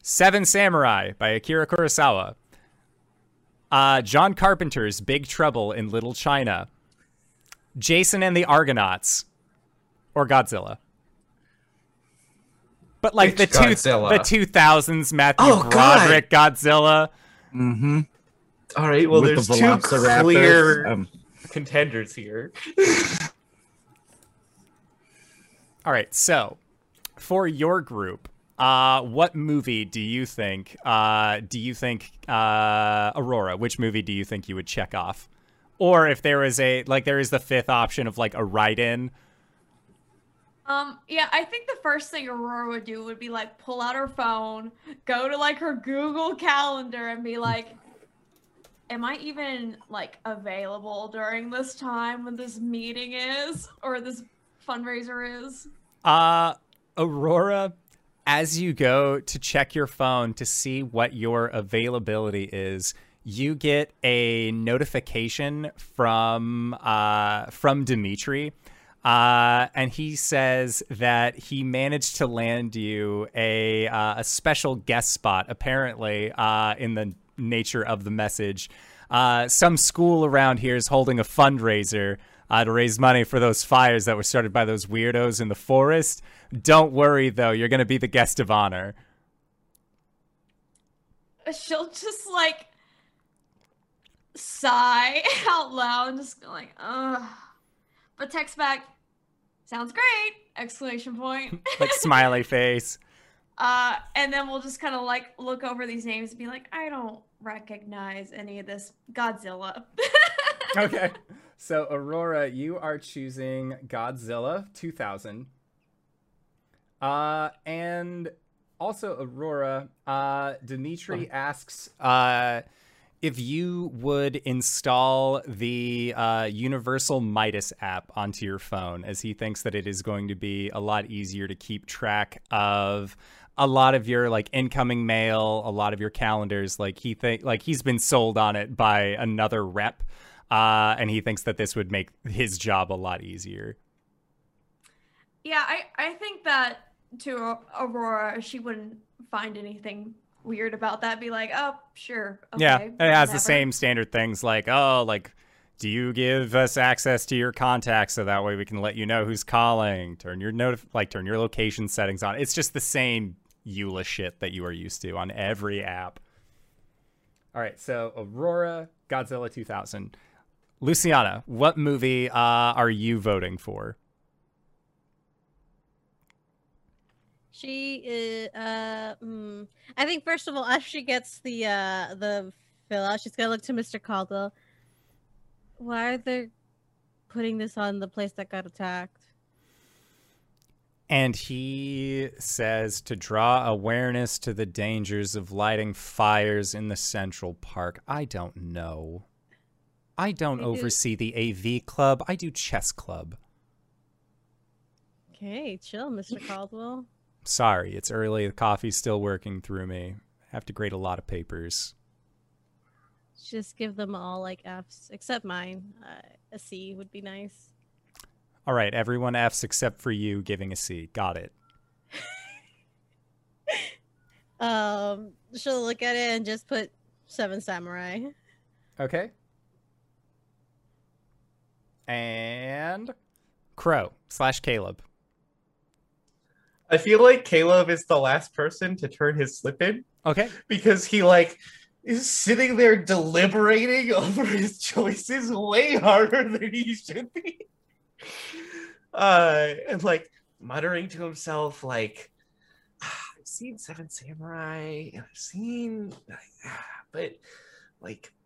[0.02, 2.36] Seven Samurai by Akira Kurosawa,
[3.72, 6.68] uh, John Carpenter's Big Trouble in Little China,
[7.78, 9.26] Jason and the Argonauts,
[10.16, 10.78] or Godzilla.
[13.02, 16.00] But like Which the two the two thousands Matthew Oh, God.
[16.00, 17.10] Broderick Godzilla.
[17.56, 18.02] Mm-hmm.
[18.78, 19.78] All right, well With there's the two
[20.22, 21.08] clear Um,
[21.50, 22.52] contenders here.
[25.86, 26.58] All right, so
[27.20, 28.30] for your group,
[28.60, 30.76] uh, what movie do you think?
[30.84, 33.56] Uh, do you think uh, Aurora?
[33.56, 35.30] Which movie do you think you would check off?
[35.78, 39.12] Or if there is a like, there is the fifth option of like a write-in.
[40.66, 43.96] Um, yeah, I think the first thing Aurora would do would be like pull out
[43.96, 44.72] her phone,
[45.06, 47.76] go to like her Google Calendar, and be like,
[48.90, 54.22] "Am I even like available during this time when this meeting is or this
[54.68, 55.70] fundraiser is?"
[56.04, 56.54] Uh,
[57.00, 57.72] Aurora,
[58.28, 62.94] as you go to check your phone to see what your availability is,
[63.24, 68.52] you get a notification from uh, from Dimitri,
[69.06, 75.14] uh, and he says that he managed to land you a uh, a special guest
[75.14, 75.46] spot.
[75.48, 78.70] Apparently, uh, in the nature of the message,
[79.10, 82.18] uh, some school around here is holding a fundraiser
[82.50, 85.56] uh, to raise money for those fires that were started by those weirdos in the
[85.56, 86.22] forest.
[86.52, 88.96] Don't worry, though, you're going to be the guest of honor.
[91.52, 92.68] She'll just like
[94.36, 97.22] sigh out loud, and just go like, ugh.
[98.18, 98.86] But text back,
[99.66, 100.34] sounds great!
[100.58, 101.68] Exclamation point.
[101.80, 102.98] like smiley face.
[103.62, 106.70] Uh, and then we'll just kind of like look over these names and be like,
[106.72, 109.84] I don't recognize any of this Godzilla.
[110.78, 111.12] okay.
[111.62, 115.48] So Aurora, you are choosing Godzilla 2000.
[117.02, 118.32] Uh, and
[118.80, 122.62] also Aurora, uh, Dimitri asks, uh,
[123.22, 129.64] if you would install the uh, Universal Midas app onto your phone, as he thinks
[129.64, 133.18] that it is going to be a lot easier to keep track of
[133.58, 136.80] a lot of your like incoming mail, a lot of your calendars.
[136.80, 140.04] Like he think like he's been sold on it by another rep,
[140.52, 143.78] uh, and he thinks that this would make his job a lot easier.
[145.44, 146.90] yeah, I, I think that
[147.20, 148.98] to Aurora, she wouldn't
[149.32, 150.14] find anything
[150.44, 151.20] weird about that.
[151.20, 152.40] Be like, oh, sure.
[152.54, 155.32] Okay, yeah, it has the same standard things like oh like.
[155.80, 159.06] Do you give us access to your contacts so that way we can let you
[159.06, 160.18] know who's calling?
[160.18, 162.36] Turn your notif- like turn your location settings on.
[162.36, 166.20] It's just the same EULA shit that you are used to on every app.
[167.56, 170.18] All right, so Aurora, Godzilla 2000.
[170.82, 173.98] Luciana, what movie uh, are you voting for?
[177.52, 178.48] She is.
[178.56, 182.54] Uh, mm, I think first of all, as she gets the uh the
[182.88, 184.02] fill out, she's gonna look to Mr.
[184.02, 184.54] Caldwell.
[185.78, 186.50] Why are they
[187.28, 189.24] putting this on the place that got attacked?
[191.10, 197.56] And he says to draw awareness to the dangers of lighting fires in the Central
[197.56, 198.00] Park.
[198.08, 199.26] I don't know.
[200.20, 202.24] I don't I do- oversee the AV club.
[202.28, 203.36] I do chess club.
[205.34, 206.46] Okay, chill, Mr.
[206.46, 207.06] Caldwell.
[207.46, 208.46] Sorry, it's early.
[208.46, 210.16] The coffee's still working through me.
[210.18, 211.96] I have to grade a lot of papers.
[213.48, 215.94] Just give them all like Fs, except mine.
[216.04, 216.22] Uh,
[216.52, 217.70] a C would be nice.
[218.68, 221.10] All right, everyone F's except for you giving a C.
[221.14, 221.54] Got it.
[224.60, 226.92] Um, she'll look at it and just put
[227.28, 228.20] Seven Samurai.
[229.00, 229.32] Okay.
[232.10, 233.14] And
[233.76, 235.04] Crow slash Caleb.
[236.90, 240.50] I feel like Caleb is the last person to turn his slip in Okay.
[240.68, 241.60] because he like
[242.04, 247.68] is sitting there deliberating over his choices way harder than he should be.
[249.14, 252.32] Uh and like muttering to himself like
[253.04, 256.12] "Ah, I've seen Seven Samurai and I've seen
[257.12, 257.34] but
[258.02, 258.39] like ah."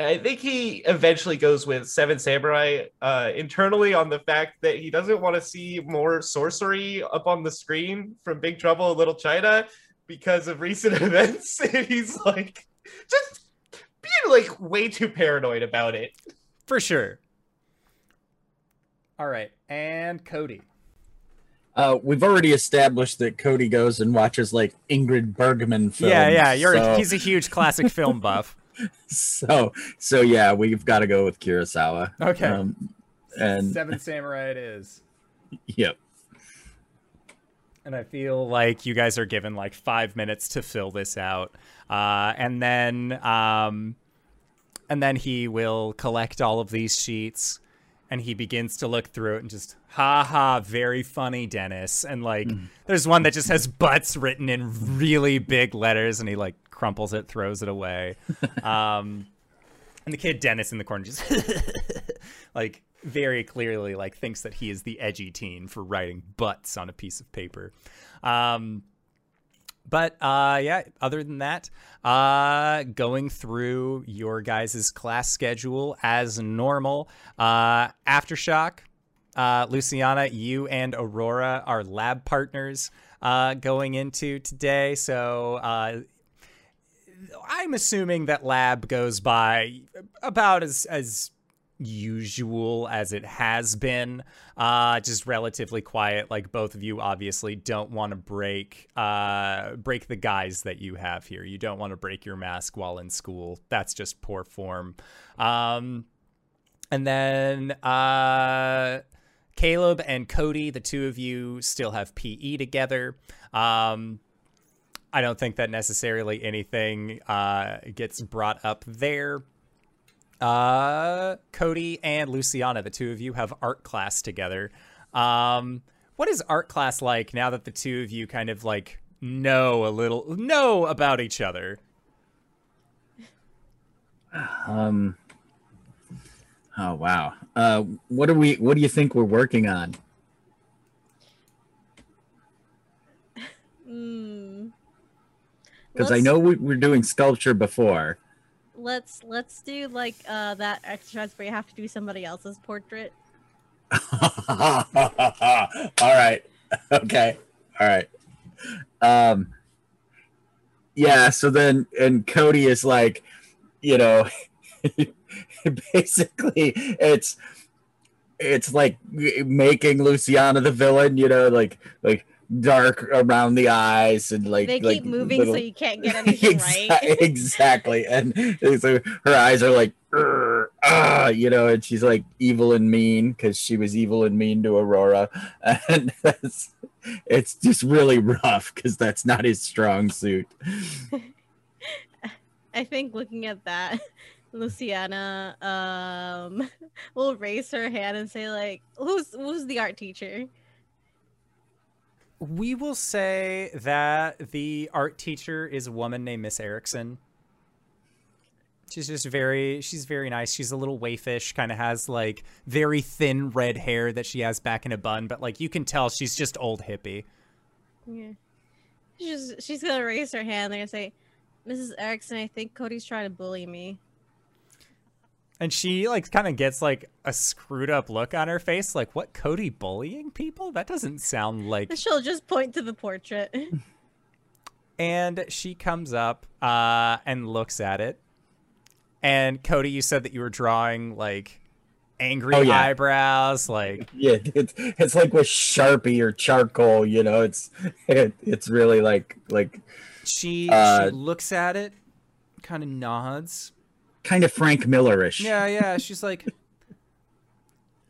[0.00, 4.90] I think he eventually goes with Seven Samurai uh, internally on the fact that he
[4.90, 9.14] doesn't want to see more sorcery up on the screen from Big Trouble in Little
[9.14, 9.66] China
[10.06, 11.60] because of recent events.
[11.74, 12.64] And he's like,
[13.10, 13.40] just
[14.00, 16.12] being like way too paranoid about it.
[16.66, 17.18] For sure.
[19.18, 19.50] All right.
[19.68, 20.62] And Cody.
[21.74, 26.10] Uh, we've already established that Cody goes and watches like Ingrid Bergman films.
[26.10, 26.52] yeah, yeah.
[26.52, 28.56] You're so, he's a huge classic film buff.
[29.06, 32.12] so so yeah, we've got to go with Kurosawa.
[32.20, 32.46] Okay.
[32.46, 32.90] Um,
[33.38, 35.02] and Seven Samurai it is.
[35.66, 35.96] yep.
[37.84, 41.54] And I feel like you guys are given like five minutes to fill this out.
[41.88, 43.96] Uh, and then um,
[44.88, 47.60] and then he will collect all of these sheets
[48.10, 52.22] and he begins to look through it and just ha ha very funny dennis and
[52.22, 52.48] like
[52.86, 57.12] there's one that just has butts written in really big letters and he like crumples
[57.12, 58.14] it throws it away
[58.62, 59.26] um
[60.06, 61.22] and the kid dennis in the corner just
[62.54, 66.88] like very clearly like thinks that he is the edgy teen for writing butts on
[66.88, 67.72] a piece of paper
[68.22, 68.82] um
[69.90, 71.70] but uh, yeah, other than that,
[72.04, 77.08] uh, going through your guys' class schedule as normal.
[77.38, 78.80] Uh, Aftershock,
[79.34, 82.90] uh, Luciana, you and Aurora are lab partners
[83.22, 84.94] uh, going into today.
[84.94, 86.00] So uh,
[87.48, 89.80] I'm assuming that lab goes by
[90.22, 91.30] about as as
[91.78, 94.22] usual as it has been.
[94.56, 96.30] Uh, just relatively quiet.
[96.30, 100.96] Like both of you obviously don't want to break uh, break the guys that you
[100.96, 101.44] have here.
[101.44, 103.58] You don't want to break your mask while in school.
[103.68, 104.96] That's just poor form.
[105.38, 106.06] Um,
[106.90, 109.02] and then uh,
[109.56, 113.16] Caleb and Cody, the two of you still have PE together.
[113.52, 114.20] Um,
[115.12, 119.40] I don't think that necessarily anything uh, gets brought up there.
[120.40, 124.70] Uh, Cody and Luciana, the two of you have art class together.
[125.14, 125.82] Um,
[126.16, 129.86] what is art class like now that the two of you kind of like know
[129.86, 131.78] a little know about each other?
[134.66, 135.16] Um.
[136.76, 137.34] Oh wow.
[137.56, 138.54] Uh, what do we?
[138.56, 139.94] What do you think we're working on?
[143.88, 144.47] Hmm.
[145.98, 148.18] Because I know we were doing sculpture before.
[148.76, 153.12] Let's let's do like uh that exercise where you have to do somebody else's portrait.
[154.48, 154.84] All
[156.00, 156.42] right.
[156.92, 157.38] Okay.
[157.80, 158.10] All right.
[159.00, 159.54] Um.
[160.94, 161.30] Yeah.
[161.30, 163.22] So then, and Cody is like,
[163.80, 164.28] you know,
[165.94, 167.38] basically, it's
[168.38, 171.16] it's like making Luciana the villain.
[171.16, 172.26] You know, like like
[172.60, 176.14] dark around the eyes and like they like keep moving little- so you can't get
[176.26, 177.16] anything Exa- right.
[177.20, 178.06] exactly.
[178.06, 178.32] And
[178.80, 183.32] so her eyes are like, "Urgh, ah, you know, and she's like evil and mean
[183.32, 185.28] because she was evil and mean to Aurora.
[185.88, 186.70] And that's,
[187.26, 190.46] it's just really rough because that's not his strong suit.
[192.74, 193.98] I think looking at that,
[194.52, 196.68] Luciana um
[197.14, 200.44] will raise her hand and say like, "Who's who's the art teacher?"
[202.40, 207.18] We will say that the art teacher is a woman named Miss Erickson.
[208.90, 210.52] She's just very she's very nice.
[210.52, 214.60] She's a little waifish, kind of has like very thin red hair that she has
[214.60, 217.24] back in a bun, but like you can tell she's just old hippie.
[218.06, 218.32] Yeah.
[219.18, 220.72] She's she's gonna raise her hand.
[220.72, 221.12] They're gonna say,
[221.66, 221.90] "Mrs.
[221.98, 223.98] Erickson, I think Cody's trying to bully me."
[225.60, 229.14] And she like kind of gets like a screwed up look on her face, like
[229.14, 230.70] what Cody bullying people?
[230.72, 233.52] That doesn't sound like she'll just point to the portrait.
[234.98, 238.20] and she comes up uh, and looks at it.
[239.22, 241.60] And Cody, you said that you were drawing like
[242.20, 242.80] angry Oh, yeah.
[242.80, 247.70] eyebrows, like Yeah, it's, it's like with Sharpie or charcoal, you know, it's
[248.06, 249.80] it, it's really like like
[250.24, 251.92] she Uh, she looks at it,
[252.62, 253.72] kind of nods.
[254.24, 255.40] Kind of Frank Millerish.
[255.40, 255.98] Yeah, yeah.
[255.98, 256.46] She's like,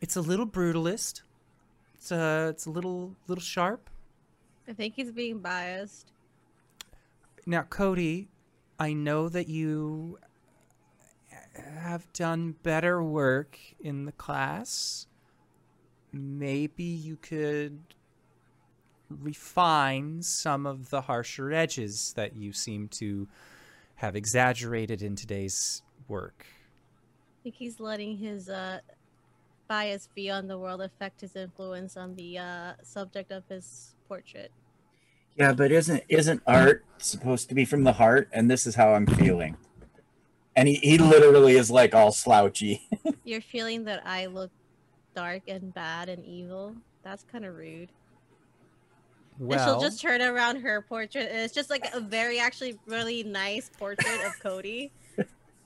[0.01, 1.23] it's a little brutalist.
[1.95, 3.91] It's uh, it's a little little sharp.
[4.69, 6.13] I think he's being biased.
[7.47, 8.29] Now, Cody,
[8.79, 10.19] I know that you
[11.79, 15.07] have done better work in the class.
[16.13, 17.81] Maybe you could
[19.11, 23.27] refine some of the harsher edges that you seem to
[23.97, 26.47] have exaggerated in today's work.
[26.47, 28.81] I think he's letting his uh
[29.69, 34.51] bias beyond the world affect his influence on the uh subject of his portrait.
[35.37, 38.29] Yeah, but isn't isn't art supposed to be from the heart?
[38.33, 39.57] And this is how I'm feeling.
[40.57, 42.89] And he, he literally is like all slouchy.
[43.25, 44.51] You're feeling that I look
[45.15, 46.75] dark and bad and evil.
[47.05, 47.91] That's kind of rude.
[49.39, 52.77] and Well, she'll just turn around her portrait, and it's just like a very, actually,
[52.87, 54.91] really nice portrait of Cody,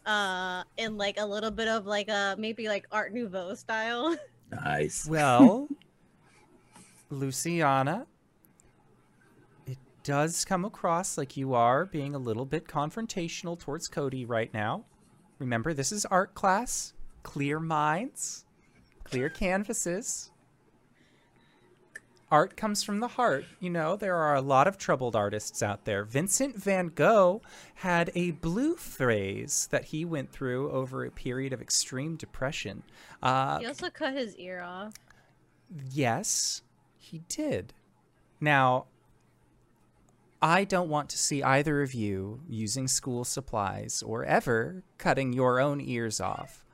[0.07, 4.17] uh, in like a little bit of like a maybe like Art Nouveau style.
[4.51, 5.07] nice.
[5.07, 5.69] Well,
[7.11, 8.07] Luciana,
[9.67, 14.53] it does come across like you are being a little bit confrontational towards Cody right
[14.53, 14.85] now.
[15.39, 16.95] Remember, this is art class.
[17.23, 18.45] Clear minds,
[19.05, 20.32] clear canvases.
[22.33, 23.45] Art comes from the heart.
[23.61, 26.03] You know, there are a lot of troubled artists out there.
[26.03, 27.43] Vincent van Gogh
[27.75, 32.85] had a blue phase that he went through over a period of extreme depression.
[33.23, 34.95] Uh, he also cut his ear off.
[35.91, 36.63] Yes,
[36.99, 37.75] he did.
[38.41, 38.87] Now,
[40.41, 45.61] I don't want to see either of you using school supplies or ever cutting your
[45.61, 46.65] own ears off.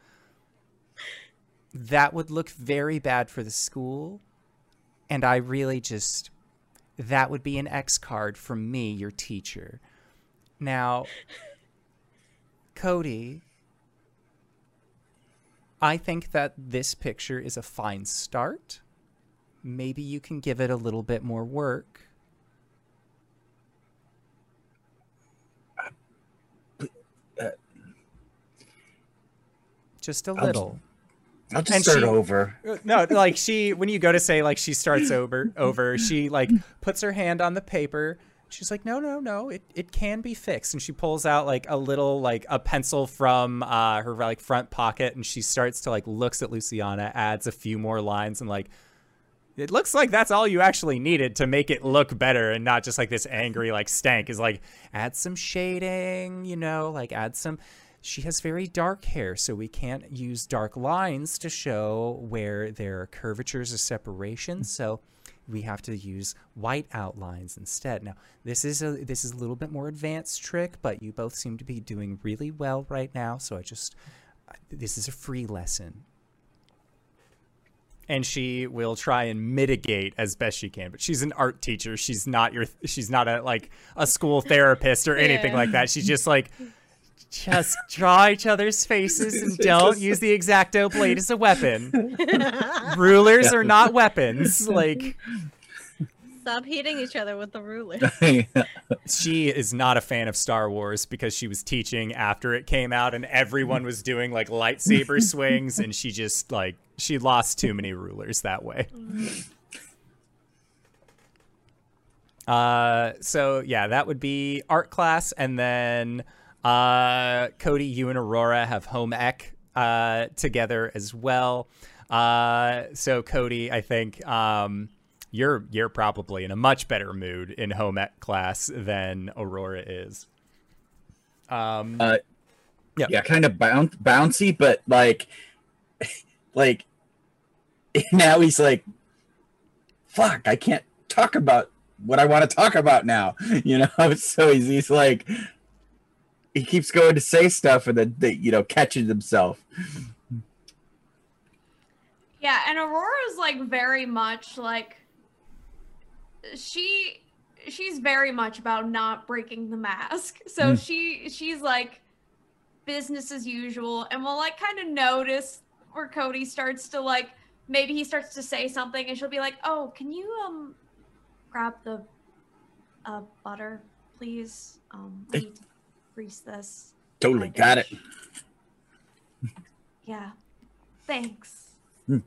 [1.74, 4.20] That would look very bad for the school,
[5.10, 6.30] and I really just.
[6.98, 9.80] That would be an X card from me, your teacher.
[10.58, 11.04] Now,
[12.74, 13.40] Cody,
[15.80, 18.80] I think that this picture is a fine start.
[19.62, 22.00] Maybe you can give it a little bit more work.
[27.40, 27.50] Uh,
[30.00, 30.80] Just a I'll- little.
[31.54, 32.56] I'll just And start she- over.
[32.84, 36.50] no, like she when you go to say like she starts over over, she like
[36.80, 38.18] puts her hand on the paper.
[38.50, 40.72] She's like, no, no, no, it, it can be fixed.
[40.72, 44.70] And she pulls out like a little like a pencil from uh, her like front
[44.70, 48.48] pocket, and she starts to like looks at Luciana, adds a few more lines, and
[48.48, 48.70] like
[49.58, 52.84] it looks like that's all you actually needed to make it look better and not
[52.84, 54.30] just like this angry like stank.
[54.30, 54.62] Is like
[54.94, 57.58] add some shading, you know, like add some.
[58.00, 63.00] She has very dark hair, so we can't use dark lines to show where there
[63.00, 64.70] are curvatures or separations.
[64.70, 65.00] So
[65.48, 68.04] we have to use white outlines instead.
[68.04, 68.14] Now,
[68.44, 71.56] this is a this is a little bit more advanced trick, but you both seem
[71.58, 73.38] to be doing really well right now.
[73.38, 73.96] So I just
[74.70, 76.04] this is a free lesson.
[78.10, 81.94] And she will try and mitigate as best she can, but she's an art teacher.
[81.98, 85.58] She's not your she's not a like a school therapist or anything Yeah.
[85.58, 85.90] like that.
[85.90, 86.50] She's just like
[87.30, 92.16] just draw each other's faces and don't use the exacto blade as a weapon.
[92.96, 94.68] Rulers are not weapons.
[94.68, 95.16] Like
[96.48, 97.98] Stop hitting each other with the ruler.
[99.06, 102.90] she is not a fan of Star Wars because she was teaching after it came
[102.90, 107.74] out and everyone was doing like lightsaber swings and she just like she lost too
[107.74, 108.86] many rulers that way.
[112.46, 116.24] Uh so yeah, that would be art class and then
[116.68, 121.68] uh Cody you and Aurora have home ec uh together as well.
[122.10, 124.88] Uh so Cody, I think um
[125.30, 130.26] you're you're probably in a much better mood in home ec class than Aurora is.
[131.48, 132.18] Um, Uh,
[132.98, 133.06] Yeah.
[133.08, 135.26] yeah, kind of bounce, bouncy, but like,
[136.54, 136.84] like
[138.12, 138.84] now he's like,
[140.06, 141.70] "Fuck, I can't talk about
[142.04, 143.34] what I want to talk about now,"
[143.64, 144.14] you know.
[144.16, 145.26] So he's he's like,
[146.54, 149.62] he keeps going to say stuff and then they, you know catches himself.
[152.40, 154.96] Yeah, and Aurora's like very much like
[156.54, 157.20] she
[157.68, 160.38] she's very much about not breaking the mask.
[160.48, 160.84] So Mm.
[160.84, 162.00] she she's like
[162.86, 165.60] business as usual and we'll like kind of notice
[165.92, 167.28] where Cody starts to like
[167.68, 170.74] maybe he starts to say something and she'll be like, "Oh, can you um
[171.50, 172.06] grab the
[173.04, 173.82] uh butter,
[174.16, 174.78] please?
[174.92, 175.62] Um I need to
[176.18, 177.86] grease this." Totally my got it.
[180.04, 180.30] Yeah.
[181.06, 181.68] Thanks.
[182.06, 182.18] Hmm.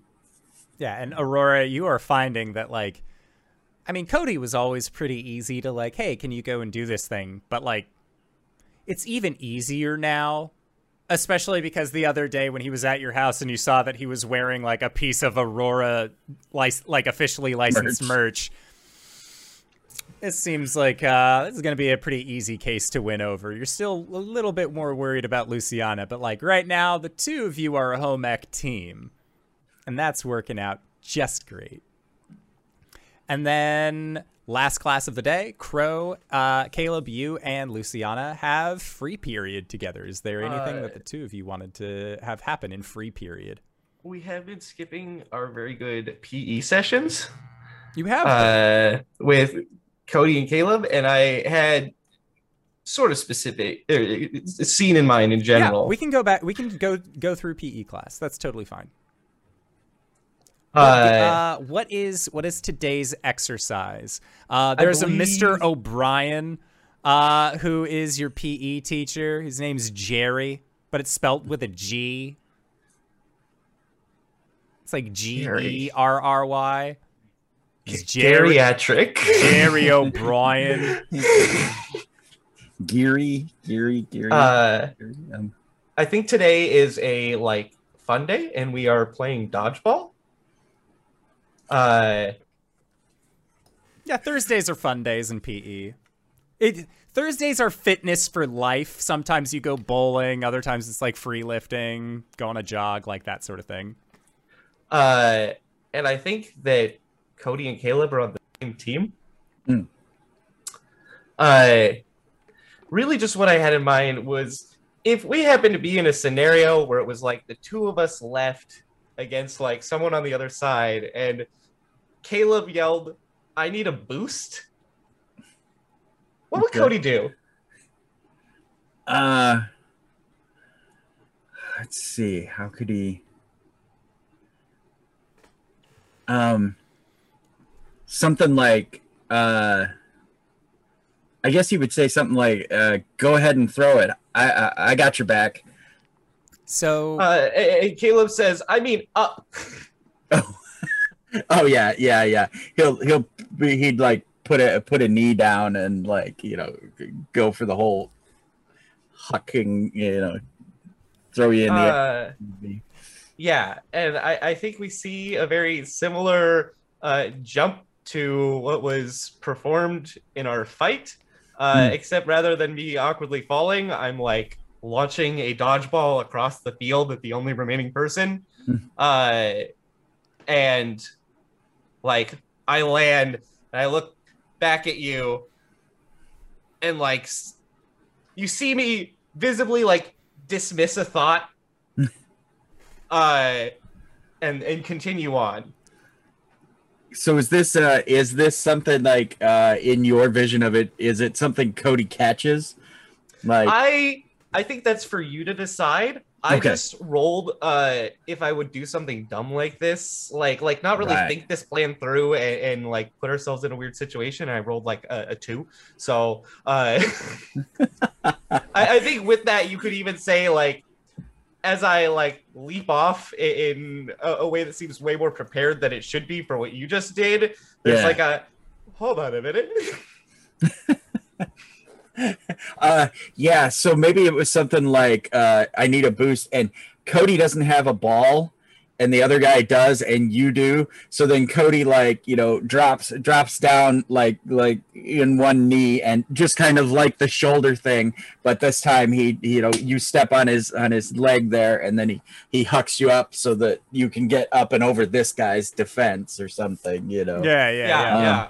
[0.77, 3.03] yeah, and Aurora, you are finding that like,
[3.87, 6.85] I mean, Cody was always pretty easy to like, hey, can you go and do
[6.85, 7.41] this thing?
[7.49, 7.87] But like,
[8.87, 10.51] it's even easier now.
[11.09, 13.97] Especially because the other day when he was at your house and you saw that
[13.97, 16.11] he was wearing like a piece of Aurora,
[16.53, 18.49] like officially licensed merch,
[20.21, 23.21] it seems like uh, this is going to be a pretty easy case to win
[23.21, 23.51] over.
[23.51, 27.45] You're still a little bit more worried about Luciana, but like right now, the two
[27.45, 29.11] of you are a home ec team,
[29.87, 31.81] and that's working out just great.
[33.27, 39.17] And then last class of the day, Crow, uh, Caleb, you and Luciana have free
[39.17, 40.05] period together.
[40.05, 43.09] Is there anything Uh, that the two of you wanted to have happen in free
[43.11, 43.61] period?
[44.03, 47.29] We have been skipping our very good PE sessions
[47.95, 48.25] You have.
[48.27, 49.55] uh, with
[50.11, 51.93] Cody and Caleb, and I had
[52.83, 54.29] sort of specific a
[54.65, 55.83] scene in mind in general.
[55.83, 56.43] Yeah, we can go back.
[56.43, 58.17] We can go go through PE class.
[58.17, 58.89] That's totally fine.
[60.73, 64.21] uh, uh, what is what is today's exercise?
[64.49, 65.61] Uh, there's a Mr.
[65.61, 66.59] O'Brien,
[67.03, 69.41] uh, who is your PE teacher.
[69.41, 70.61] His name's Gerry,
[70.91, 72.37] but it's spelt with a G.
[74.83, 76.97] It's like G E R R Y.
[77.85, 79.15] It's Gerry geriatric.
[79.15, 81.01] Gerry O'Brien.
[82.85, 84.31] Geary, Geary, Geary.
[84.31, 85.53] Uh, Geary, um,
[85.97, 90.11] I think today is a like fun day, and we are playing dodgeball.
[91.69, 92.31] Uh,
[94.05, 95.93] Yeah, Thursdays are fun days in PE.
[96.59, 98.99] It Thursdays are fitness for life.
[99.01, 103.23] Sometimes you go bowling, other times it's like free lifting, go on a jog, like
[103.25, 103.95] that sort of thing.
[104.91, 105.49] uh,
[105.93, 106.97] and I think that
[107.41, 109.13] Cody and Caleb are on the same team.
[109.65, 109.81] Hmm.
[111.37, 111.89] Uh,
[112.89, 116.13] really, just what I had in mind was if we happen to be in a
[116.13, 118.83] scenario where it was like the two of us left
[119.17, 121.45] against like someone on the other side, and
[122.21, 123.15] Caleb yelled,
[123.57, 124.67] "I need a boost."
[126.49, 126.79] What would Okay.
[126.79, 127.31] Cody do?
[129.07, 129.61] Uh,
[131.79, 132.45] let's see.
[132.45, 133.23] How could he?
[136.27, 136.75] Um,
[138.11, 139.85] something like uh,
[141.43, 144.11] I guess he would say something like, uh, "Go ahead and throw it.
[144.35, 145.63] I I, I got your back."
[146.65, 149.47] So Uh, and and Caleb says, "I mean, up."
[151.49, 152.47] Oh yeah, yeah, yeah.
[152.75, 153.25] He'll he'll
[153.55, 156.75] be, he'd like put a put a knee down and like you know
[157.31, 158.11] go for the whole
[159.15, 160.39] hucking you know
[161.33, 162.33] throw you in the Uh,
[162.65, 162.81] air.
[163.37, 167.77] Yeah, and I, I think we see a very similar uh, jump
[168.11, 171.15] to what was performed in our fight,
[171.57, 171.93] uh, Hmm.
[171.93, 177.21] except rather than me awkwardly falling, I'm like launching a dodgeball across the field at
[177.21, 178.45] the only remaining person.
[178.65, 178.75] Hmm.
[178.97, 179.53] Uh,
[180.47, 181.07] and
[182.03, 182.33] like
[182.67, 183.35] I land
[183.71, 184.15] and I look
[184.59, 185.47] back at you,
[186.81, 187.29] and like
[188.35, 190.15] you see me visibly like
[190.47, 191.47] dismiss a thought
[193.09, 193.65] uh
[194.41, 195.71] and and continue on
[197.13, 200.93] So is this uh is this something like uh in your vision of it?
[200.97, 202.75] Is it something Cody catches?
[203.43, 204.23] Like i
[204.53, 206.69] i think that's for you to decide i Okay.
[206.69, 211.15] just rolled uh if i would do something dumb like this like like not really
[211.15, 211.27] Right.
[211.27, 214.85] think this plan through and, and like put ourselves in a weird situation i rolled
[214.85, 215.67] like a, a two
[215.97, 216.99] so uh
[218.73, 220.83] I, I think with that you could even say like
[221.63, 225.93] as I like leap off in a, a way that seems way more prepared than
[225.93, 228.05] it should be for what you just did, there's Yeah.
[228.07, 228.43] like a
[228.93, 229.69] hold on a minute.
[232.79, 236.69] uh yeah so maybe it was something like uh i need a boost and
[237.05, 238.53] cody doesn't have a ball
[239.01, 243.11] and the other guy does and you do so then cody like you know drops
[243.21, 248.13] drops down like like in one knee and just kind of like the shoulder thing
[248.43, 251.97] but this time he you know you step on his on his leg there and
[251.97, 252.21] then he
[252.51, 256.39] he hucks you up so that you can get up and over this guy's defense
[256.39, 258.21] or something you know yeah, yeah, yeah, yeah.
[258.21, 258.41] yeah.
[258.41, 258.49] Um,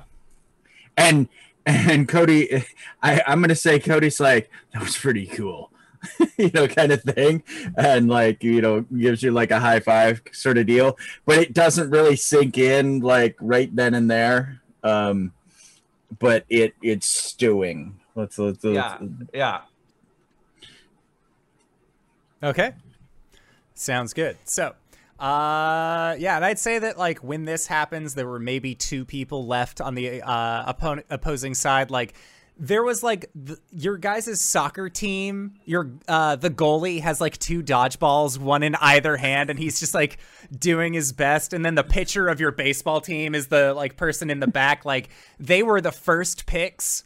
[0.98, 1.30] and
[1.66, 2.64] and Cody,
[3.04, 5.71] I, I'm gonna say Cody's like that was pretty cool,
[6.38, 7.44] you know, kind of thing,
[7.78, 11.54] and like you know gives you like a high five sort of deal, but it
[11.54, 14.62] doesn't really sink in like right then and there.
[14.84, 15.34] Um,
[16.20, 18.00] but it it's stewing.
[18.16, 18.98] Let's let's, let's Yeah.
[19.34, 19.62] yeah.
[22.44, 22.74] Okay.
[23.76, 24.38] Sounds good.
[24.46, 24.74] So,
[25.20, 29.46] uh, yeah, and I'd say that like when this happens, there were maybe two people
[29.46, 31.92] left on the uh opponent opposing side.
[31.92, 32.16] Like
[32.62, 35.56] there was like th- your guys' soccer team.
[35.66, 39.96] Your uh the goalie has like two dodgeballs, one in either hand, and he's just
[39.96, 40.20] like
[40.58, 41.54] doing his best.
[41.54, 44.86] And then the pitcher of your baseball team is the like person in the back.
[44.92, 45.10] Like
[45.40, 47.06] they were the first picks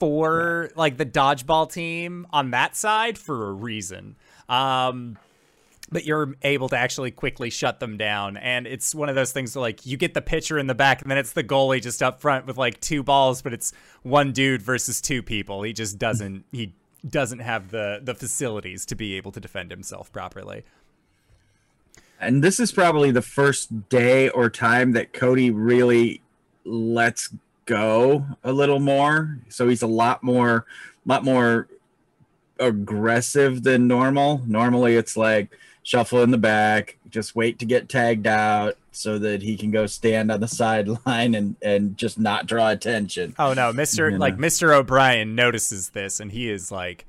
[0.00, 4.16] for like the dodgeball team on that side for a reason.
[4.48, 5.18] Um,
[5.92, 8.36] but you're able to actually quickly shut them down.
[8.38, 11.10] And it's one of those things like, you get the pitcher in the back, and
[11.10, 14.62] then it's the goalie just up front with like two balls, but it's one dude
[14.62, 15.62] versus two people.
[15.62, 16.72] He just doesn't he
[17.08, 20.64] doesn't have the the facilities to be able to defend himself properly.
[22.22, 26.22] and this is probably the first day or time that Cody really
[26.64, 27.34] lets
[27.66, 29.38] go a little more.
[29.48, 30.64] So he's a lot more,
[31.04, 31.68] lot more
[32.60, 34.42] aggressive than normal.
[34.46, 35.50] Normally, it's like
[35.82, 39.86] shuffle in the back, just wait to get tagged out so that he can go
[39.86, 43.34] stand on the sideline and and just not draw attention.
[43.38, 44.40] Oh no, Mister You like know.
[44.40, 47.06] Mister O'Brien notices this, and he is like.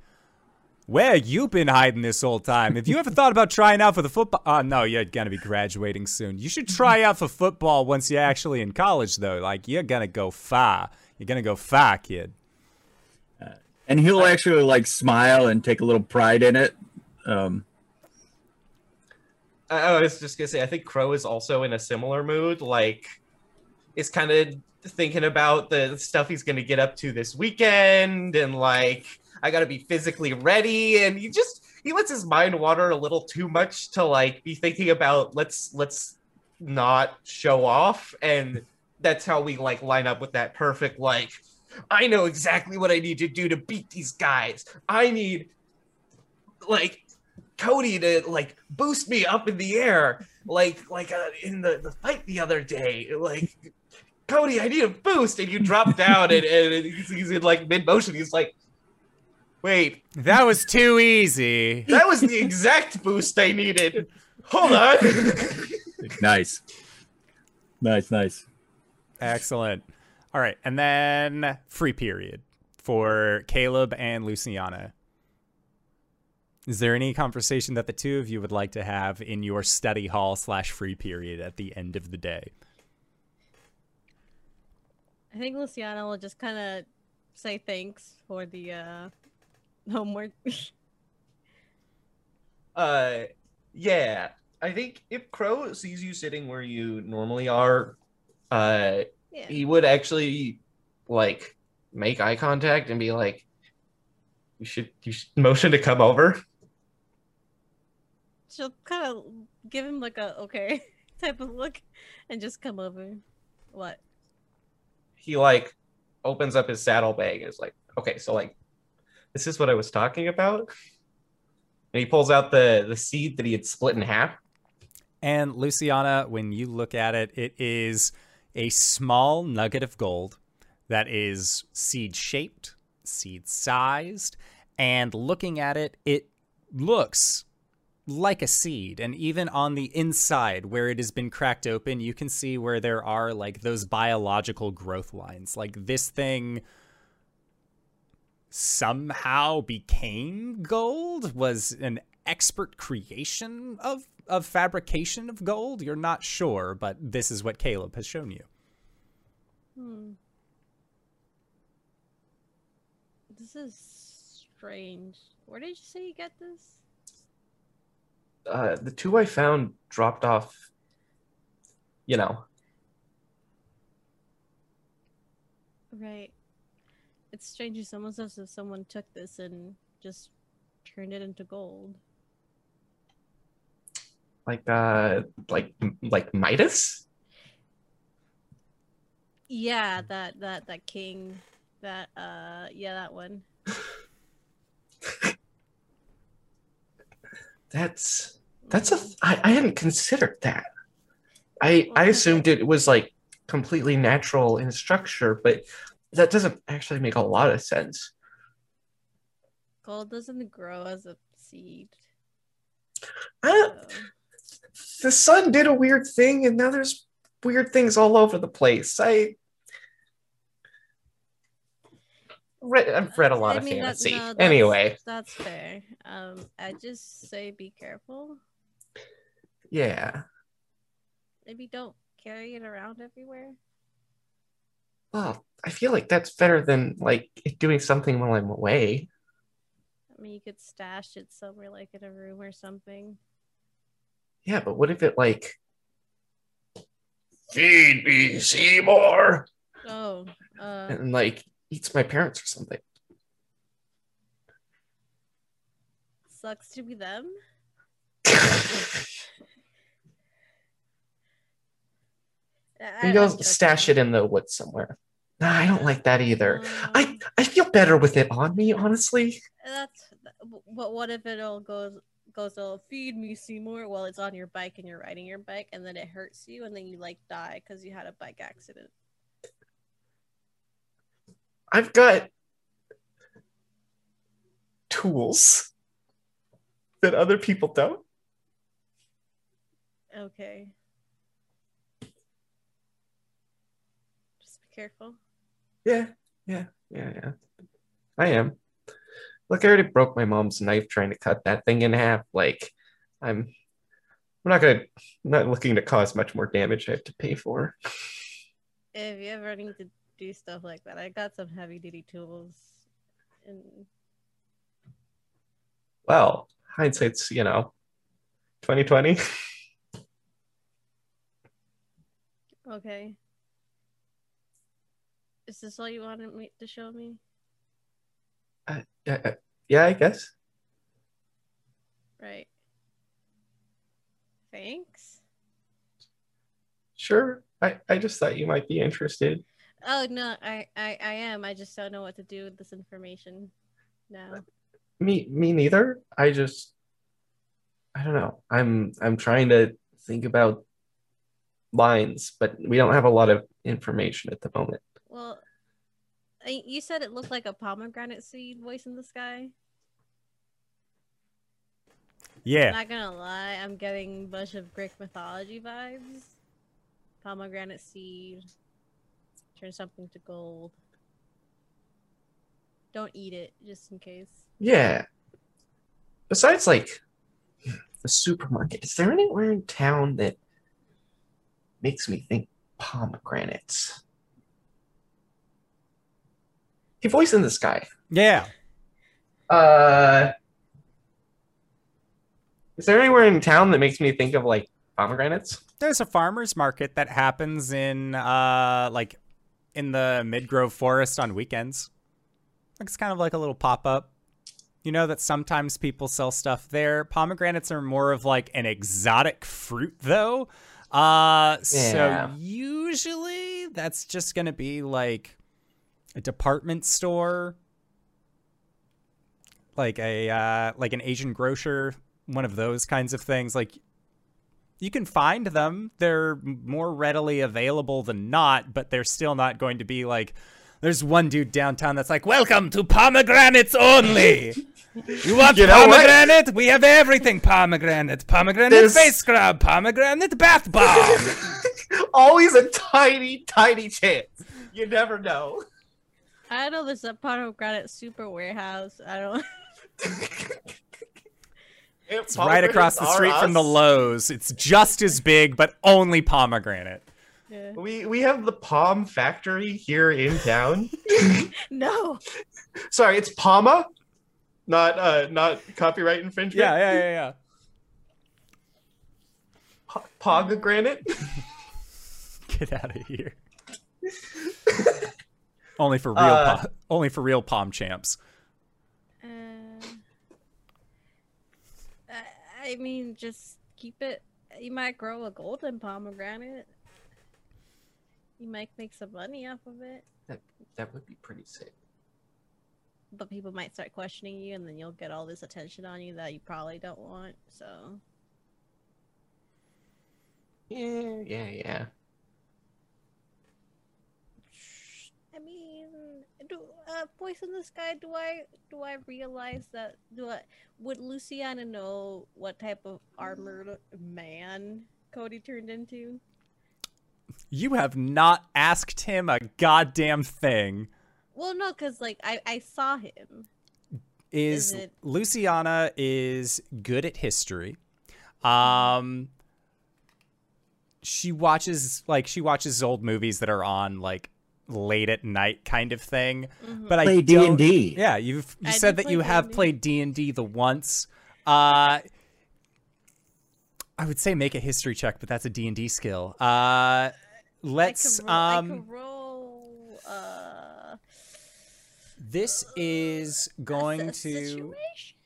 [0.85, 2.75] Where you been hiding this whole time?
[2.75, 4.41] Have you ever thought about trying out for the football?
[4.45, 6.37] Oh no, you're gonna be graduating soon.
[6.37, 9.37] You should try out for football once you're actually in college, though.
[9.37, 10.89] Like you're gonna go far.
[11.17, 12.33] You're gonna go far, kid.
[13.87, 16.75] And he'll actually like smile and take a little pride in it.
[17.25, 17.63] Um,
[19.73, 22.61] I, was just gonna say, I think Crow is also in a similar mood.
[22.61, 23.05] Like,
[23.95, 28.55] is kind of thinking about the stuff he's gonna get up to this weekend, and
[28.55, 29.05] like,
[29.41, 31.03] I gotta be physically ready.
[31.03, 34.55] And he just he lets his mind wander a little too much to like be
[34.55, 36.17] thinking about let's let's
[36.59, 38.15] not show off.
[38.21, 38.61] And
[39.01, 41.31] that's how we like line up with that perfect like.
[41.89, 44.63] I know exactly what I need to do to beat these guys.
[44.87, 45.49] I need
[46.67, 47.02] like
[47.64, 51.91] Cody to like boost me up in the air, like like uh, in the, the
[51.91, 53.10] fight the other day.
[53.18, 53.56] Like
[54.27, 57.69] Cody, I need a boost, and you drop down, and, and he's, he's in like
[57.69, 58.15] mid motion.
[58.15, 58.53] He's like,
[59.61, 61.85] "Wait, That was too easy.
[61.88, 64.07] that was the exact boost I needed.
[64.44, 64.98] Hold on."
[66.22, 66.61] nice,
[67.80, 68.45] nice, nice.
[69.22, 69.84] Excellent.
[70.34, 72.41] All right, and then free period
[72.77, 74.91] for Caleb and Luciana.
[76.65, 79.64] Is there any conversation that the two of you would like to have in your
[79.64, 82.52] study hall slash free period at the end of the day?
[85.35, 86.85] I think Luciana will just kind of
[87.35, 89.10] say thanks for the uh,
[89.91, 90.31] homework.
[92.76, 93.26] Uh,
[93.72, 94.30] yeah.
[94.60, 97.98] I think if Crow sees you sitting where you normally are,
[98.49, 99.45] uh, Yeah.
[99.45, 100.57] he would actually
[101.07, 101.56] like
[101.94, 103.45] make eye contact and be like,
[104.57, 106.44] "You should, you should motion to come over."
[108.53, 109.23] She'll kind of
[109.69, 110.84] give him like a okay
[111.21, 111.81] type of look
[112.30, 113.15] and just come over.
[113.71, 113.99] What?
[115.15, 115.75] He like
[116.23, 118.55] opens up his saddlebag and is like, "Okay, so like,
[119.34, 120.69] this is what I was talking about."
[121.93, 124.31] And he pulls out the the seed that he had split in half.
[125.21, 128.11] And Luciana, when you look at it, it is
[128.55, 130.38] a small nugget of gold
[130.89, 134.35] that is seed shaped, seed sized,
[134.77, 136.27] and looking at it, it
[136.73, 137.45] looks
[138.05, 138.99] like a seed.
[138.99, 142.80] And even on the inside where it has been cracked open, you can see where
[142.80, 145.55] there are like those biological growth lines.
[145.55, 146.61] Like this thing
[148.49, 156.73] somehow became gold was an expert creation of of fabrication of gold you're not sure
[156.73, 158.43] but this is what caleb has shown you
[159.75, 160.11] Hmm.
[163.39, 165.17] This is strange.
[165.45, 166.77] Where did you say you get this?
[168.49, 170.56] Uh, the two I found dropped off.
[172.06, 172.44] You know,
[175.91, 176.32] Right.
[177.32, 177.78] It's strange.
[177.78, 180.30] It's almost as if someone took this and just
[180.84, 181.95] turned it into gold.
[184.45, 187.07] like uh, like like Midas.
[189.48, 191.40] Yeah, that that that king,
[191.82, 193.44] that uh, yeah, that one.
[197.73, 198.39] That's
[198.69, 198.99] that's a.
[199.21, 200.65] I, I hadn't considered that.
[201.61, 203.13] I I assumed it was like
[203.47, 205.63] completely natural in structure, but
[206.13, 208.13] that doesn't actually make a lot of sense.
[209.83, 211.89] gold doesn't grow as a seed.
[213.41, 213.69] Uh,
[215.01, 217.07] the sun did a weird thing, and now there's
[217.43, 218.99] weird things all over the place.
[218.99, 219.35] I
[222.64, 224.11] read I've read a lot I of mean, that- fantasy.
[224.11, 225.84] no, that's- anyway, that's fair.
[226.06, 228.38] Um, I just say be careful.
[229.69, 230.23] yeah.
[231.45, 233.52] Maybe don't carry it around everywhere.
[235.11, 237.30] Well, I feel like that's better than like
[237.60, 239.10] doing something while I'm away.
[240.18, 243.18] I mean, you could stash it somewhere, like in a room or something.
[244.45, 245.60] Yeah, but what if it like
[247.52, 249.48] feed me, Seymour,
[249.88, 250.26] Oh,
[250.60, 252.79] uh, and like eats my parents or something?
[256.43, 257.31] sucks to be them.
[263.01, 264.97] Maybe I'll stash it in the woods somewhere.
[265.39, 266.59] Nah, I don't like that either.
[266.59, 269.41] Um, I I feel better with it on me, honestly.
[269.65, 270.13] That's.
[270.75, 271.97] But what if it all goes
[272.35, 272.57] goes?
[272.57, 273.87] Oh, feed me, Seymour.
[273.87, 276.65] While it's on your bike and you're riding your bike, and then it hurts you,
[276.65, 278.89] and then you like die because you had a bike accident.
[281.75, 282.29] I've got
[284.91, 285.71] tools
[287.01, 287.99] that other people don't.
[290.15, 290.67] Okay.
[294.39, 295.15] Just be careful.
[295.83, 296.09] Yeah,
[296.45, 297.31] yeah, yeah, yeah.
[298.19, 298.57] I am.
[299.49, 302.21] Look, I already broke my mom's knife trying to cut that thing in half.
[302.33, 302.71] Like,
[303.19, 303.47] I'm,
[304.45, 304.81] I'm not gonna,
[305.25, 306.87] I'm not looking to cause much more damage.
[306.87, 307.73] I have to pay for.
[308.93, 312.53] If you ever need to do stuff like that, I got some heavy duty tools.
[313.45, 313.85] And
[316.07, 317.73] Well, hindsight's, you know,
[318.61, 319.18] twenty twenty.
[322.72, 323.15] okay.
[325.48, 327.18] Is this all you wanted me to show me?
[329.06, 329.31] Yeah, uh,
[329.68, 330.31] yeah, I guess.
[332.22, 332.48] Right.
[334.52, 335.19] Thanks.
[336.95, 337.44] Sure.
[337.61, 339.44] I, I just thought you might be interested.
[339.85, 341.43] Oh no, I, I I am.
[341.43, 343.51] I just don't know what to do with this information
[344.10, 344.43] now.
[344.99, 345.99] Me, me neither.
[346.18, 346.73] I just,
[347.93, 348.39] I don't know.
[348.49, 349.76] I'm, I'm trying to
[350.07, 350.64] think about
[351.73, 354.81] lines, but we don't have a lot of information at the moment.
[355.10, 355.39] Well,
[356.47, 359.49] you said it looked like a pomegranate seed voice in the sky.
[362.43, 366.22] yeah I'm Not gonna lie, I'm getting a bunch of Greek mythology vibes.
[367.23, 368.43] Pomegranate seed.
[369.64, 370.72] Turn something to gold.
[372.94, 374.27] Don't eat it, just in case.
[374.60, 375.06] Yeah.
[376.27, 376.90] Besides, like
[378.02, 380.35] the supermarket, is there anywhere in town that
[381.81, 384.03] makes me think pomegranates?
[386.99, 387.88] Hey, voice in the sky.
[388.10, 388.48] yeah
[389.49, 390.31] Uh,
[392.76, 394.68] Is there anywhere in town that makes me think of like
[394.98, 395.61] pomegranates?
[395.80, 399.15] There's a farmer's market that happens in uh like
[399.75, 401.89] in the Midgrove Forest on weekends.
[402.79, 404.11] It's kind of like a little pop up.
[404.83, 407.05] You know that sometimes people sell stuff there.
[407.05, 410.49] Pomegranates are more of like an exotic fruit though.
[410.91, 415.37] Uh so usually that's just going to be like
[416.15, 417.55] a department store
[419.75, 421.93] like a uh like an Asian grocer,
[422.25, 423.77] one of those kinds of things like
[424.84, 425.91] you can find them.
[425.97, 430.34] They're more readily available than not, but they're still not going to be like.
[430.81, 434.53] There's one dude downtown that's like, "Welcome to pomegranates only.
[435.26, 436.05] You want You know what?
[436.05, 436.53] pomegranate?
[436.53, 438.27] We have everything pomegranate.
[438.27, 439.60] Pomegranate There's- face scrub.
[439.60, 441.18] Pomegranate bath bomb.
[442.14, 444.27] Always a tiny, tiny chance.
[444.72, 445.64] You never know.
[446.51, 449.01] I know there's a pomegranate super warehouse.
[449.07, 449.43] I don't.
[452.22, 454.30] it's right across the street from the Lowe's.
[454.30, 457.03] It's just as big, but only pomegranate.
[457.49, 457.72] Yeah.
[457.73, 460.90] We we have the Palm Factory here in town.
[461.69, 462.18] No.
[462.90, 463.85] Sorry, it's Palma,
[464.65, 466.56] not uh not copyright infringement.
[466.56, 467.31] Yeah, yeah, yeah, yeah.
[469.88, 471.06] Po- Pomegranate.
[472.48, 473.35] Get out of here.
[475.80, 478.18] only for real, Uh, po- only for real palm champs.
[482.64, 484.22] I, mean, just keep it.
[484.60, 486.68] You might grow a golden pomegranate.
[488.40, 490.40] You might make some money off of it, That
[490.76, 491.73] That would be pretty sick.
[493.14, 496.15] but people might start questioning you, and then you'll get all this attention on you
[496.15, 497.35] that you probably don't want.
[497.49, 497.99] So,
[500.69, 501.85] Yeah, yeah, yeah.
[505.35, 505.88] I mean,
[506.47, 507.95] do uh, voice in the sky?
[507.99, 509.95] Do I do I realize that?
[510.15, 510.41] Do I
[510.80, 514.81] would Luciana know what type of armored man
[515.14, 516.19] Cody turned into?
[517.49, 520.88] You have not asked him a goddamn thing.
[521.34, 523.47] Well, no, because like I I saw him.
[524.31, 527.77] Is, Is it- Luciana is good at history.
[528.43, 529.30] Um
[531.01, 534.30] she watches like she watches old movies that are on like
[534.68, 536.48] late at night kind of thing.
[536.65, 536.88] Mhm.
[536.88, 537.95] But I Play don't- D&D.
[537.98, 539.53] Yeah, you've you I said that you have D&D.
[539.56, 541.07] played D&D the once.
[541.45, 541.99] Uh
[543.98, 546.35] I would say make a history check, but that's a D&D skill.
[546.40, 547.11] Uh
[547.61, 550.95] let's I could roll, I um could roll uh
[552.19, 555.18] this is going to situation?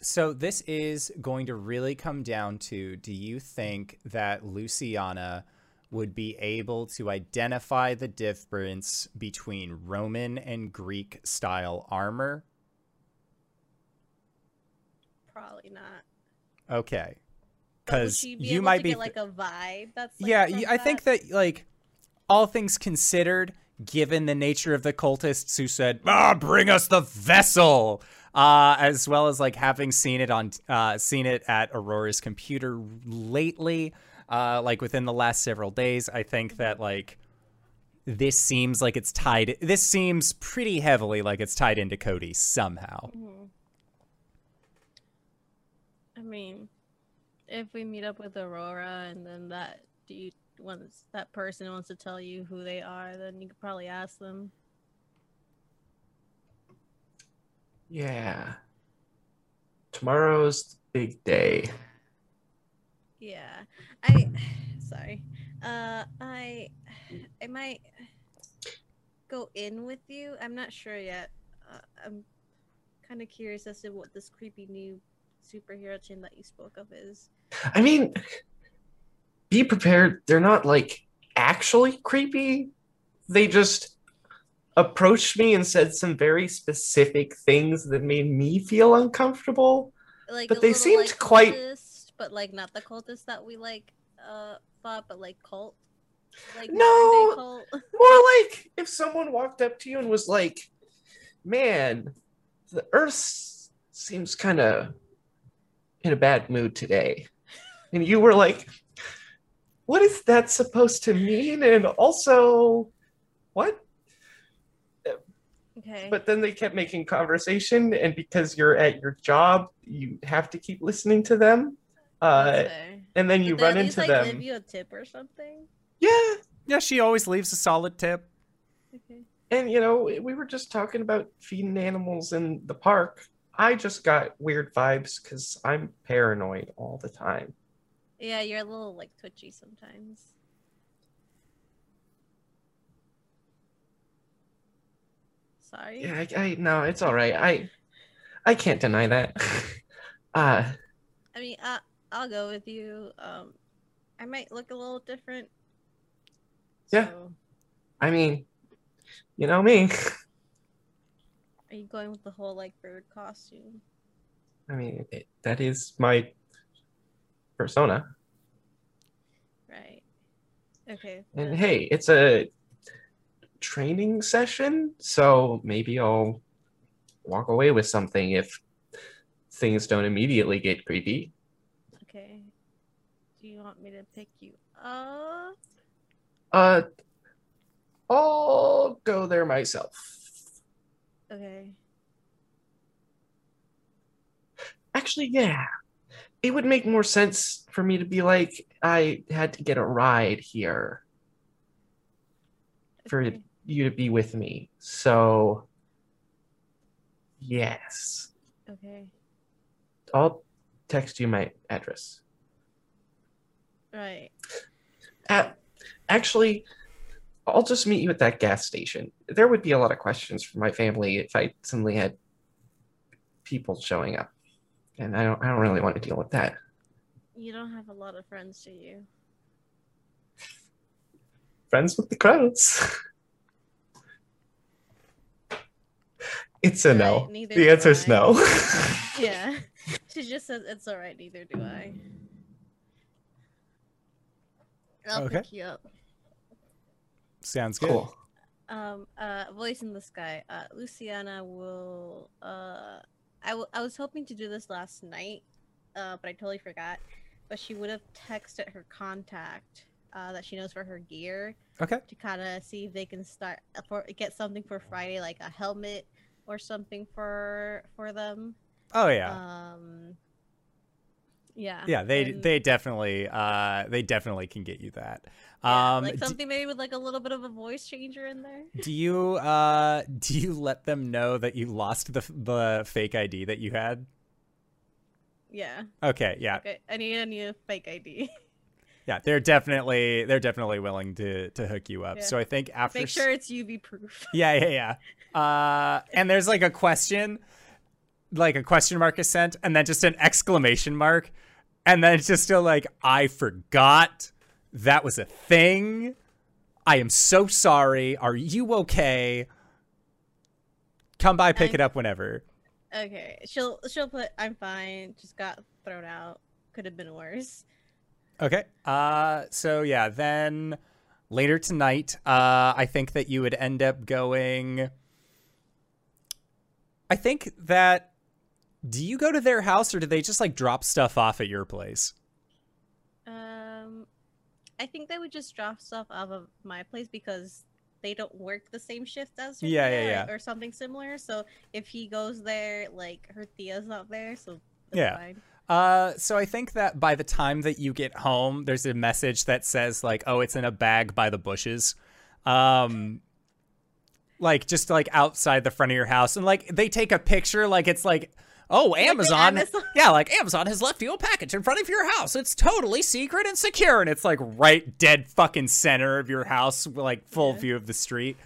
[0.00, 5.44] So this is going to really come down to do you think that Luciana
[5.90, 12.44] would be able to identify the difference between Roman and Greek style armor?
[15.32, 16.78] Probably not.
[16.78, 17.16] Okay.
[17.86, 19.90] Cuz you might be like a vibe.
[19.94, 21.66] That's like, Yeah, I I think that like
[22.28, 23.52] all things considered,
[23.84, 28.02] given the nature of the cultists who said, "Ah, bring us the vessel,"
[28.34, 32.80] uh, as well as like having seen it on, uh, seen it at Aurora's computer
[33.04, 33.94] lately,
[34.28, 37.18] uh, like within the last several days, I think that like
[38.04, 39.56] this seems like it's tied.
[39.60, 43.10] This seems pretty heavily like it's tied into Cody somehow.
[43.10, 43.48] Mhm.
[46.16, 46.68] I mean,
[47.48, 51.94] if we meet up with Aurora and then that dude wants that person wants to
[51.94, 54.50] tell you who they are, then you could probably ask them.
[57.88, 58.54] Yeah.
[59.92, 61.70] Tomorrow's the big day.
[63.26, 63.62] Yeah.
[64.04, 64.30] I
[64.88, 65.22] sorry.
[65.62, 66.68] Uh I
[67.42, 67.80] I might
[69.28, 70.36] go in with you.
[70.40, 71.30] I'm not sure yet.
[71.68, 72.24] Uh, I'm
[73.06, 75.00] kind of curious as to what this creepy new
[75.44, 77.30] superhero chin that you spoke of is.
[77.74, 78.14] I mean,
[79.50, 80.22] be prepared.
[80.26, 81.00] They're not like
[81.34, 82.70] actually creepy.
[83.28, 83.96] They just
[84.76, 89.92] approached me and said some very specific things that made me feel uncomfortable.
[90.30, 91.85] Like But they seemed like, quite- cultist,
[92.18, 93.92] but like not the cultist that we like
[94.26, 95.74] uh thought, but like cult.
[96.56, 97.32] Like No.
[97.34, 97.68] cult.
[97.72, 100.58] More like if someone walked up to you and was like,
[101.44, 102.14] "Man,
[102.72, 104.94] the Earth seems kind of
[106.02, 107.26] in a bad mood today,"
[107.92, 108.68] and you were like,
[109.86, 112.90] "What is that supposed to mean?" And also,
[113.54, 113.80] what?
[115.78, 116.08] Okay.
[116.10, 120.58] But then they kept making conversation, and because you're at your job, you have to
[120.58, 121.76] keep listening to them.
[122.20, 122.64] Uh,
[123.14, 124.34] and then But you they run at least, into like, them.
[124.34, 125.66] Give you a tip or something.
[126.00, 126.34] Yeah,
[126.66, 128.28] Yeah, she always leaves a solid tip.
[128.94, 129.20] Okay.
[129.50, 133.28] and you know we were just talking about feeding animals in the park
[133.58, 137.54] I just got weird vibes because I'm paranoid all the time.
[138.18, 140.34] Yeah, you're a little like twitchy sometimes.
[145.62, 146.02] Sorry.
[146.02, 147.34] Yeah, I, I no, it's all right.
[147.38, 147.70] I
[148.44, 149.36] I can't deny that.
[150.34, 150.72] uh,
[151.34, 151.78] I mean, uh,
[152.16, 153.10] I'll go with you.
[153.18, 153.52] Um,
[154.18, 155.50] I might look a little different.
[156.90, 157.08] Yeah.
[157.08, 157.32] So,
[158.00, 158.46] I mean,
[159.36, 159.90] you know me.
[161.70, 163.82] are you going with the whole like bird costume?
[164.70, 166.32] I mean, it, that is my
[167.58, 168.06] persona.
[169.68, 170.02] Right.
[170.90, 171.22] Okay.
[171.34, 172.48] And hey, it's a
[173.60, 176.40] training session, so maybe I'll
[177.24, 178.58] walk away with something if
[179.52, 181.34] things don't immediately get creepy.
[182.16, 182.40] Okay.
[183.42, 184.52] Do you want me to pick you
[184.82, 185.54] up?
[186.50, 186.82] Uh,
[188.08, 189.92] I'll go there myself.
[191.30, 191.72] Okay.
[194.94, 195.66] Actually, yeah.
[196.42, 199.84] It would make more sense for me to be like, I had to get a
[199.84, 201.02] ride here
[203.08, 203.30] for
[203.66, 204.70] you to be with me.
[204.78, 205.68] So,
[207.40, 208.28] yes.
[208.70, 209.04] Okay.
[210.14, 210.45] I'll
[210.88, 212.20] text you my address.
[213.92, 214.30] Right.
[215.28, 215.50] Uh,
[216.08, 216.64] actually,
[217.46, 219.10] I'll just meet you at that gas station.
[219.28, 222.16] There would be a lot of questions from my family if I suddenly had
[223.44, 224.30] people showing up.
[224.98, 226.54] And I don't I don't really want to deal with that.
[227.36, 229.04] You don't have a lot of friends, do you?
[231.68, 232.96] Friends with the crows.
[236.62, 237.28] it's a no.
[237.30, 238.08] Neither The answer's I.
[238.08, 238.46] no.
[239.18, 239.56] Yeah.
[240.14, 241.16] she just says it's all right.
[241.18, 241.94] Neither do I.
[245.08, 245.36] I'll Okay.
[245.36, 245.80] pick you up.
[247.42, 247.88] Sounds good.
[247.90, 248.14] cool.
[248.68, 250.42] Um, uh, voice in the sky.
[250.50, 252.30] Uh, Luciana will.
[252.42, 252.98] Uh,
[253.44, 255.42] I, w- I was hoping to do this last night,
[255.94, 256.98] uh, but I totally forgot.
[257.48, 262.00] But she would have texted her contact uh, that she knows for her gear Okay.
[262.08, 265.48] to kind of see if they can start for get something for Friday, like a
[265.48, 266.08] helmet
[266.48, 268.56] or something for for them.
[268.94, 269.30] Oh yeah.
[269.72, 270.16] Um.
[271.58, 271.84] Yeah.
[271.86, 275.24] yeah, they and- they definitely uh they definitely can get you that.
[275.64, 278.26] yeah, Um like d- something maybe with like a little bit of a voice changer
[278.26, 278.62] in there.
[278.82, 283.46] do you uh do you let them know that you lost the the fake ID
[283.46, 284.04] that you had?
[285.50, 285.84] Yeah.
[286.02, 286.56] Okay, yeah.
[286.58, 286.78] Okay.
[286.90, 288.30] I need a new fake ID.
[289.06, 292.16] Yeah, they're definitely they're definitely willing to to hook you up.
[292.18, 292.22] Yeah.
[292.24, 294.26] So I think after Make sure it's UV proof.
[294.34, 294.96] Yeah, yeah,
[295.34, 295.40] yeah.
[295.40, 297.38] Uh, and there's like a question,
[298.32, 301.30] like a question mark is sent, and then just an exclamation mark,
[301.84, 304.32] and then it's just still like, I forgot
[304.72, 306.14] that was a thing.
[306.86, 308.16] I am so sorry.
[308.16, 309.46] Are you okay?
[311.18, 312.44] Come by, pick I'm- it up whenever.
[312.94, 313.38] Okay.
[313.46, 315.14] She'll she'll put I'm fine.
[315.20, 316.40] Just got thrown out.
[316.72, 317.64] Could have been worse.
[318.40, 318.64] Okay.
[318.84, 320.78] Uh, so yeah, then
[321.28, 324.88] later tonight, uh, I think that you would end up going.
[327.10, 328.12] I think that.
[328.88, 331.48] Do you go to their house or do they just like drop stuff off at
[331.48, 332.14] your place?
[333.26, 334.06] Um,
[334.80, 337.64] I think they would just drop stuff off of my place because
[338.02, 341.18] they don't work the same shift as her Yeah, Thea yeah, or, or something similar.
[341.18, 344.60] So if he goes there, like her Thea's not there, so
[344.90, 345.10] that's Yeah.
[345.10, 345.42] fine.
[345.68, 349.46] Uh, so I think that by the time that you get home, there's a message
[349.46, 351.96] that says like, "Oh, it's in a bag by the bushes,"
[352.44, 353.20] um,
[354.38, 357.66] like just like outside the front of your house, and like they take a picture,
[357.66, 358.30] like it's like,
[358.70, 362.10] "Oh, Amazon, Amazon- yeah, like Amazon has left you a package in front of your
[362.18, 362.34] house.
[362.36, 366.86] It's totally secret and secure, and it's like right dead fucking center of your house,
[366.86, 367.58] like full Yeah.
[367.60, 368.36] view of the street."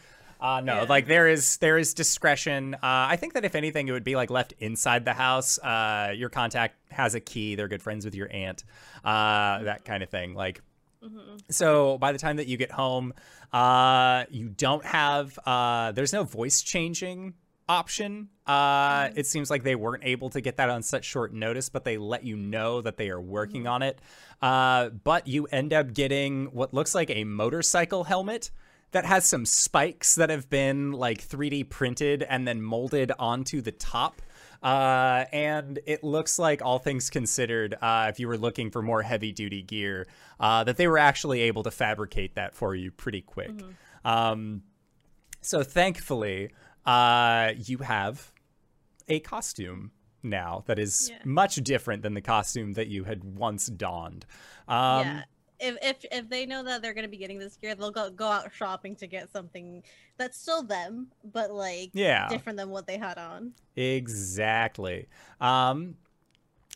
[0.41, 0.87] Uh, no, Yeah.
[0.89, 2.75] like there is there is discretion.
[2.75, 5.59] Uh, I think that if anything, it would be like left inside the house.
[5.59, 7.57] Uh, your contact has a key.
[7.57, 8.65] They're good friends with your aunt.
[9.05, 10.33] Uh, that kind of thing.
[10.35, 10.63] Like
[11.05, 11.41] Mhm.
[11.51, 13.13] so, by the time that you get home,
[13.53, 15.39] uh, you don't have.
[15.45, 17.35] Uh, there's no voice changing
[17.71, 18.29] option.
[18.47, 21.85] Uh, it seems like they weren't able to get that on such short notice, but
[21.85, 24.01] they let you know that they are working on it.
[24.43, 28.51] Uh, but you end up getting what looks like a motorcycle helmet
[28.91, 33.71] that has some spikes that have been like 3D printed and then molded onto the
[33.71, 34.21] top.
[34.65, 39.03] Uh, and it looks like, all things considered, uh, if you were looking for more
[39.03, 40.09] heavy duty gear,
[40.41, 43.53] uh, that they were actually able to fabricate that for you pretty quick.
[44.05, 44.63] Um,
[45.41, 46.51] so thankfully,
[46.91, 48.33] uh, you have
[49.09, 49.93] a costume
[50.23, 51.19] now that is Yeah.
[51.25, 54.27] much different than the costume that you had once donned.
[54.69, 55.23] Um, yeah.
[55.59, 58.27] if if if they know that they're gonna be getting this gear, they'll go go
[58.29, 59.83] out shopping to get something
[60.19, 62.29] that's still them, but like Yeah.
[62.29, 63.53] different than what they had on.
[63.77, 65.07] Exactly.
[65.41, 65.97] Um,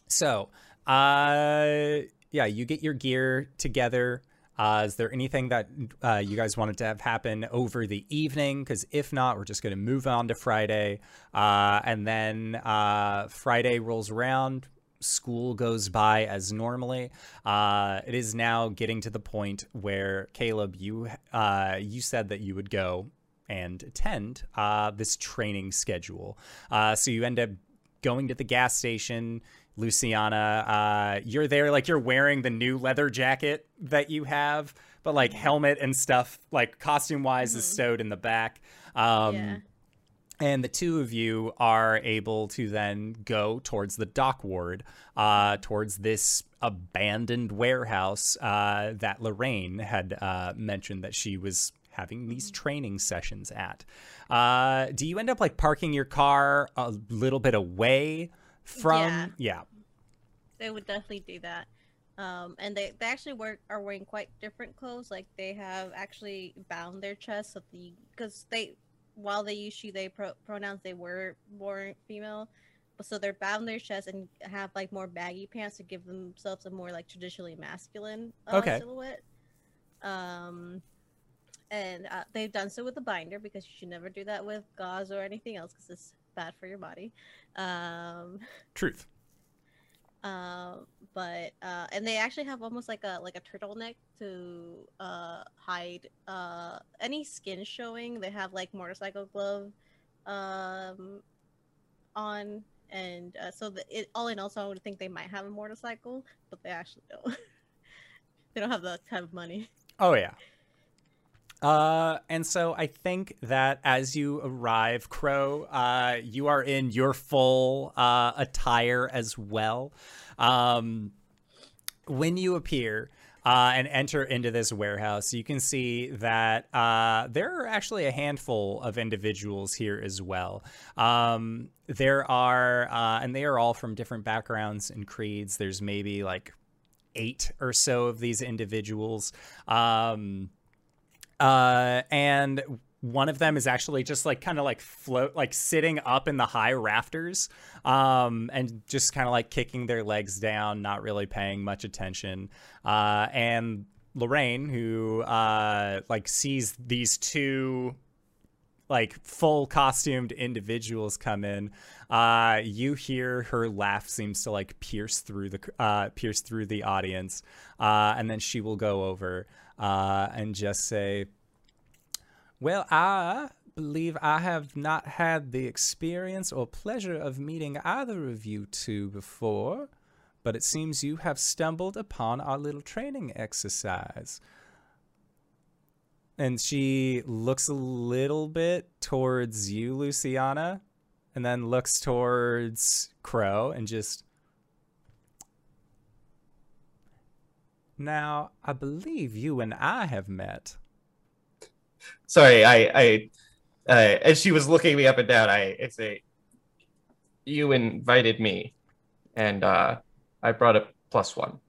[0.08, 0.50] so,
[0.86, 2.00] uh,
[2.30, 4.22] yeah, you get your gear together.
[4.56, 5.68] Uh, is there anything that
[6.02, 8.62] uh, you guys wanted to have happen over the evening?
[8.62, 11.00] Because if not, we're just going to move on to Friday.
[11.32, 14.68] Uh, and then uh, Friday rolls around.
[15.00, 17.10] School goes by as normally.
[17.44, 22.40] Uh, it is now getting to the point where Caleb, you uh, you said that
[22.40, 23.10] you would go
[23.48, 24.44] and attend
[24.96, 26.38] this training schedule.
[26.94, 27.50] So you end up
[28.00, 29.42] going to the gas station.
[29.76, 34.72] Luciana, uh, you're there, like you're wearing the new leather jacket that you have,
[35.02, 37.72] but like helmet and stuff, like costume wise, is Mhm.
[37.72, 38.60] stowed in the back.
[38.94, 39.56] Um, Yeah.
[40.40, 44.82] And the two of you are able to then go towards the dock ward,
[45.16, 52.26] uh, towards this abandoned warehouse uh, that Lorraine had uh, mentioned that she was having
[52.26, 53.84] these training sessions at.
[54.28, 58.30] Uh, do you end up like parking your car a little bit away
[58.64, 59.34] from?
[59.38, 59.60] Yeah.
[59.60, 59.62] yeah.
[60.58, 61.66] They would definitely do that.
[62.16, 65.10] Um, and they, they actually work are wearing quite different clothes.
[65.10, 68.76] Like they have actually bound their chests so the because they
[69.16, 72.48] while they usually they pro, pronouns they were born female,
[72.96, 76.66] but so they're bound their chests and have like more baggy pants to give themselves
[76.66, 78.78] a more like traditionally masculine uh, Okay.
[78.78, 79.22] silhouette.
[80.02, 80.82] Um,
[81.70, 84.64] and uh, they've done so with a binder because you should never do that with
[84.78, 87.12] gauze or anything else because it's bad for your body.
[87.56, 88.40] Um,
[88.74, 89.06] Truth.
[90.22, 95.42] um, but uh, and they actually have almost like a like a turtleneck to uh
[95.56, 98.20] hide uh any skin showing.
[98.20, 99.72] They have like motorcycle glove
[100.26, 101.22] um
[102.16, 105.30] on, and uh, so the, it all in all, so I would think they might
[105.30, 107.36] have a motorcycle, but they actually don't.
[108.54, 109.68] they don't have that type of money.
[109.98, 110.32] Oh yeah.
[111.64, 117.14] Uh, and so I think that as you arrive, Crow, uh, you are in your
[117.14, 119.94] full uh, attire as well.
[120.38, 121.12] Um,
[122.06, 123.08] when you appear
[123.46, 128.12] uh, and enter into this warehouse, you can see that uh, there are actually a
[128.12, 130.64] handful of individuals here as well.
[130.98, 135.56] Um, there are, uh, and they are all from different backgrounds and creeds.
[135.56, 136.52] There's maybe like
[137.14, 139.32] eight or so of these individuals.
[139.66, 140.50] Um,
[141.40, 142.62] uh, and
[143.00, 146.38] one of them is actually just like kind of like float, like sitting up in
[146.38, 147.50] the high rafters,
[147.84, 152.48] um, and just kind of like kicking their legs down, not really paying much attention.
[152.82, 153.84] Uh, and
[154.14, 157.94] Lorraine, who uh, like sees these two
[158.88, 161.70] like full costumed individuals come in
[162.10, 166.82] uh you hear her laugh seems to like pierce through the uh pierce through the
[166.82, 167.42] audience
[167.80, 169.46] uh and then she will go over
[169.78, 171.26] uh and just say
[172.60, 178.46] well i believe i have not had the experience or pleasure of meeting either of
[178.46, 179.88] you two before
[180.42, 184.40] but it seems you have stumbled upon our little training exercise
[186.38, 190.80] and she looks a little bit towards you, Luciana,
[191.34, 194.24] and then looks towards Crow and just.
[197.96, 200.76] Now, I believe you and I have met.
[202.26, 203.30] Sorry, I, I,
[203.88, 206.22] uh, as she was looking me up and down, I, I say,
[207.44, 208.74] you invited me,
[209.36, 209.98] and uh,
[210.42, 211.60] I brought a plus one.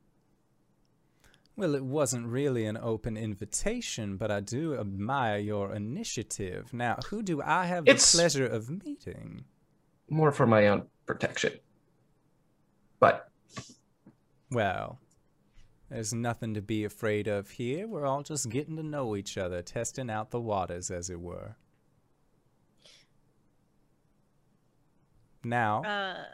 [1.58, 6.74] Well, it wasn't really an open invitation, but I do admire your initiative.
[6.74, 9.46] Now, who do I have the pleasure of meeting?
[10.10, 11.54] More for my own protection.
[13.00, 13.30] But
[14.52, 15.00] Well,
[15.90, 17.88] there's nothing to be afraid of here.
[17.88, 21.56] We're all just getting to know each other, testing out the waters, as it were.
[25.44, 26.26] Now, Uh,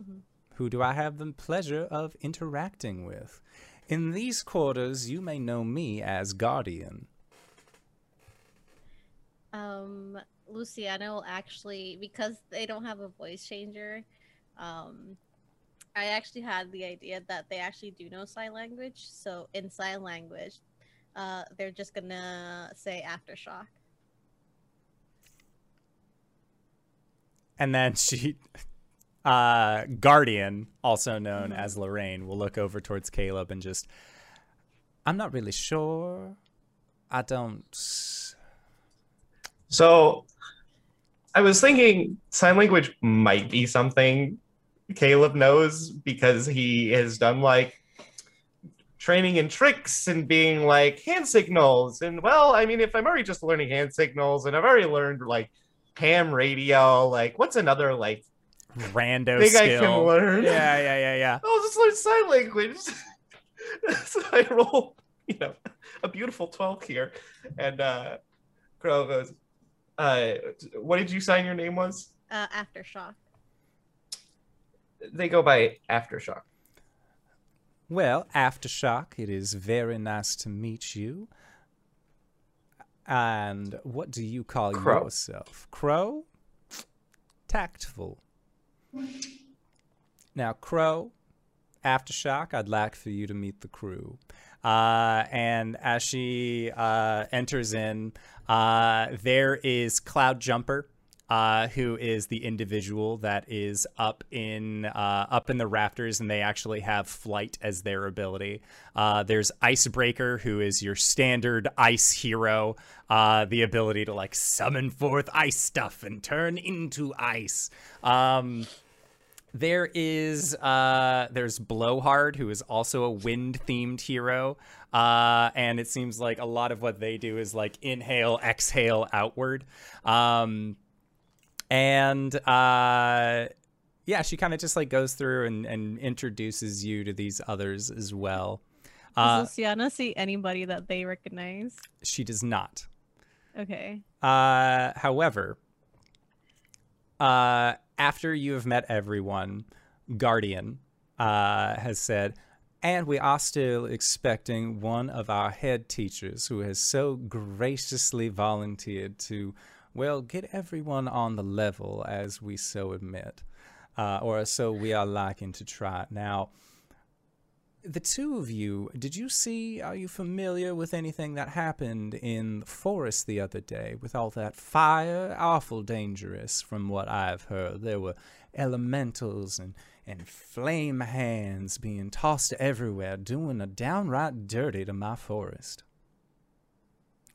[0.00, 0.22] mhm.
[0.54, 3.40] who do I have the pleasure of interacting with?
[3.88, 7.06] In these quarters, you may know me as Guardian.
[9.52, 10.18] um,
[10.48, 14.04] Luciana actually because they don't have a voice changer.
[14.58, 15.16] Um,
[15.96, 19.06] I actually had the idea that they actually do know sign language.
[19.10, 20.60] So in sign language,
[21.16, 23.66] uh, they're just gonna say aftershock.
[27.58, 28.36] And then she,
[29.24, 33.88] uh, Guardian, also known as Lorraine, will look over towards Caleb and just,
[35.06, 36.36] I'm not really sure.
[37.10, 37.64] I don't.
[39.68, 40.26] so
[41.34, 44.38] I was thinking sign language might be something
[44.94, 47.80] Caleb knows because he has done like
[48.98, 52.02] training in tricks and being like hand signals.
[52.02, 55.20] And well, I mean, if I'm already just learning hand signals and I've already learned
[55.20, 55.50] like
[55.96, 58.24] ham radio, like what's another like
[58.76, 59.82] Rando thing skill.
[59.82, 60.44] I can learn?
[60.44, 61.38] Yeah, yeah, yeah, yeah.
[61.42, 62.78] I'll just learn sign language.
[64.04, 64.96] so I roll,
[65.26, 65.54] you know,
[66.02, 67.12] a beautiful 12 here.
[67.58, 68.18] And uh
[68.78, 69.32] Crow goes,
[69.98, 70.34] uh
[70.74, 72.12] what did you sign your name was?
[72.30, 73.14] Uh, aftershock.
[75.12, 76.42] They go by aftershock.
[77.88, 81.28] Well, Aftershock, it is very nice to meet you.
[83.06, 85.04] And what do you call Crow.
[85.04, 85.68] yourself?
[85.70, 86.24] Crow?
[87.46, 88.18] Tactful.
[90.34, 91.12] Now, Crow,
[91.84, 94.18] Aftershock, I'd like for you to meet the crew.
[94.64, 98.12] Uh, and as she uh, enters in,
[98.48, 100.88] uh, there is Cloud Jumper,
[101.28, 106.30] uh, who is the individual that is up in uh, up in the rafters, and
[106.30, 108.62] they actually have flight as their ability.
[108.94, 112.76] Uh, there's Icebreaker, who is your standard ice hero,
[113.10, 117.70] uh, the ability to like summon forth ice stuff and turn into ice.
[118.04, 118.66] Um,
[119.52, 124.58] there is uh there's Blowhard, who is also a wind themed hero.
[124.92, 129.06] Uh and it seems like a lot of what they do is like inhale, exhale
[129.12, 129.64] outward.
[130.04, 130.76] Um
[131.70, 133.46] and uh
[134.06, 137.90] yeah, she kind of just like goes through and, and introduces you to these others
[137.90, 138.60] as well.
[139.16, 141.76] Uh Does Luciana see anybody that they recognize?
[142.02, 142.86] she does not.
[143.58, 144.02] Okay.
[144.22, 145.56] Uh, however,
[147.18, 149.64] uh, after you have met everyone,
[150.16, 150.78] Guardian
[151.18, 152.34] uh, has said,
[152.82, 159.18] and we are still expecting one of our head teachers who has so graciously volunteered
[159.20, 159.54] to,
[159.96, 163.42] well, get everyone on the level as we so admit,
[163.96, 166.06] uh, or so we are liking to try.
[166.10, 166.50] Now,
[167.82, 172.60] the two of you, did you see, are you familiar with anything that happened in
[172.60, 175.36] the forest the other day with all that fire?
[175.38, 177.82] Awful dangerous, from what I've heard.
[177.82, 178.16] There were
[178.54, 179.74] elementals and,
[180.06, 185.84] and flame hands being tossed everywhere, doing a downright dirty to my forest.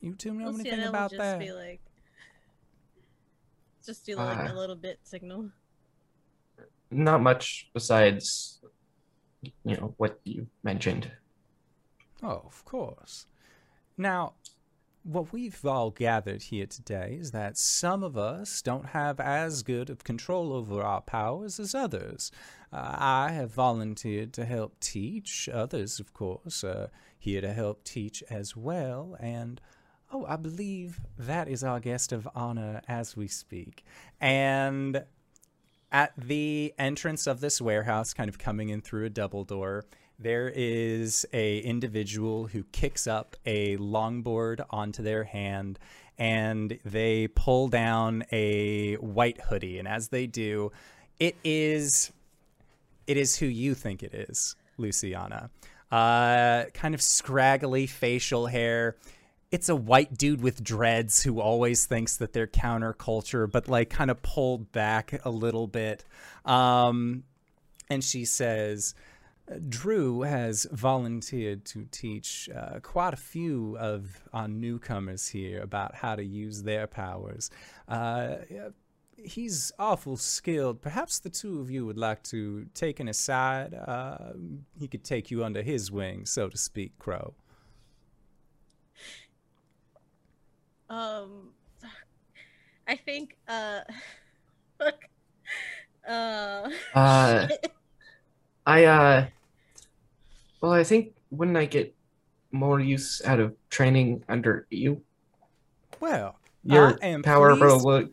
[0.00, 1.38] You two know anything Luciana about that?
[1.38, 1.80] be like,
[3.84, 5.50] just do like Uh, a little bit signal.
[6.90, 8.60] Not much besides,
[9.42, 11.10] you know, what you mentioned.
[12.22, 13.26] Oh, of course.
[13.96, 14.34] Now,
[15.02, 19.90] what we've all gathered here today is that some of us don't have as good
[19.90, 22.30] of control over our powers as others.
[22.72, 25.48] Uh, I have volunteered to help teach.
[25.52, 29.16] Others, of course, are here to help teach as well.
[29.18, 29.60] And,
[30.12, 33.84] oh, I believe that is our guest of honor as we speak.
[34.20, 35.04] And
[35.90, 39.84] at the entrance of this warehouse, kind of coming in through a double door,
[40.18, 45.78] there is a individual who kicks up a longboard onto their hand
[46.18, 50.70] and they pull down a white hoodie and as they do
[51.18, 52.12] it is
[53.06, 55.50] it is who you think it is luciana
[55.90, 58.94] uh kind of scraggly facial hair
[59.52, 64.10] it's a white dude with dreads who always thinks that they're counterculture but like kind
[64.10, 66.04] of pulled back a little bit
[66.44, 67.22] um
[67.88, 68.94] and she says
[69.68, 76.14] Drew has volunteered to teach uh, quite a few of our newcomers here about how
[76.14, 77.50] to use their powers.
[77.88, 78.36] Uh,
[79.16, 80.80] he's awful skilled.
[80.80, 83.74] Perhaps the two of you would like to take an aside.
[83.74, 84.32] Uh,
[84.78, 87.34] he could take you under his wing, so to speak, Crow.
[90.92, 91.48] Um,
[92.86, 93.36] I think.
[93.48, 93.80] Uh,
[94.78, 95.04] fuck.
[96.06, 96.70] Uh.
[96.94, 97.48] Uh,
[98.66, 99.26] I uh,
[100.60, 101.94] well, I think wouldn't I get
[102.50, 105.02] more use out of training under you?
[106.00, 108.08] Well, Your I am power pleased- will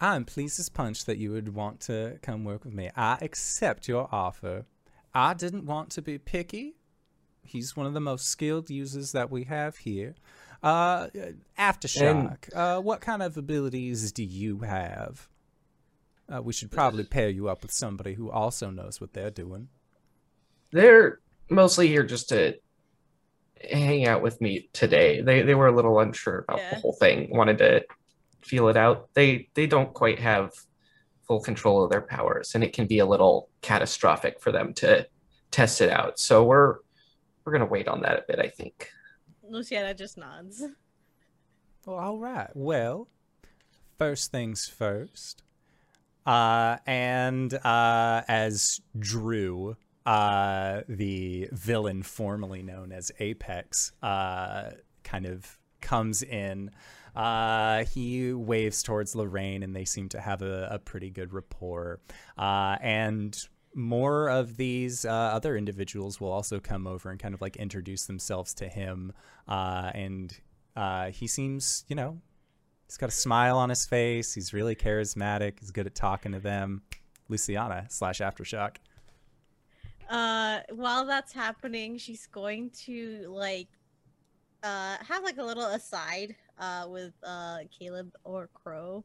[0.00, 2.90] I'm pleased as punch that you would want to come work with me.
[2.94, 4.66] I accept your offer.
[5.14, 6.74] I didn't want to be picky.
[7.42, 10.14] He's one of the most skilled users that we have here.
[10.62, 11.08] Uh,
[11.58, 15.28] Aftershock, uh, what kind of abilities do you have?
[16.32, 19.68] Uh, we should probably pair you up with somebody who also knows what they're doing.
[20.72, 22.58] They're mostly here just to
[23.70, 25.22] hang out with me today.
[25.22, 27.84] They they were a little unsure about the whole thing, wanted to
[28.42, 29.08] feel it out.
[29.14, 30.52] They they don't quite have
[31.26, 35.06] full control of their powers, and it can be a little catastrophic for them to
[35.50, 36.18] test it out.
[36.18, 36.76] So we're
[37.44, 38.90] we're gonna wait on that a bit, I think.
[39.48, 40.64] Luciana just nods.
[41.86, 42.50] Well, all right.
[42.54, 43.08] Well,
[43.96, 45.42] first things first.
[46.26, 49.76] Uh, and uh, as Drew
[50.08, 54.70] uh, the villain formerly known as Apex, uh,
[55.04, 56.70] kind of comes in.
[57.14, 62.00] Uh, he waves towards Lorraine, and they seem to have a, a pretty good rapport.
[62.38, 63.38] Uh, and
[63.78, 68.06] more of these uh, other individuals will also come over and kind of like introduce
[68.06, 69.12] themselves to him.
[69.46, 70.36] Uh, and
[70.76, 72.18] uh, he seems, you know,
[72.86, 74.34] he's got a smile on his face.
[74.34, 75.60] He's really charismatic.
[75.60, 76.82] He's good at talking to them.
[77.28, 78.76] Luciana slash Aftershock.
[80.10, 83.68] Uh, while that's happening, she's going to like
[84.64, 89.04] uh have like a little aside uh with uh Caleb or Crow,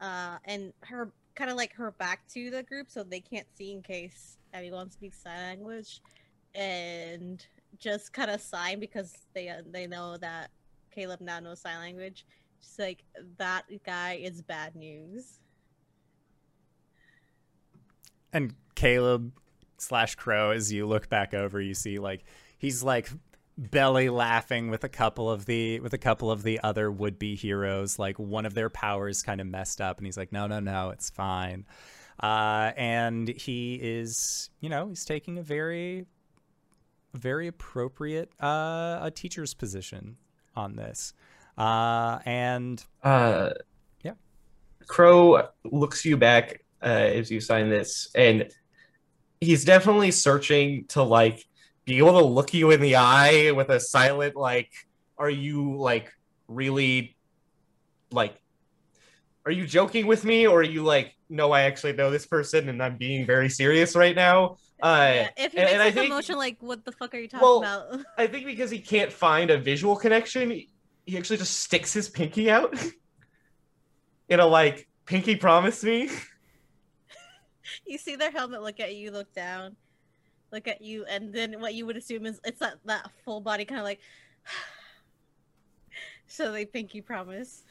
[0.00, 3.72] uh, and her kind of like her back to the group so they can't see
[3.72, 6.00] in case anyone speaks sign language,
[6.54, 7.46] and
[7.78, 10.50] just kind of sign because they uh, they know that
[10.90, 12.26] Caleb now knows sign language.
[12.60, 13.04] She's like
[13.38, 15.38] that guy is bad news.
[18.32, 19.32] And Caleb
[19.78, 22.24] slash Crow, as you look back over, you see like
[22.58, 23.08] he's like
[23.58, 27.34] belly laughing with a couple of the with a couple of the other would be
[27.34, 27.98] heroes.
[27.98, 30.90] Like one of their powers kind of messed up, and he's like, "No, no, no,
[30.90, 31.66] it's fine."
[32.20, 36.06] Uh, and he is, you know, he's taking a very,
[37.14, 40.16] very appropriate uh, a teacher's position
[40.56, 41.12] on this.
[41.56, 43.50] Uh, and Uh,
[44.02, 44.12] Yeah.
[44.86, 48.50] Crow looks you back uh, as you sign this, and
[49.40, 51.47] he's definitely searching to like
[51.88, 54.70] be able to look you in the eye with a silent like,
[55.16, 56.12] "Are you like
[56.46, 57.16] really
[58.10, 58.36] like?"
[59.46, 62.68] Are you joking with me, or are you like, no, I actually know this person
[62.68, 64.58] and I'm being very serious right now?
[64.82, 67.14] Uh, yeah, if he and- makes and I like think- a like what the fuck
[67.14, 68.00] are you talking Well, about?
[68.18, 70.50] I think because he can't find a visual connection,
[71.06, 72.76] he actually just sticks his pinky out
[74.28, 76.10] in a like pinky promise me.
[77.86, 79.76] you see their helmet look at you, look down,
[80.52, 83.64] look at you, and then what you would assume is it's that that full body
[83.64, 84.00] kind of like.
[86.26, 87.64] so they think you promise.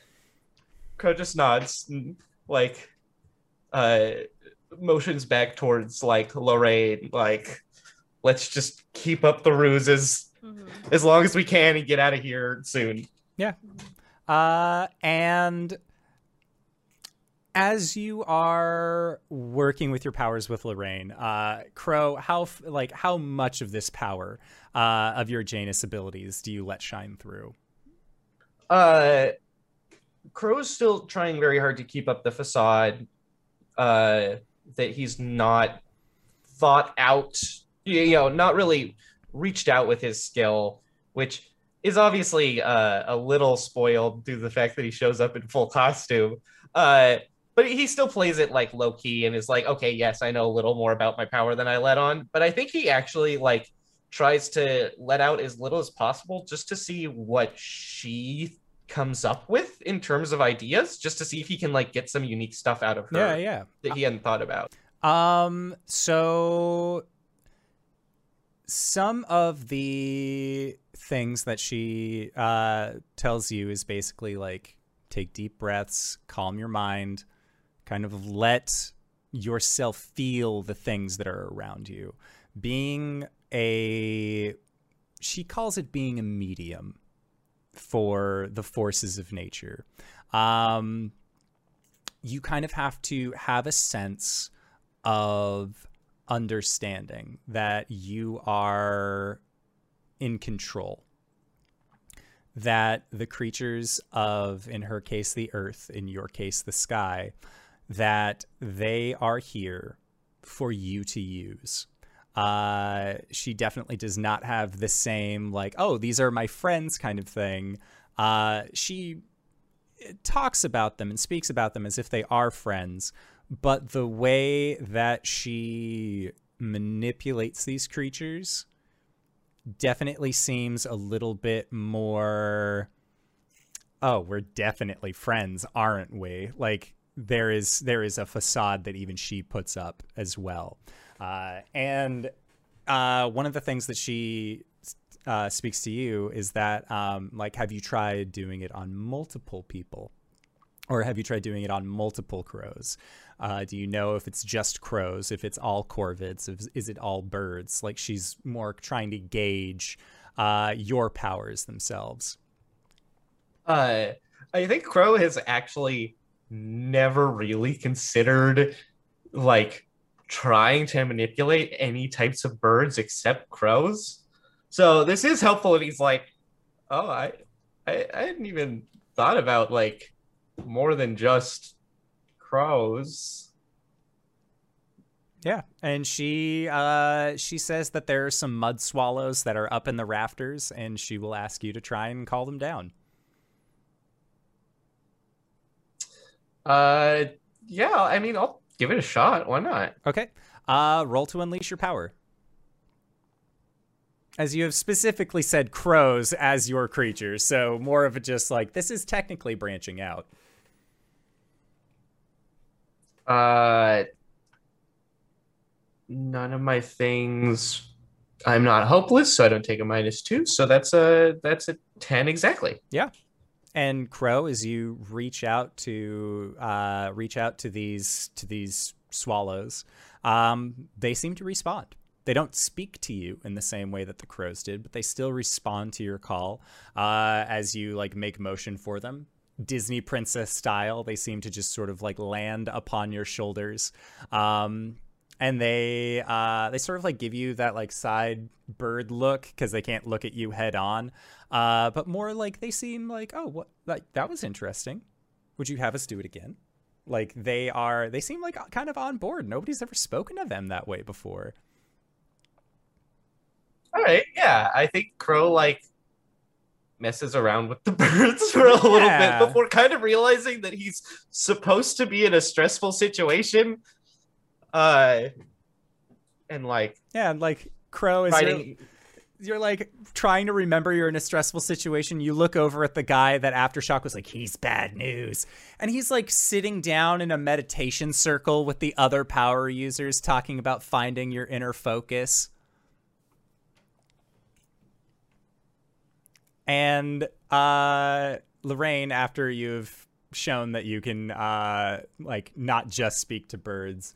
[0.97, 2.15] Crow just nods and
[2.47, 2.89] like
[3.73, 4.11] uh
[4.79, 7.63] motions back towards like Lorraine, like
[8.23, 10.67] let's just keep up the ruses Mhm.
[10.91, 13.07] as long as we can and get out of here soon.
[13.37, 13.53] Yeah.
[14.27, 15.75] Uh, and
[17.57, 23.61] as you are working with your powers with Lorraine, uh, Crow, how like how much
[23.61, 24.39] of this power
[24.75, 27.55] uh, of your Janus abilities do you let shine through?
[28.69, 29.29] Uh,
[30.33, 33.07] Crow's still trying very hard to keep up the facade
[33.75, 34.35] uh,
[34.75, 35.81] that he's not
[36.59, 37.41] thought out,
[37.85, 38.95] you know, not really
[39.33, 40.81] reached out with his skill,
[41.13, 41.49] which
[41.81, 45.41] is obviously uh, a little spoiled due to the fact that he shows up in
[45.47, 46.35] full costume.
[46.75, 47.17] Uh,
[47.57, 50.45] but he still plays it like low key and is like, okay, yes, I know
[50.45, 52.29] a little more about my power than I let on.
[52.31, 53.67] But I think he actually like
[54.11, 59.49] tries to let out as little as possible just to see what she comes up
[59.49, 62.53] with in terms of ideas, just to see if he can like get some unique
[62.53, 63.63] stuff out of her Yeah, yeah.
[63.81, 64.71] that he hadn't thought about.
[65.01, 67.05] Um, so
[68.67, 74.77] some of the things that she uh, tells you is basically like
[75.09, 77.23] take deep breaths, calm your mind,
[77.87, 78.91] kind of let
[79.31, 82.13] yourself feel the things that are around you.
[82.59, 84.53] Being a,
[85.21, 86.99] she calls it being a medium
[87.71, 89.85] for the forces of nature.
[90.33, 91.13] Um,
[92.21, 94.49] you kind of have to have a sense
[95.03, 95.87] of
[96.27, 99.39] understanding that you are
[100.19, 101.03] in control.
[102.55, 107.31] That the creatures of, in her case, the earth, in your case, the sky,
[107.89, 109.97] that they are here
[110.41, 111.87] for you to use.
[112.35, 117.17] Uh, she definitely does not have the same, like, oh, these are my friends kind
[117.17, 117.79] of thing.
[118.17, 119.17] Uh, she
[120.23, 123.11] talks about them and speaks about them as if they are friends,
[123.49, 128.65] but the way that she manipulates these creatures
[129.79, 132.89] definitely seems a little bit more
[134.01, 139.15] oh we're definitely friends aren't we like there is there is a facade that even
[139.15, 140.77] she puts up as well.
[141.19, 142.29] Uh, and
[142.87, 144.63] uh, one of the things that she
[145.25, 149.63] uh, speaks to you is that um, like have you tried doing it on multiple
[149.63, 150.11] people?
[150.89, 152.97] Or have you tried doing it on multiple crows?
[153.41, 156.97] Uh, do you know if it's just crows if it's all corvids if, is it
[156.97, 157.83] all birds?
[157.83, 159.99] Like she's more trying to gauge
[160.37, 162.37] uh, your powers themselves.
[163.65, 164.13] Uh,
[164.53, 166.15] I think Crow has actually
[166.49, 168.75] never really considered
[169.31, 169.85] like
[170.27, 174.23] trying to manipulate any types of birds except crows.
[174.69, 176.23] So this is helpful, and he's like,
[176.91, 177.33] "Oh, I,
[177.85, 178.83] I, I hadn't even
[179.15, 180.13] thought about like
[180.65, 181.75] more than just
[182.39, 183.51] crows."
[185.45, 189.87] Yeah, and she uh, she says that there are some mud swallows that are up
[189.87, 192.91] in the rafters, and she will ask you to try and call them down.
[196.67, 197.25] Uh,
[197.67, 197.95] yeah.
[197.95, 199.47] I mean, I'll give it a shot.
[199.47, 199.95] Why not?
[200.05, 200.29] Okay.
[200.67, 202.13] Uh, roll to unleash your power.
[204.37, 208.73] As you have specifically said crows as your creatures, so more of a just like
[208.73, 210.27] this is technically branching out.
[213.25, 214.03] Uh,
[216.07, 217.93] none of my things.
[218.45, 220.45] I'm not hopeless, so I don't take a minus two.
[220.45, 222.79] So that's a that's a ten exactly.
[223.77, 229.85] And crow, as you reach out to uh, reach out to these to these swallows,
[230.23, 231.85] um, they seem to respond.
[232.25, 235.03] They don't speak to you in the same way that the crows did, but they
[235.03, 236.59] still respond to your call
[236.95, 239.27] uh, as you like make motion for them.
[239.63, 243.91] Disney princess style, they seem to just sort of like land upon your shoulders.
[244.31, 244.95] Um,
[245.39, 249.71] and they uh, they sort of like give you that like side bird look because
[249.71, 251.11] they can't look at you head on,
[251.51, 255.01] uh, but more like they seem like oh what like that was interesting.
[255.57, 256.55] Would you have us do it again?
[257.05, 259.47] Like they are they seem like kind of on board.
[259.47, 261.53] Nobody's ever spoken of them that way before.
[263.95, 264.69] All right, yeah.
[264.75, 265.81] I think Crow like
[266.99, 269.39] messes around with the birds for a little Yeah.
[269.39, 271.01] bit before kind of realizing that he's
[271.31, 273.77] supposed to be in a stressful situation.
[274.73, 275.29] Uh,
[276.49, 278.75] and like Yeah, and like crow is you're,
[279.39, 282.19] you're like trying to remember you're in a stressful situation.
[282.19, 285.45] You look over at the guy that Aftershock was like, he's bad news.
[285.79, 290.59] And he's like sitting down in a meditation circle with the other power users talking
[290.59, 292.49] about finding your inner focus.
[296.65, 303.57] And uh Lorraine, after you've shown that you can uh like not just speak to
[303.57, 304.13] birds,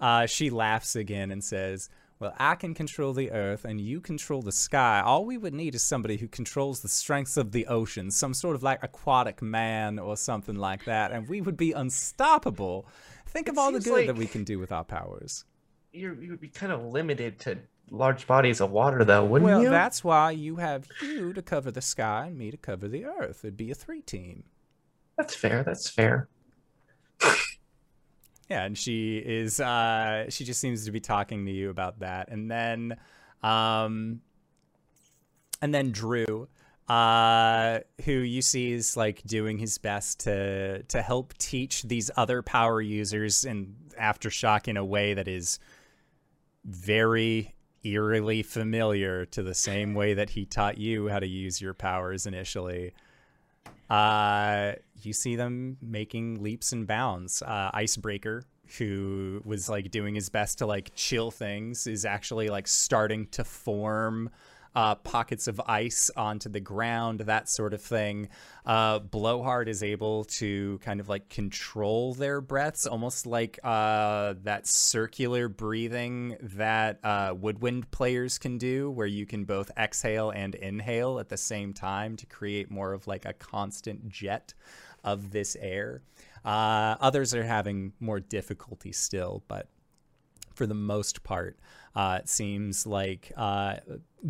[0.00, 1.88] uh she laughs again and says,
[2.20, 5.00] well, I can control the earth and you control the sky.
[5.02, 8.54] All we would need is somebody who controls the strengths of the ocean, some sort
[8.56, 12.86] of like aquatic man or something like that, and we would be unstoppable.
[13.26, 15.44] Think It of all the good that we can do with our powers.
[15.92, 17.58] you you would be kind of limited to
[17.90, 19.64] large bodies of water, though, wouldn't well, you?
[19.64, 23.04] Well, that's why you have you to cover the sky and me to cover the
[23.06, 23.44] earth.
[23.44, 24.44] It'd be a three team.
[25.16, 25.62] that's fair.
[25.62, 26.28] That's fair.
[28.50, 32.30] Yeah, and she is uh she just seems to be talking to you about that.
[32.30, 32.96] And then
[33.44, 34.20] um
[35.62, 36.48] and then Drew
[36.88, 42.42] uh who you see is like doing his best to to help teach these other
[42.42, 45.60] power users in aftershock in a way that is
[46.64, 47.54] very
[47.84, 52.26] eerily familiar to the same way that he taught you how to use your powers
[52.26, 52.92] initially
[53.90, 57.42] uh, you see them making leaps and bounds.
[57.42, 58.44] Uh, Icebreaker,
[58.78, 63.44] who was like doing his best to like chill things, is actually like starting to
[63.44, 64.30] form
[64.74, 68.28] uh, pockets of ice onto the ground, that sort of thing.
[68.64, 74.66] Uh, Blowhard is able to kind of like control their breaths, almost like uh, that
[74.66, 81.18] circular breathing that uh, woodwind players can do, where you can both exhale and inhale
[81.18, 84.54] at the same time to create more of like a constant jet
[85.02, 86.02] of this air.
[86.44, 89.68] Uh, others are having more difficulty still, but
[90.54, 91.58] for the most part,
[91.94, 93.76] uh, it seems like uh,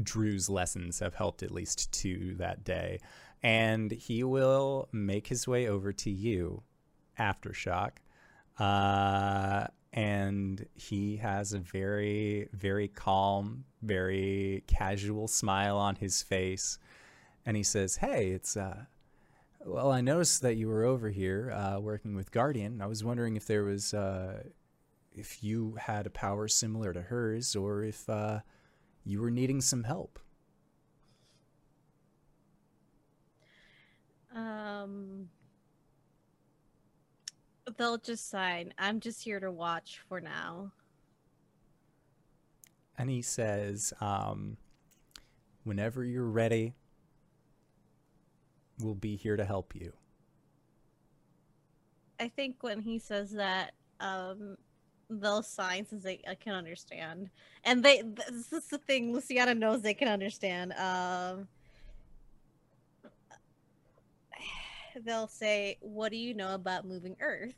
[0.03, 3.01] Drew's lessons have helped at least to that day.
[3.43, 6.63] And he will make his way over to you,
[7.19, 7.93] Aftershock.
[8.59, 16.79] Uh, and he has a very, very calm, very casual smile on his face.
[17.45, 18.85] And he says, Hey, it's, uh,
[19.65, 22.81] well, I noticed that you were over here uh, working with Guardian.
[22.81, 24.45] I was wondering if there was, uh,
[25.21, 28.41] if you had a power similar to hers, or if uh,
[29.05, 30.19] you were needing some help.
[34.35, 35.29] Um,
[37.77, 38.73] they'll just sign.
[38.79, 40.73] I'm just here to watch for now.
[42.97, 44.57] And he says, um,
[45.65, 46.75] whenever you're ready,
[48.81, 49.93] we'll be here to help you.
[52.19, 54.57] I think when he says that, um,
[55.11, 57.31] they'll sign since they I can understand,
[57.65, 59.13] and they this is the thing.
[59.13, 60.73] Luciana knows they can understand.
[60.75, 61.49] Um,
[65.05, 67.55] they'll say, "What do you know about moving Earth?"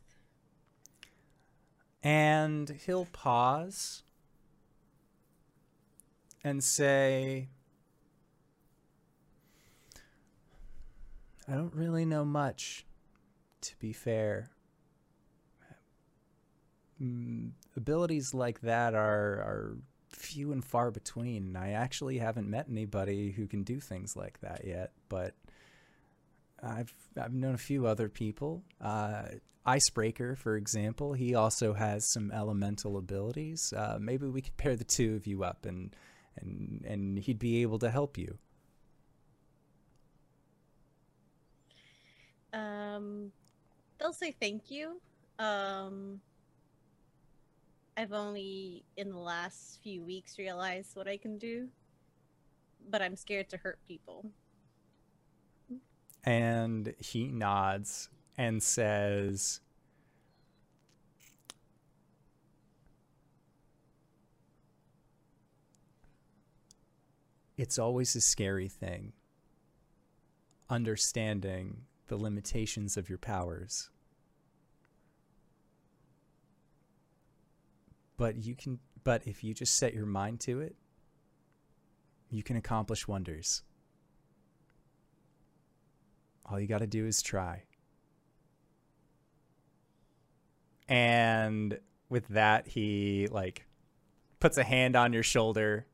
[2.03, 4.03] And he'll pause
[6.43, 7.49] and say,
[11.49, 12.85] I don't really know much,
[13.63, 14.52] to be fair.
[17.03, 19.77] Mm, abilities like that are, are
[20.11, 21.57] few and far between.
[21.57, 25.35] I actually haven't met anybody who can do things like that yet, but
[26.63, 28.63] I've I've known a few other people.
[28.81, 29.25] Uh,
[29.65, 33.73] Icebreaker, for example, he also has some elemental abilities.
[33.77, 35.95] Uh, maybe we could pair the two of you up, and
[36.37, 38.39] and and he'd be able to help you.
[42.53, 43.33] Um,
[43.99, 45.01] they'll say thank you.
[45.39, 46.21] Um,
[47.97, 51.69] I've only in the last few weeks realized what I can do,
[52.91, 54.27] but I'm scared to hurt people.
[56.25, 59.61] And he nods and says,
[67.59, 69.12] It's always a scary thing
[70.73, 73.91] understanding the limitations of your powers.
[78.23, 80.76] But you can but if you just set your mind to it,
[82.31, 83.65] you can accomplish wonders.
[86.47, 87.65] All you got to do is try.
[90.89, 93.67] And with that, he like
[94.39, 95.89] puts a hand on your shoulder.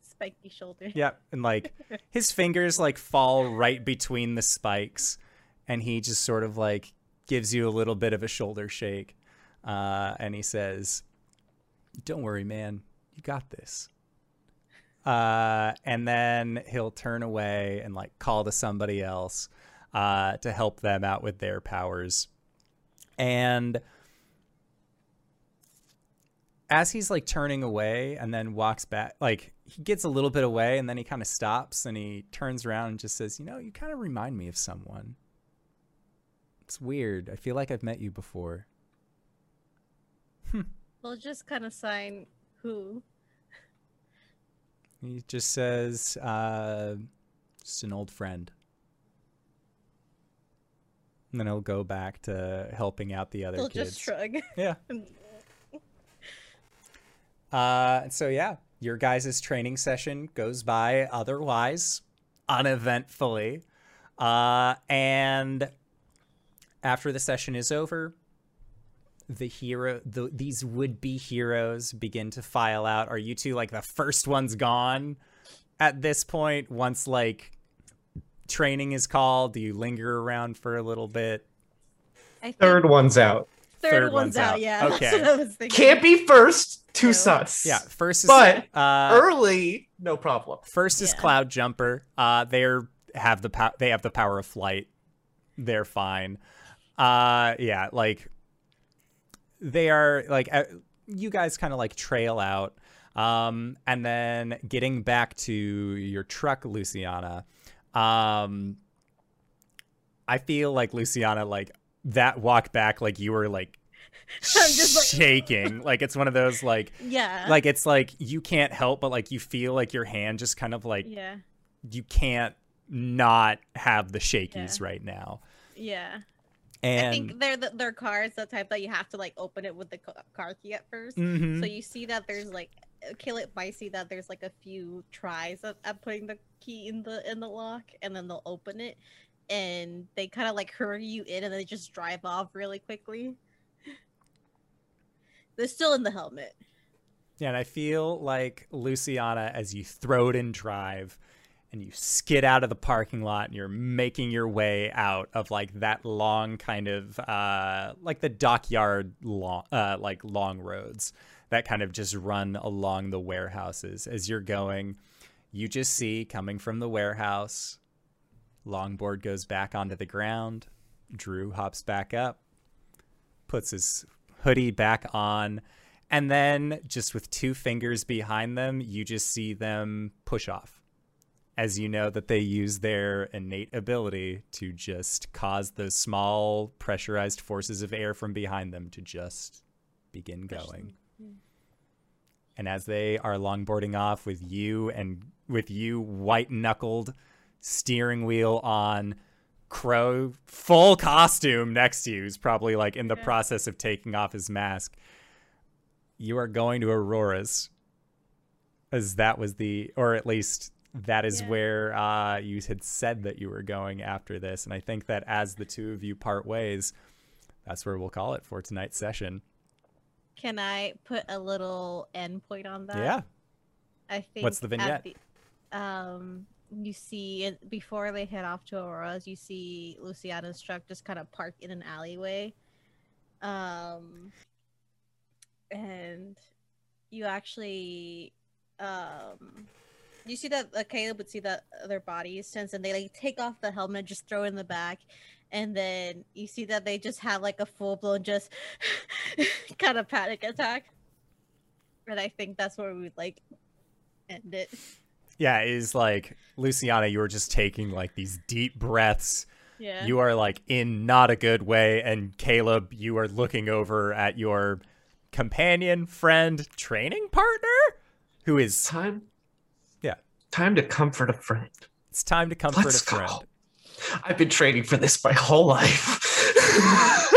[0.00, 0.90] Spiky shoulder.
[0.94, 1.20] Yep.
[1.32, 1.74] And like
[2.10, 5.18] his fingers like fall right between the spikes.
[5.68, 6.94] And he just sort of like
[7.26, 9.18] gives you a little bit of a shoulder shake.
[9.62, 11.02] Uh, and he says,
[12.04, 12.82] Don't worry, man.
[13.14, 13.88] You got this.
[15.04, 19.48] Uh, and then he'll turn away and like call to somebody else
[19.94, 22.28] uh, to help them out with their powers.
[23.16, 23.80] And
[26.70, 30.44] as he's like turning away and then walks back, like he gets a little bit
[30.44, 33.46] away and then he kind of stops and he turns around and just says, You
[33.46, 35.16] know, you kind of remind me of someone.
[36.62, 37.30] It's weird.
[37.30, 38.66] I feel like I've met you before.
[41.02, 42.26] We'll just kind of sign
[42.62, 43.02] who.
[45.00, 46.96] He just says, uh,
[47.62, 48.50] just an old friend.
[51.30, 53.90] And then he'll go back to helping out the other They'll kids.
[53.90, 54.30] just shrug.
[54.56, 54.74] Yeah.
[57.50, 62.02] Uh, so yeah, your guys' training session goes by otherwise
[62.46, 63.62] uneventfully.
[64.18, 65.70] Uh, and
[66.82, 68.14] after the session is over,
[69.28, 73.08] the hero, the, these would-be heroes begin to file out.
[73.08, 75.16] Are you two like the first ones gone
[75.78, 76.70] at this point?
[76.70, 77.52] Once like
[78.48, 81.46] training is called, do you linger around for a little bit?
[82.42, 83.48] I Third one's out.
[83.80, 84.52] third, third one's, one's out.
[84.54, 84.60] out.
[84.60, 84.86] Yeah.
[84.92, 85.10] Okay.
[85.10, 85.76] That's what I was thinking.
[85.76, 86.84] Can't be first.
[86.94, 87.12] two No.
[87.12, 87.66] sus.
[87.66, 90.58] Yeah, first is But uh, early, no problem.
[90.72, 91.20] First is Yeah.
[91.20, 92.04] Cloud Jumper.
[92.16, 94.86] Uh, they're have the pow- they have the power of flight.
[95.56, 96.38] They're fine.
[96.96, 98.28] Uh, yeah, like
[99.60, 100.64] they are like uh,
[101.06, 102.74] you guys kind of like trail out.
[103.16, 107.44] Um, and then getting back to your truck, Luciana.
[107.92, 108.76] Um,
[110.28, 111.70] I feel like Luciana, like
[112.04, 113.78] that walk back, like you were like
[114.56, 115.80] I'm just like- shaking.
[115.82, 117.46] like it's one of those like Yeah.
[117.48, 120.74] like it's like you can't help but like you feel like your hand just kind
[120.74, 121.36] of like yeah.
[121.90, 122.54] you can't
[122.88, 124.86] not have the shakies Yeah.
[124.86, 125.40] right now
[125.74, 126.18] Yeah.
[126.82, 129.64] And I think they're the, their cars the type that you have to like open
[129.64, 129.98] it with the
[130.32, 131.60] car key at 1st Mhm.
[131.60, 132.70] So you see that there's like
[133.18, 137.02] Caleb might see that there's like a few tries at, at putting the key in
[137.02, 138.96] the in the lock, and then they'll open it,
[139.50, 143.34] and they kind of like hurry you in, and they just drive off really quickly.
[145.56, 146.54] They're still in the helmet.
[147.38, 151.16] yeah and i feel like luciana as you throw it in drive
[151.72, 155.50] and you skid out of the parking lot and you're making your way out of
[155.50, 161.12] like that long kind of uh like the dockyard long uh like long roads
[161.50, 164.06] that kind of just run along the warehouses.
[164.06, 164.96] As you're going
[165.52, 167.78] you just see coming from the warehouse
[168.66, 170.66] longboard goes back onto the ground
[171.16, 172.40] drew hops back up
[173.46, 174.04] puts his
[174.42, 175.60] hoodie back on
[176.10, 180.77] and then just with two fingers behind them you just see them push off
[181.58, 187.40] as you know that they use their innate ability to just cause those small pressurized
[187.40, 189.62] forces of air from behind them to just
[190.12, 190.94] begin going
[192.56, 197.12] and as they are longboarding off with you and with you white knuckled
[197.60, 199.14] steering wheel on
[199.68, 203.24] crow full costume next to you who's probably like in the Yeah.
[203.24, 204.96] process of taking off his mask
[206.20, 207.70] you are going to Aurora's.
[208.90, 211.48] As that was the, or at least that is Yeah.
[211.48, 214.64] where uh, you had said that you were going after this.
[214.64, 216.92] And I think that as the two of you part ways,
[217.66, 219.42] that's where we'll call it for tonight's session.
[220.36, 222.96] Can I put a little endpoint on that?
[222.98, 223.20] yeah.
[224.10, 224.44] I think.
[224.44, 225.04] What's the vignette?
[225.04, 225.16] the-
[225.78, 229.26] um, you see before they head off to Aurora's.
[229.26, 232.54] You see Luciana's truck just kind of parked in an alleyway.
[233.42, 234.32] Um,
[235.70, 236.36] and
[237.10, 238.32] you actually,
[238.80, 239.66] um,
[240.30, 243.40] you see that uh, Caleb would see that their bodies since, and they like take
[243.40, 245.00] off the helmet, just throw it in the back,
[245.52, 248.52] and then you see that they just have like a full blown just
[249.78, 250.86] kind of panic attack.
[252.06, 253.40] And I think that's where we would like
[254.28, 254.70] end it.
[255.38, 255.62] Yeah.
[255.62, 259.46] Is like, Luciana, you were just taking like these deep breaths.
[259.78, 260.04] Yeah.
[260.06, 262.02] You are like in not a good way.
[262.02, 264.80] And Caleb, you are looking over at your
[265.30, 267.68] companion, friend, training partner
[268.48, 269.22] who is, Time.
[270.50, 271.68] Time to comfort a friend.
[272.10, 273.28] it's time to comfort Let's a friend.
[273.28, 273.42] go.
[274.24, 276.24] I've been training for this my whole life.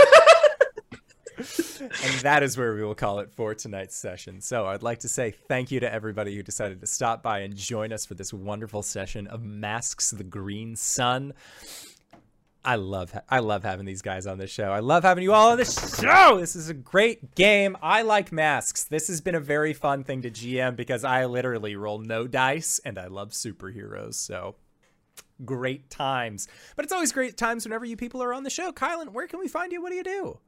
[2.04, 4.42] and that is where we will call it for tonight's session.
[4.42, 7.56] So I'd like to say thank you to everybody who decided to stop by and
[7.56, 11.34] join us for this wonderful session of Masks the Green Sun.
[12.64, 14.72] I love I love having these guys on this show.
[14.72, 16.40] I love having you all on this show.
[16.40, 17.76] This is a great game.
[17.82, 18.84] I like masks.
[18.84, 22.80] This has been a very fun thing to GM because I literally roll no dice
[22.86, 24.14] and I love superheroes.
[24.14, 24.58] So
[25.44, 26.48] great times.
[26.76, 28.72] But it's always great times whenever you people are on the show.
[28.72, 29.82] Kylan, where can we find you?
[29.82, 30.40] What do you do?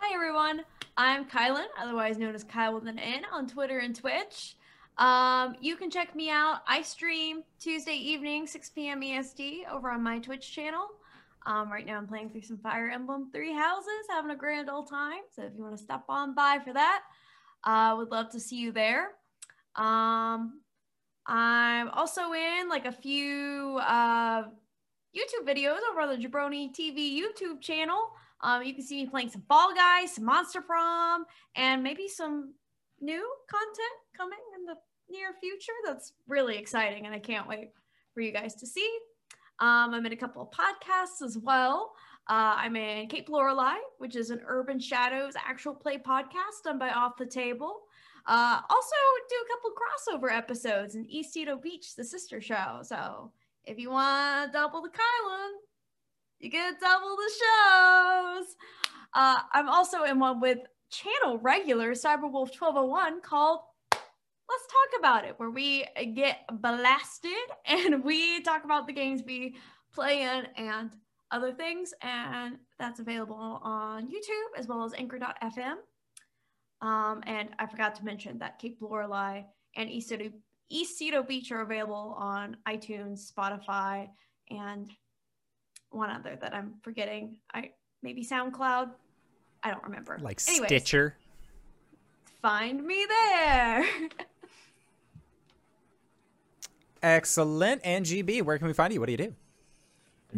[0.00, 0.62] Hi everyone,
[0.96, 4.54] I'm Kylan, otherwise known as Kyle with an N on Twitter and Twitch.
[4.98, 6.62] Um, you can check me out.
[6.66, 9.02] I stream Tuesday evening, 6 p.m.
[9.02, 10.88] EST over on my Twitch channel.
[11.46, 14.90] Um, right now I'm playing through some Fire Emblem Three Houses, having a grand old
[14.90, 15.20] time.
[15.34, 17.02] So if you want to stop on by for that,
[17.64, 19.12] I uh, would love to see you there.
[19.76, 20.60] Um,
[21.26, 24.44] I'm also in like a few uh,
[25.16, 28.10] YouTube videos over on the Jabroni TV YouTube channel.
[28.40, 32.54] Um, you can see me playing some Fall Guys, some Monster Prom, and maybe some
[33.00, 34.38] new content coming
[35.10, 35.72] near future.
[35.84, 37.72] That's really exciting, and I can't wait
[38.14, 38.98] for you guys to see.
[39.60, 41.92] Um, I'm in a couple of podcasts as well.
[42.28, 46.90] Uh, I'm in Cape Lorelei, which is an Urban Shadows actual play podcast done by
[46.90, 47.80] Off the Table.
[48.26, 48.96] Uh, also,
[49.28, 52.80] do a couple crossover episodes in East Edo Beach, the sister show.
[52.82, 53.32] So
[53.64, 55.52] if you want to double the Kylan,
[56.38, 58.56] you get double the shows.
[59.14, 60.58] Uh, I'm also in one with
[60.90, 63.60] channel regular Cyberwolf 1201 called
[64.48, 67.32] Let's Talk About It, where we get blasted
[67.66, 69.56] and we talk about the games we
[69.92, 70.90] play in and
[71.30, 71.92] other things.
[72.02, 75.74] And that's available on YouTube as well as anchor.fm.
[76.80, 79.42] Um, and I forgot to mention that Cape Lorelei
[79.76, 84.08] and East Cedo, Beach are available on iTunes, Spotify,
[84.50, 84.90] and
[85.90, 87.38] one other that I'm forgetting.
[87.52, 88.90] I maybe SoundCloud.
[89.62, 90.18] I don't remember.
[90.20, 91.16] Like Anyways, Stitcher.
[92.40, 93.86] Find me there.
[97.02, 97.80] Excellent.
[97.84, 99.00] And GB, where can we find you?
[99.00, 99.34] What do you do?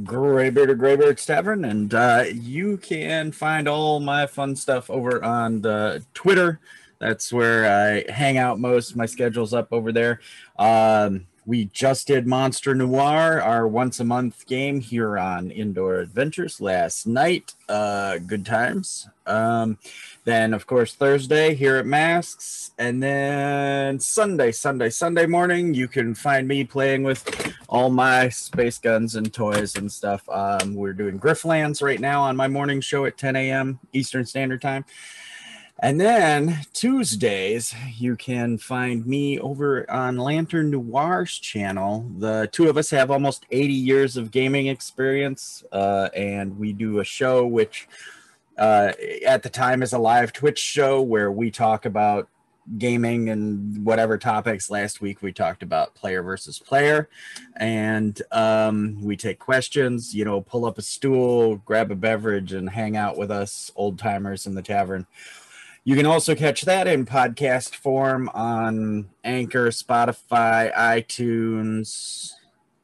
[0.04, 5.62] Graybeard or Graybeard's Tavern, and uh, you can find all my fun stuff over on
[5.62, 6.60] the Twitter.
[7.00, 8.94] That's where I hang out most.
[8.94, 10.20] My schedule's up over there.
[10.58, 16.60] Um, we just did Monster Noir, our once a month game here on Indoor Adventures
[16.60, 17.54] last night.
[17.68, 19.08] Uh, good times.
[19.26, 19.78] Um,
[20.24, 22.72] then, of course, Thursday here at Masks.
[22.78, 28.78] And then Sunday, Sunday, Sunday morning, you can find me playing with all my space
[28.78, 30.28] guns and toys and stuff.
[30.28, 33.78] Um, we're doing Griftlands right now on my morning show at 10 a.m.
[33.92, 34.84] Eastern Standard Time.
[35.82, 42.06] And then Tuesdays, you can find me over on Lantern Noir's channel.
[42.18, 46.98] The two of us have almost 80 years of gaming experience, uh, and we do
[46.98, 47.88] a show which,
[48.60, 48.92] uh,
[49.26, 52.28] at the time, is a live Twitch show where we talk about
[52.78, 54.70] gaming and whatever topics.
[54.70, 57.08] Last week, we talked about player versus player,
[57.56, 60.14] and um, we take questions.
[60.14, 63.98] You know, pull up a stool, grab a beverage, and hang out with us old
[63.98, 65.06] timers in the tavern.
[65.82, 72.32] You can also catch that in podcast form on Anchor, Spotify, iTunes.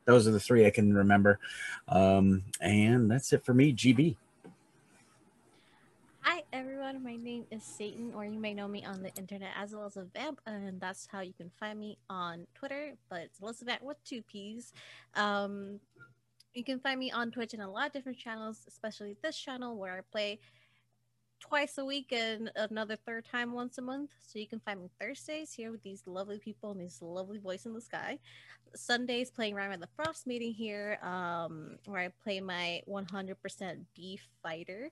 [0.06, 1.38] Those are the three I can remember.
[1.88, 4.16] Um, and that's it for me, GB.
[6.28, 9.72] Hi everyone, my name is Satan, or you may know me on the internet as
[9.72, 12.94] well as a vamp, and that's how you can find me on Twitter.
[13.08, 14.72] But it's Elizabeth with two P's.
[15.14, 15.78] Um,
[16.52, 19.76] you can find me on Twitch and a lot of different channels, especially this channel
[19.76, 20.40] where I play
[21.38, 24.10] twice a week and another third time once a month.
[24.20, 27.66] So you can find me Thursdays here with these lovely people and this lovely voice
[27.66, 28.18] in the sky.
[28.74, 34.90] Sundays playing Rime of the Frostmaiden here, um, where I play my 100% beef fighter.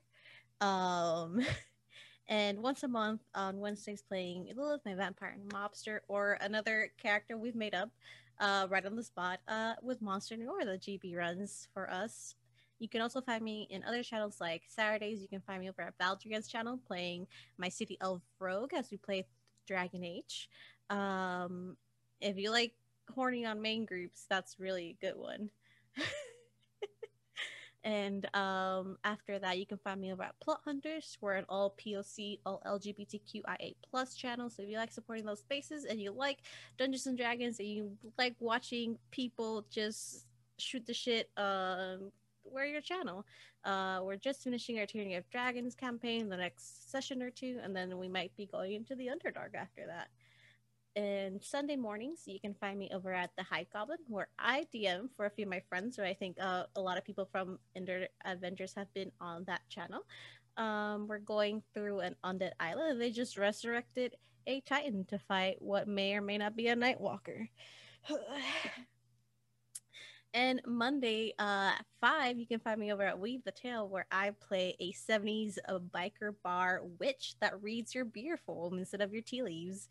[0.61, 1.41] Um,
[2.27, 7.37] and once a month on Wednesdays playing Lilith, my vampire and mobster, or another character
[7.37, 7.89] we've made up
[8.39, 12.35] uh, right on the spot uh, with Monster Noir that GB runs for us.
[12.79, 15.21] You can also find me in other channels like Saturdays.
[15.21, 17.27] You can find me over at Valdrian's channel playing
[17.57, 19.25] my City Elf Rogue as we play
[19.65, 20.49] Dragon Age.
[20.89, 21.77] Um,
[22.19, 22.73] if you like
[23.13, 25.49] horny on main groups, that's really a good one.
[27.85, 31.19] and um, after that, you can find me over at Plot Hunters.
[31.21, 34.49] We're an all POC, all LGBTQIA plus channel.
[34.49, 36.39] So if you like supporting those spaces and you like
[36.79, 40.25] Dungeons and Dragons and you like watching people just
[40.57, 42.11] shoot the shit, um,
[42.43, 43.23] we're your channel.
[43.63, 47.75] Uh, we're just finishing our Tyranny of Dragons campaign the next session or two, and
[47.75, 50.07] then we might be going into the Underdark after that.
[50.95, 55.09] And Sunday mornings, you can find me over at the High Goblin, where I DM
[55.17, 57.59] for a few of my friends, who I think uh, a lot of people from
[57.75, 60.05] Indoor Adventures have been on that channel.
[60.55, 63.01] Um, we're going through an undead island.
[63.01, 64.15] They just resurrected
[64.47, 67.49] a Titan to fight what may or may not be a Nightwalker.
[70.35, 74.05] And Monday, uh, at five, you can find me over at Weave the Tale, where
[74.11, 79.13] I play a '70s uh, biker bar witch that reads your beer foam instead of
[79.13, 79.87] your tea leaves.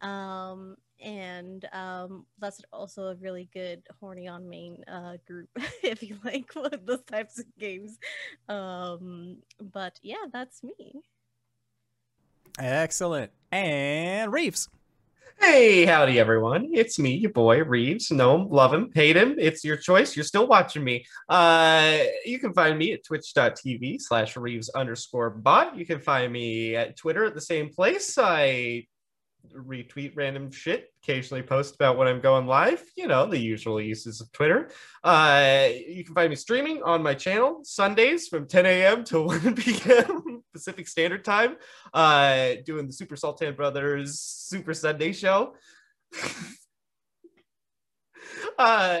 [0.00, 5.50] Um, and um, that's also a really good horny on main uh, group
[5.82, 6.50] if you like
[6.86, 7.98] those types of games.
[8.48, 11.02] Um, but yeah, that's me.
[12.58, 13.30] Excellent.
[13.50, 14.70] And Reeves.
[15.40, 16.70] Hey, howdy everyone.
[16.72, 18.10] It's me, your boy Reeves.
[18.10, 19.36] Know him, love him, hate him.
[19.38, 20.16] It's your choice.
[20.16, 21.04] You're still watching me.
[21.28, 25.76] Uh, you can find me at twitch.tv slash Reeves underscore bot.
[25.76, 28.16] You can find me at Twitter at the same place.
[28.18, 28.86] I
[29.54, 34.20] retweet random shit, occasionally post about when I'm going live, you know, the usual uses
[34.20, 34.70] of Twitter.
[35.02, 39.04] Uh, you can find me streaming on my channel Sundays from 10 a.m.
[39.04, 40.21] to 1 p.m.
[40.52, 41.56] Pacific Standard Time,
[41.94, 45.54] uh, doing the Super Sultan Brothers Super Sunday show.
[48.58, 49.00] uh,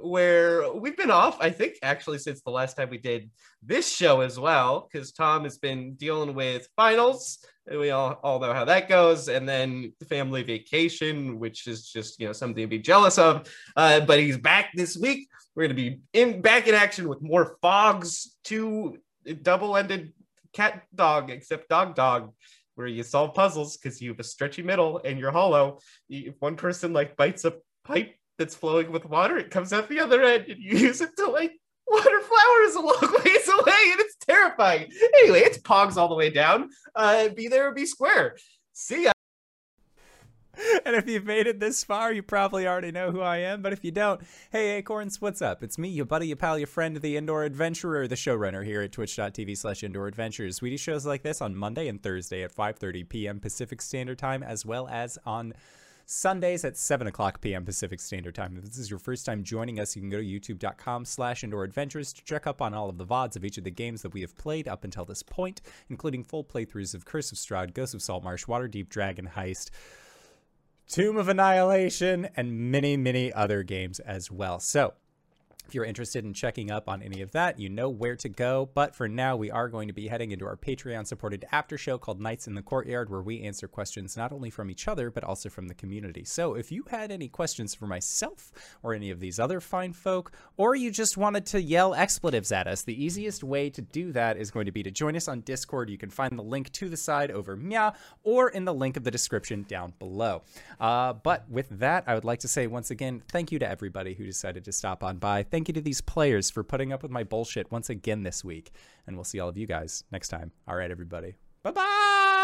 [0.00, 3.30] where we've been off, I think, actually, since the last time we did
[3.62, 7.38] this show as well, because Tom has been dealing with finals.
[7.70, 9.28] We all, all know how that goes.
[9.28, 13.48] And then family vacation, which is just, you know, something to be jealous of.
[13.76, 15.28] Uh, but he's back this week.
[15.54, 18.98] We're going to be in back in action with more Phogs, two
[19.42, 20.12] double ended
[20.52, 22.32] cat dog, except dog dog
[22.74, 25.78] where you solve puzzles because you have a stretchy middle and you're hollow.
[26.08, 30.00] If one person like bites a pipe that's flowing with water, it comes out the
[30.00, 31.52] other end, and you use it to like
[31.86, 34.90] water flowers a long ways away, and it's terrifying.
[35.18, 36.68] Anyway, it's Phogs all the way down.
[36.94, 38.36] Uh, be there or be square.
[38.72, 39.11] See ya.
[40.84, 43.62] And if you've made it this far, you probably already know who I am.
[43.62, 45.62] But if you don't, hey Acorns, what's up?
[45.62, 48.92] It's me, your buddy, your pal, your friend, the indoor adventurer, the showrunner here at
[48.92, 50.60] twitch.tv slash indoor adventures.
[50.60, 53.40] We do shows like this on Monday and Thursday at 5.30 p.m.
[53.40, 55.54] Pacific Standard Time, as well as on
[56.04, 57.64] Sundays at 7 o'clock p.m.
[57.64, 58.56] Pacific Standard Time.
[58.58, 61.64] If this is your first time joining us, you can go to youtube.com slash indoor
[61.64, 64.12] adventures to check up on all of the VODs of each of the games that
[64.12, 67.94] we have played up until this point, including full playthroughs of Curse of Strahd, Ghost
[67.94, 69.70] of Saltmarsh, Waterdeep Dragon Heist,
[70.92, 74.60] Tomb of Annihilation, and many, many other games as well.
[74.60, 74.92] So,
[75.66, 78.68] if you're interested in checking up on any of that, you know where to go.
[78.74, 81.98] But for now, we are going to be heading into our Patreon supported after show
[81.98, 85.24] called Nights in the Courtyard, where we answer questions not only from each other, but
[85.24, 86.24] also from the community.
[86.24, 90.32] So if you had any questions for myself or any of these other fine folk,
[90.56, 94.36] or you just wanted to yell expletives at us, the easiest way to do that
[94.36, 95.90] is going to be to join us on Discord.
[95.90, 99.04] You can find the link to the side over Mia or in the link of
[99.04, 100.42] the description down below.
[100.80, 104.14] Uh, but with that, I would like to say once again, thank you to everybody
[104.14, 105.42] who decided to stop on by.
[105.52, 108.72] Thank you to these players for putting up with my bullshit once again this week.
[109.06, 110.50] And we'll see all of you guys next time.
[110.66, 111.36] All right, everybody.
[111.62, 112.41] Bye bye.